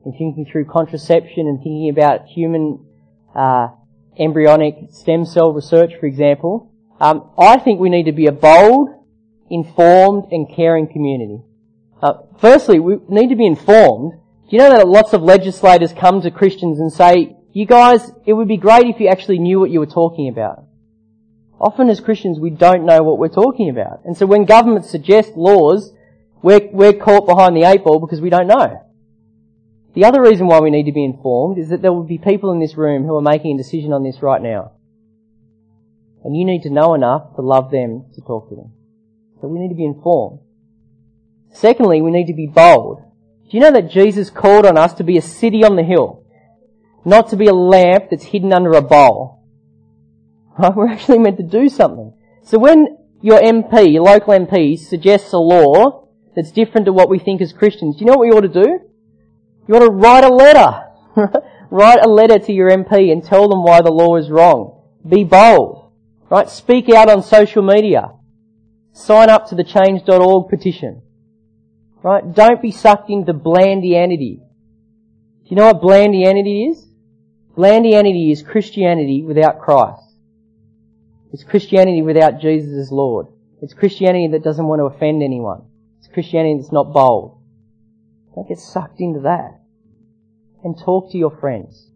and 0.04 0.14
thinking 0.16 0.46
through 0.50 0.64
contraception, 0.64 1.46
and 1.46 1.58
thinking 1.58 1.90
about 1.90 2.26
human 2.26 2.86
uh, 3.34 3.68
embryonic 4.18 4.88
stem 4.90 5.26
cell 5.26 5.52
research, 5.52 5.92
for 6.00 6.06
example, 6.06 6.72
um, 7.00 7.30
I 7.38 7.58
think 7.58 7.80
we 7.80 7.90
need 7.90 8.04
to 8.04 8.12
be 8.12 8.26
a 8.26 8.32
bold, 8.32 8.90
informed 9.50 10.32
and 10.32 10.48
caring 10.54 10.90
community. 10.90 11.42
Uh, 12.02 12.14
firstly, 12.38 12.78
we 12.78 12.96
need 13.08 13.28
to 13.28 13.36
be 13.36 13.46
informed. 13.46 14.12
Do 14.48 14.56
you 14.56 14.58
know 14.58 14.70
that 14.70 14.88
lots 14.88 15.12
of 15.12 15.22
legislators 15.22 15.92
come 15.92 16.22
to 16.22 16.30
Christians 16.30 16.80
and 16.80 16.90
say, 16.90 17.36
you 17.52 17.66
guys, 17.66 18.10
it 18.26 18.32
would 18.32 18.48
be 18.48 18.56
great 18.56 18.86
if 18.86 19.00
you 19.00 19.08
actually 19.08 19.38
knew 19.38 19.58
what 19.58 19.70
you 19.70 19.80
were 19.80 19.86
talking 19.86 20.28
about. 20.28 20.64
Often 21.60 21.90
as 21.90 22.00
Christians, 22.00 22.38
we 22.38 22.50
don't 22.50 22.86
know 22.86 23.02
what 23.02 23.18
we're 23.18 23.28
talking 23.28 23.68
about. 23.68 24.00
And 24.04 24.16
so 24.16 24.24
when 24.24 24.44
governments 24.44 24.90
suggest 24.90 25.36
laws, 25.36 25.92
we're, 26.42 26.68
we're 26.72 26.94
caught 26.94 27.26
behind 27.26 27.56
the 27.56 27.64
eight 27.64 27.84
ball 27.84 28.00
because 28.00 28.20
we 28.20 28.30
don't 28.30 28.46
know. 28.46 28.86
The 29.94 30.04
other 30.04 30.22
reason 30.22 30.46
why 30.46 30.60
we 30.60 30.70
need 30.70 30.84
to 30.84 30.92
be 30.92 31.04
informed 31.04 31.58
is 31.58 31.68
that 31.68 31.82
there 31.82 31.92
will 31.92 32.04
be 32.04 32.18
people 32.18 32.52
in 32.52 32.60
this 32.60 32.76
room 32.76 33.04
who 33.04 33.16
are 33.16 33.22
making 33.22 33.54
a 33.54 33.62
decision 33.62 33.92
on 33.92 34.04
this 34.04 34.22
right 34.22 34.40
now. 34.40 34.72
And 36.24 36.36
you 36.36 36.44
need 36.44 36.62
to 36.62 36.70
know 36.70 36.94
enough 36.94 37.34
to 37.36 37.42
love 37.42 37.70
them 37.70 38.06
to 38.14 38.20
talk 38.20 38.48
to 38.50 38.54
them. 38.54 38.72
So 39.40 39.48
we 39.48 39.58
need 39.58 39.70
to 39.70 39.74
be 39.74 39.84
informed. 39.84 40.40
Secondly, 41.52 42.00
we 42.00 42.10
need 42.10 42.26
to 42.26 42.34
be 42.34 42.46
bold. 42.46 43.02
Do 43.50 43.56
you 43.56 43.60
know 43.60 43.72
that 43.72 43.90
Jesus 43.90 44.30
called 44.30 44.64
on 44.64 44.78
us 44.78 44.94
to 44.94 45.04
be 45.04 45.18
a 45.18 45.22
city 45.22 45.64
on 45.64 45.76
the 45.76 45.82
hill? 45.82 46.24
Not 47.04 47.28
to 47.30 47.36
be 47.36 47.46
a 47.46 47.54
lamp 47.54 48.10
that's 48.10 48.24
hidden 48.24 48.52
under 48.52 48.72
a 48.72 48.82
bowl. 48.82 49.42
Right? 50.58 50.72
We're 50.76 50.88
actually 50.88 51.18
meant 51.18 51.38
to 51.38 51.42
do 51.42 51.68
something. 51.68 52.12
So 52.42 52.58
when 52.58 52.98
your 53.22 53.40
MP, 53.40 53.92
your 53.92 54.02
local 54.02 54.34
MP, 54.34 54.78
suggests 54.78 55.32
a 55.32 55.38
law 55.38 56.08
that's 56.34 56.52
different 56.52 56.86
to 56.86 56.92
what 56.92 57.10
we 57.10 57.18
think 57.18 57.40
as 57.40 57.52
Christians, 57.52 57.96
do 57.96 58.00
you 58.00 58.06
know 58.06 58.16
what 58.16 58.28
we 58.28 58.30
ought 58.30 58.42
to 58.42 58.64
do? 58.64 58.80
You 59.66 59.76
ought 59.76 59.86
to 59.86 59.90
write 59.90 60.24
a 60.24 60.28
letter. 60.28 60.86
write 61.70 62.04
a 62.04 62.08
letter 62.08 62.38
to 62.38 62.52
your 62.52 62.70
MP 62.70 63.12
and 63.12 63.24
tell 63.24 63.48
them 63.48 63.62
why 63.62 63.80
the 63.80 63.90
law 63.90 64.16
is 64.16 64.30
wrong. 64.30 64.82
Be 65.08 65.24
bold. 65.24 65.92
Right? 66.28 66.48
Speak 66.48 66.88
out 66.90 67.10
on 67.10 67.22
social 67.22 67.62
media. 67.62 68.12
Sign 68.92 69.30
up 69.30 69.48
to 69.48 69.54
the 69.54 69.64
change.org 69.64 70.48
petition. 70.48 71.02
Right? 72.02 72.34
Don't 72.34 72.62
be 72.62 72.70
sucked 72.70 73.10
into 73.10 73.32
blandianity. 73.32 74.36
Do 74.38 75.48
you 75.48 75.56
know 75.56 75.66
what 75.66 75.82
blandianity 75.82 76.70
is? 76.70 76.89
Blandianity 77.60 78.32
is 78.32 78.40
Christianity 78.42 79.22
without 79.22 79.60
Christ. 79.60 80.14
It's 81.30 81.44
Christianity 81.44 82.00
without 82.00 82.40
Jesus 82.40 82.72
as 82.72 82.90
Lord. 82.90 83.26
It's 83.60 83.74
Christianity 83.74 84.28
that 84.28 84.42
doesn't 84.42 84.64
want 84.64 84.80
to 84.80 84.86
offend 84.86 85.22
anyone. 85.22 85.64
It's 85.98 86.08
Christianity 86.08 86.56
that's 86.56 86.72
not 86.72 86.94
bold. 86.94 87.38
Don't 88.34 88.48
get 88.48 88.58
sucked 88.58 88.98
into 88.98 89.20
that. 89.20 89.60
And 90.64 90.74
talk 90.74 91.12
to 91.12 91.18
your 91.18 91.36
friends. 91.38 91.90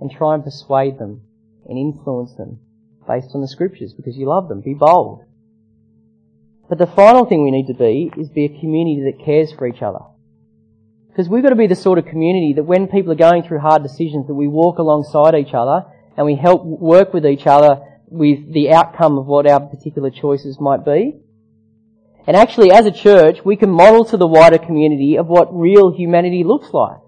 And 0.00 0.12
try 0.12 0.34
and 0.34 0.44
persuade 0.44 1.00
them 1.00 1.22
and 1.68 1.76
influence 1.76 2.34
them 2.34 2.60
based 3.08 3.30
on 3.34 3.40
the 3.40 3.48
scriptures 3.48 3.92
because 3.92 4.16
you 4.16 4.28
love 4.28 4.48
them. 4.48 4.60
Be 4.60 4.74
bold. 4.74 5.24
But 6.68 6.78
the 6.78 6.86
final 6.86 7.24
thing 7.24 7.42
we 7.42 7.50
need 7.50 7.66
to 7.66 7.74
be 7.74 8.12
is 8.16 8.28
be 8.28 8.44
a 8.44 8.60
community 8.60 9.10
that 9.10 9.24
cares 9.24 9.50
for 9.50 9.66
each 9.66 9.82
other. 9.82 10.04
Because 11.10 11.28
we've 11.28 11.42
got 11.42 11.50
to 11.50 11.56
be 11.56 11.66
the 11.66 11.74
sort 11.74 11.98
of 11.98 12.06
community 12.06 12.54
that 12.54 12.64
when 12.64 12.86
people 12.86 13.12
are 13.12 13.16
going 13.16 13.42
through 13.42 13.58
hard 13.58 13.82
decisions 13.82 14.26
that 14.28 14.34
we 14.34 14.46
walk 14.46 14.78
alongside 14.78 15.34
each 15.34 15.54
other 15.54 15.84
and 16.16 16.24
we 16.24 16.36
help 16.36 16.64
work 16.64 17.12
with 17.12 17.26
each 17.26 17.46
other 17.46 17.80
with 18.06 18.52
the 18.52 18.70
outcome 18.70 19.18
of 19.18 19.26
what 19.26 19.46
our 19.46 19.60
particular 19.60 20.10
choices 20.10 20.58
might 20.60 20.84
be. 20.84 21.20
And 22.26 22.36
actually 22.36 22.70
as 22.70 22.86
a 22.86 22.92
church, 22.92 23.44
we 23.44 23.56
can 23.56 23.70
model 23.70 24.04
to 24.06 24.16
the 24.16 24.26
wider 24.26 24.58
community 24.58 25.16
of 25.16 25.26
what 25.26 25.48
real 25.52 25.92
humanity 25.92 26.44
looks 26.44 26.72
like. 26.72 26.98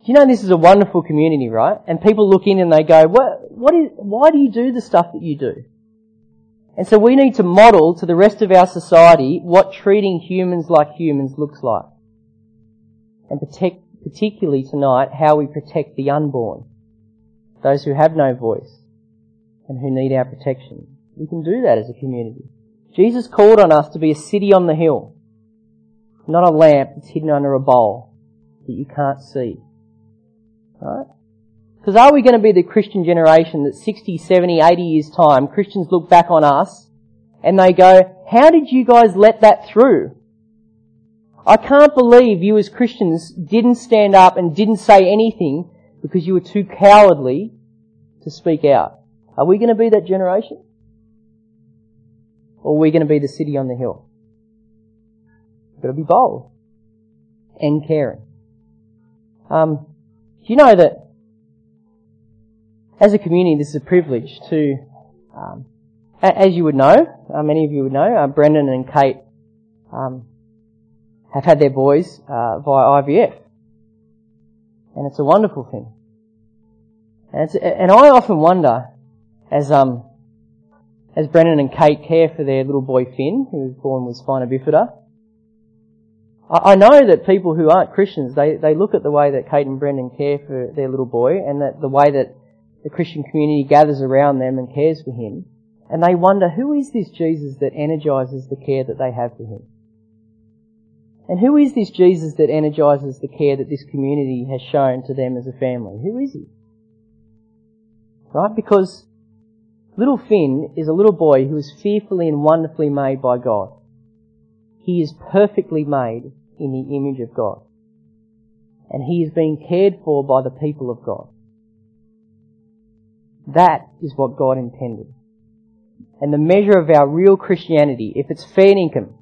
Do 0.00 0.10
you 0.10 0.14
know 0.14 0.26
this 0.26 0.42
is 0.42 0.50
a 0.50 0.56
wonderful 0.56 1.02
community, 1.02 1.48
right? 1.48 1.78
And 1.86 2.00
people 2.00 2.28
look 2.28 2.46
in 2.46 2.58
and 2.58 2.72
they 2.72 2.82
go, 2.82 3.06
what, 3.06 3.50
what 3.50 3.74
is, 3.74 3.90
why 3.94 4.30
do 4.30 4.38
you 4.38 4.50
do 4.50 4.72
the 4.72 4.80
stuff 4.80 5.12
that 5.12 5.22
you 5.22 5.38
do? 5.38 5.64
And 6.76 6.86
so 6.88 6.98
we 6.98 7.16
need 7.16 7.36
to 7.36 7.42
model 7.42 7.94
to 7.98 8.06
the 8.06 8.16
rest 8.16 8.42
of 8.42 8.50
our 8.50 8.66
society 8.66 9.40
what 9.42 9.72
treating 9.72 10.18
humans 10.18 10.66
like 10.68 10.92
humans 10.92 11.34
looks 11.38 11.62
like. 11.62 11.84
And 13.30 13.40
protect, 13.40 13.82
particularly 14.02 14.64
tonight, 14.64 15.08
how 15.18 15.36
we 15.36 15.46
protect 15.46 15.96
the 15.96 16.10
unborn. 16.10 16.64
Those 17.62 17.84
who 17.84 17.94
have 17.94 18.16
no 18.16 18.34
voice 18.34 18.82
and 19.68 19.78
who 19.78 19.90
need 19.90 20.14
our 20.14 20.24
protection. 20.24 20.96
We 21.16 21.26
can 21.26 21.42
do 21.42 21.62
that 21.62 21.78
as 21.78 21.88
a 21.88 21.98
community. 21.98 22.44
Jesus 22.94 23.26
called 23.26 23.60
on 23.60 23.72
us 23.72 23.88
to 23.90 23.98
be 23.98 24.10
a 24.10 24.16
city 24.16 24.52
on 24.52 24.66
the 24.66 24.74
hill. 24.74 25.14
Not 26.26 26.48
a 26.48 26.52
lamp 26.52 26.90
that's 26.96 27.08
hidden 27.08 27.30
under 27.30 27.54
a 27.54 27.60
bowl 27.60 28.14
that 28.66 28.72
you 28.72 28.84
can't 28.84 29.20
see. 29.20 29.56
Right? 30.80 31.06
Because 31.78 31.96
are 31.96 32.12
we 32.12 32.22
going 32.22 32.34
to 32.34 32.38
be 32.38 32.52
the 32.52 32.62
Christian 32.62 33.04
generation 33.04 33.64
that 33.64 33.74
60, 33.74 34.18
70, 34.18 34.60
80 34.60 34.82
years 34.82 35.10
time, 35.10 35.48
Christians 35.48 35.88
look 35.90 36.08
back 36.08 36.30
on 36.30 36.44
us 36.44 36.88
and 37.42 37.58
they 37.58 37.72
go, 37.72 38.24
how 38.30 38.50
did 38.50 38.68
you 38.70 38.84
guys 38.84 39.16
let 39.16 39.40
that 39.40 39.68
through? 39.68 40.16
I 41.46 41.56
can't 41.56 41.94
believe 41.94 42.42
you 42.42 42.56
as 42.56 42.68
Christians 42.68 43.32
didn't 43.32 43.74
stand 43.76 44.14
up 44.14 44.36
and 44.36 44.54
didn't 44.54 44.76
say 44.76 45.10
anything 45.10 45.70
because 46.00 46.26
you 46.26 46.34
were 46.34 46.40
too 46.40 46.64
cowardly 46.64 47.52
to 48.22 48.30
speak 48.30 48.64
out. 48.64 49.00
Are 49.36 49.44
we 49.44 49.58
going 49.58 49.68
to 49.68 49.74
be 49.74 49.88
that 49.90 50.06
generation? 50.06 50.62
Or 52.62 52.76
are 52.76 52.78
we 52.78 52.90
going 52.90 53.00
to 53.00 53.08
be 53.08 53.18
the 53.18 53.28
city 53.28 53.56
on 53.56 53.66
the 53.66 53.74
hill? 53.74 54.06
We've 55.74 55.82
got 55.82 55.88
to 55.88 55.94
be 55.94 56.02
bold 56.02 56.50
and 57.58 57.86
caring. 57.86 58.22
Um, 59.50 59.86
do 60.40 60.46
you 60.46 60.56
know 60.56 60.74
that 60.74 61.08
as 63.00 63.14
a 63.14 63.18
community, 63.18 63.56
this 63.58 63.70
is 63.70 63.76
a 63.76 63.80
privilege 63.80 64.38
to, 64.50 64.76
um, 65.36 65.66
as 66.22 66.54
you 66.54 66.62
would 66.64 66.76
know, 66.76 67.18
uh, 67.34 67.42
many 67.42 67.64
of 67.64 67.72
you 67.72 67.82
would 67.82 67.92
know, 67.92 68.16
uh, 68.16 68.26
Brendan 68.28 68.68
and 68.68 68.90
Kate 68.92 69.16
um, 69.92 70.26
have 71.32 71.44
had 71.44 71.58
their 71.58 71.70
boys 71.70 72.20
uh, 72.28 72.58
via 72.60 73.02
IVF, 73.02 73.34
and 74.96 75.06
it's 75.06 75.18
a 75.18 75.24
wonderful 75.24 75.64
thing. 75.64 75.92
And, 77.32 77.50
and 77.62 77.90
I 77.90 78.10
often 78.10 78.36
wonder, 78.36 78.88
as 79.50 79.70
um, 79.70 80.04
as 81.16 81.26
Brendan 81.28 81.58
and 81.58 81.72
Kate 81.72 82.04
care 82.06 82.28
for 82.28 82.44
their 82.44 82.64
little 82.64 82.82
boy 82.82 83.04
Finn, 83.04 83.46
who 83.50 83.68
was 83.68 83.76
born 83.82 84.06
with 84.06 84.16
spina 84.16 84.46
bifida, 84.46 84.92
I, 86.50 86.72
I 86.72 86.74
know 86.74 87.06
that 87.06 87.26
people 87.26 87.54
who 87.54 87.70
aren't 87.70 87.92
Christians, 87.92 88.34
they, 88.34 88.56
they 88.56 88.74
look 88.74 88.94
at 88.94 89.02
the 89.02 89.10
way 89.10 89.30
that 89.32 89.50
Kate 89.50 89.66
and 89.66 89.80
Brendan 89.80 90.10
care 90.16 90.38
for 90.38 90.72
their 90.74 90.88
little 90.88 91.06
boy, 91.06 91.38
and 91.38 91.62
that 91.62 91.80
the 91.80 91.88
way 91.88 92.10
that 92.10 92.34
the 92.84 92.90
Christian 92.90 93.22
community 93.22 93.64
gathers 93.68 94.02
around 94.02 94.38
them 94.38 94.58
and 94.58 94.74
cares 94.74 95.02
for 95.02 95.12
him, 95.12 95.46
and 95.88 96.02
they 96.02 96.14
wonder 96.14 96.50
who 96.50 96.74
is 96.74 96.92
this 96.92 97.08
Jesus 97.10 97.56
that 97.60 97.72
energizes 97.74 98.48
the 98.48 98.56
care 98.56 98.84
that 98.84 98.98
they 98.98 99.12
have 99.12 99.36
for 99.36 99.44
him? 99.44 99.71
And 101.28 101.38
who 101.38 101.56
is 101.56 101.74
this 101.74 101.90
Jesus 101.90 102.34
that 102.34 102.50
energizes 102.50 103.20
the 103.20 103.28
care 103.28 103.56
that 103.56 103.68
this 103.68 103.84
community 103.84 104.46
has 104.50 104.60
shown 104.60 105.04
to 105.06 105.14
them 105.14 105.36
as 105.36 105.46
a 105.46 105.52
family? 105.52 106.00
Who 106.02 106.18
is 106.18 106.32
he? 106.32 106.46
Right? 108.34 108.54
Because 108.54 109.06
little 109.96 110.18
Finn 110.18 110.74
is 110.76 110.88
a 110.88 110.92
little 110.92 111.12
boy 111.12 111.46
who 111.46 111.56
is 111.56 111.72
fearfully 111.82 112.28
and 112.28 112.42
wonderfully 112.42 112.90
made 112.90 113.22
by 113.22 113.38
God. 113.38 113.72
He 114.84 115.00
is 115.00 115.14
perfectly 115.30 115.84
made 115.84 116.32
in 116.58 116.72
the 116.72 116.96
image 116.96 117.20
of 117.20 117.34
God. 117.34 117.62
And 118.90 119.04
he 119.04 119.22
is 119.22 119.30
being 119.32 119.64
cared 119.68 120.00
for 120.04 120.24
by 120.24 120.42
the 120.42 120.50
people 120.50 120.90
of 120.90 121.04
God. 121.04 121.28
That 123.46 123.86
is 124.02 124.12
what 124.16 124.36
God 124.36 124.58
intended. 124.58 125.12
And 126.20 126.32
the 126.32 126.38
measure 126.38 126.78
of 126.78 126.90
our 126.90 127.08
real 127.08 127.36
Christianity, 127.36 128.12
if 128.16 128.26
it's 128.30 128.44
fair 128.44 128.76
income 128.76 129.14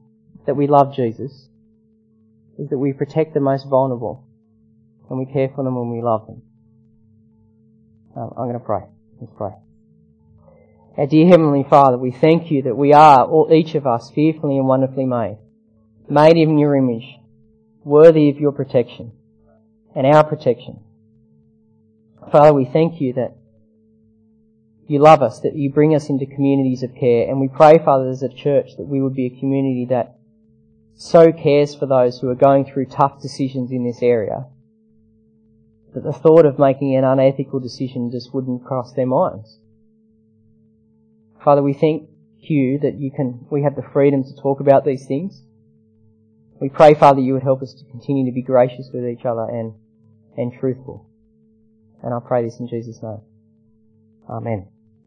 that 0.47 0.57
we 0.57 0.67
love 0.67 0.95
Jesus, 0.95 1.50
is 2.61 2.69
that 2.69 2.79
we 2.79 2.93
protect 2.93 3.33
the 3.33 3.41
most 3.41 3.67
vulnerable 3.67 4.27
and 5.09 5.19
we 5.19 5.25
care 5.25 5.49
for 5.49 5.65
them 5.65 5.75
when 5.77 5.91
we 5.91 6.03
love 6.03 6.27
them. 6.27 6.43
Um, 8.15 8.31
I'm 8.37 8.47
going 8.49 8.59
to 8.59 8.65
pray. 8.65 8.83
Let's 9.21 9.33
pray. 9.37 9.53
Our 10.99 11.07
dear 11.07 11.27
Heavenly 11.27 11.65
Father, 11.69 11.97
we 11.97 12.11
thank 12.11 12.51
you 12.51 12.63
that 12.63 12.77
we 12.77 12.93
are, 12.93 13.25
all, 13.25 13.51
each 13.53 13.75
of 13.75 13.87
us, 13.87 14.11
fearfully 14.15 14.59
and 14.59 14.67
wonderfully 14.67 15.07
made, 15.07 15.39
made 16.09 16.37
in 16.37 16.59
your 16.59 16.77
image, 16.77 17.07
worthy 17.83 18.29
of 18.29 18.39
your 18.39 18.53
protection 18.53 19.13
and 19.97 20.07
our 20.07 20.23
protection. 20.23 20.81
Father, 22.31 22.53
we 22.53 22.67
thank 22.67 23.01
you 23.01 23.15
that 23.15 23.37
you 24.87 24.99
love 24.99 25.23
us, 25.23 25.41
that 25.41 25.57
you 25.57 25.73
bring 25.73 25.95
us 25.95 26.11
into 26.11 26.27
communities 26.27 26.83
of 26.83 26.95
care, 26.95 27.29
and 27.29 27.41
we 27.41 27.49
pray, 27.49 27.79
Father, 27.79 28.09
as 28.09 28.23
a 28.23 28.29
church, 28.29 28.77
that 28.77 28.87
we 28.87 29.01
would 29.01 29.15
be 29.15 29.27
a 29.27 29.41
community 29.41 29.87
that 29.89 30.20
so 31.01 31.33
cares 31.33 31.75
for 31.75 31.87
those 31.87 32.19
who 32.19 32.29
are 32.29 32.35
going 32.35 32.63
through 32.63 32.85
tough 32.85 33.23
decisions 33.23 33.71
in 33.71 33.87
this 33.87 34.03
area 34.03 34.45
that 35.95 36.05
the 36.05 36.13
thought 36.13 36.45
of 36.45 36.59
making 36.59 36.95
an 36.95 37.05
unethical 37.05 37.59
decision 37.59 38.11
just 38.11 38.35
wouldn't 38.35 38.67
cross 38.67 38.93
their 38.93 39.07
minds. 39.07 39.61
Father, 41.43 41.63
we 41.63 41.73
thank 41.73 42.11
you 42.41 42.79
that 42.81 42.99
you 42.99 43.11
can, 43.11 43.47
we 43.51 43.63
have 43.63 43.77
the 43.77 43.89
freedom 43.95 44.23
to 44.23 44.37
talk 44.43 44.61
about 44.61 44.85
these 44.85 45.07
things. 45.07 45.41
We 46.61 46.69
pray, 46.69 46.93
Father, 46.93 47.21
you 47.21 47.33
would 47.33 47.43
help 47.43 47.63
us 47.63 47.73
to 47.73 47.91
continue 47.91 48.27
to 48.27 48.35
be 48.35 48.43
gracious 48.43 48.91
with 48.93 49.09
each 49.09 49.25
other 49.25 49.49
and, 49.49 49.73
and 50.37 50.53
truthful. 50.53 51.09
And 52.03 52.13
I 52.13 52.19
pray 52.21 52.45
this 52.45 52.61
in 52.61 52.69
Jesus' 52.69 53.03
name. 53.03 53.23
Amen. 54.29 54.69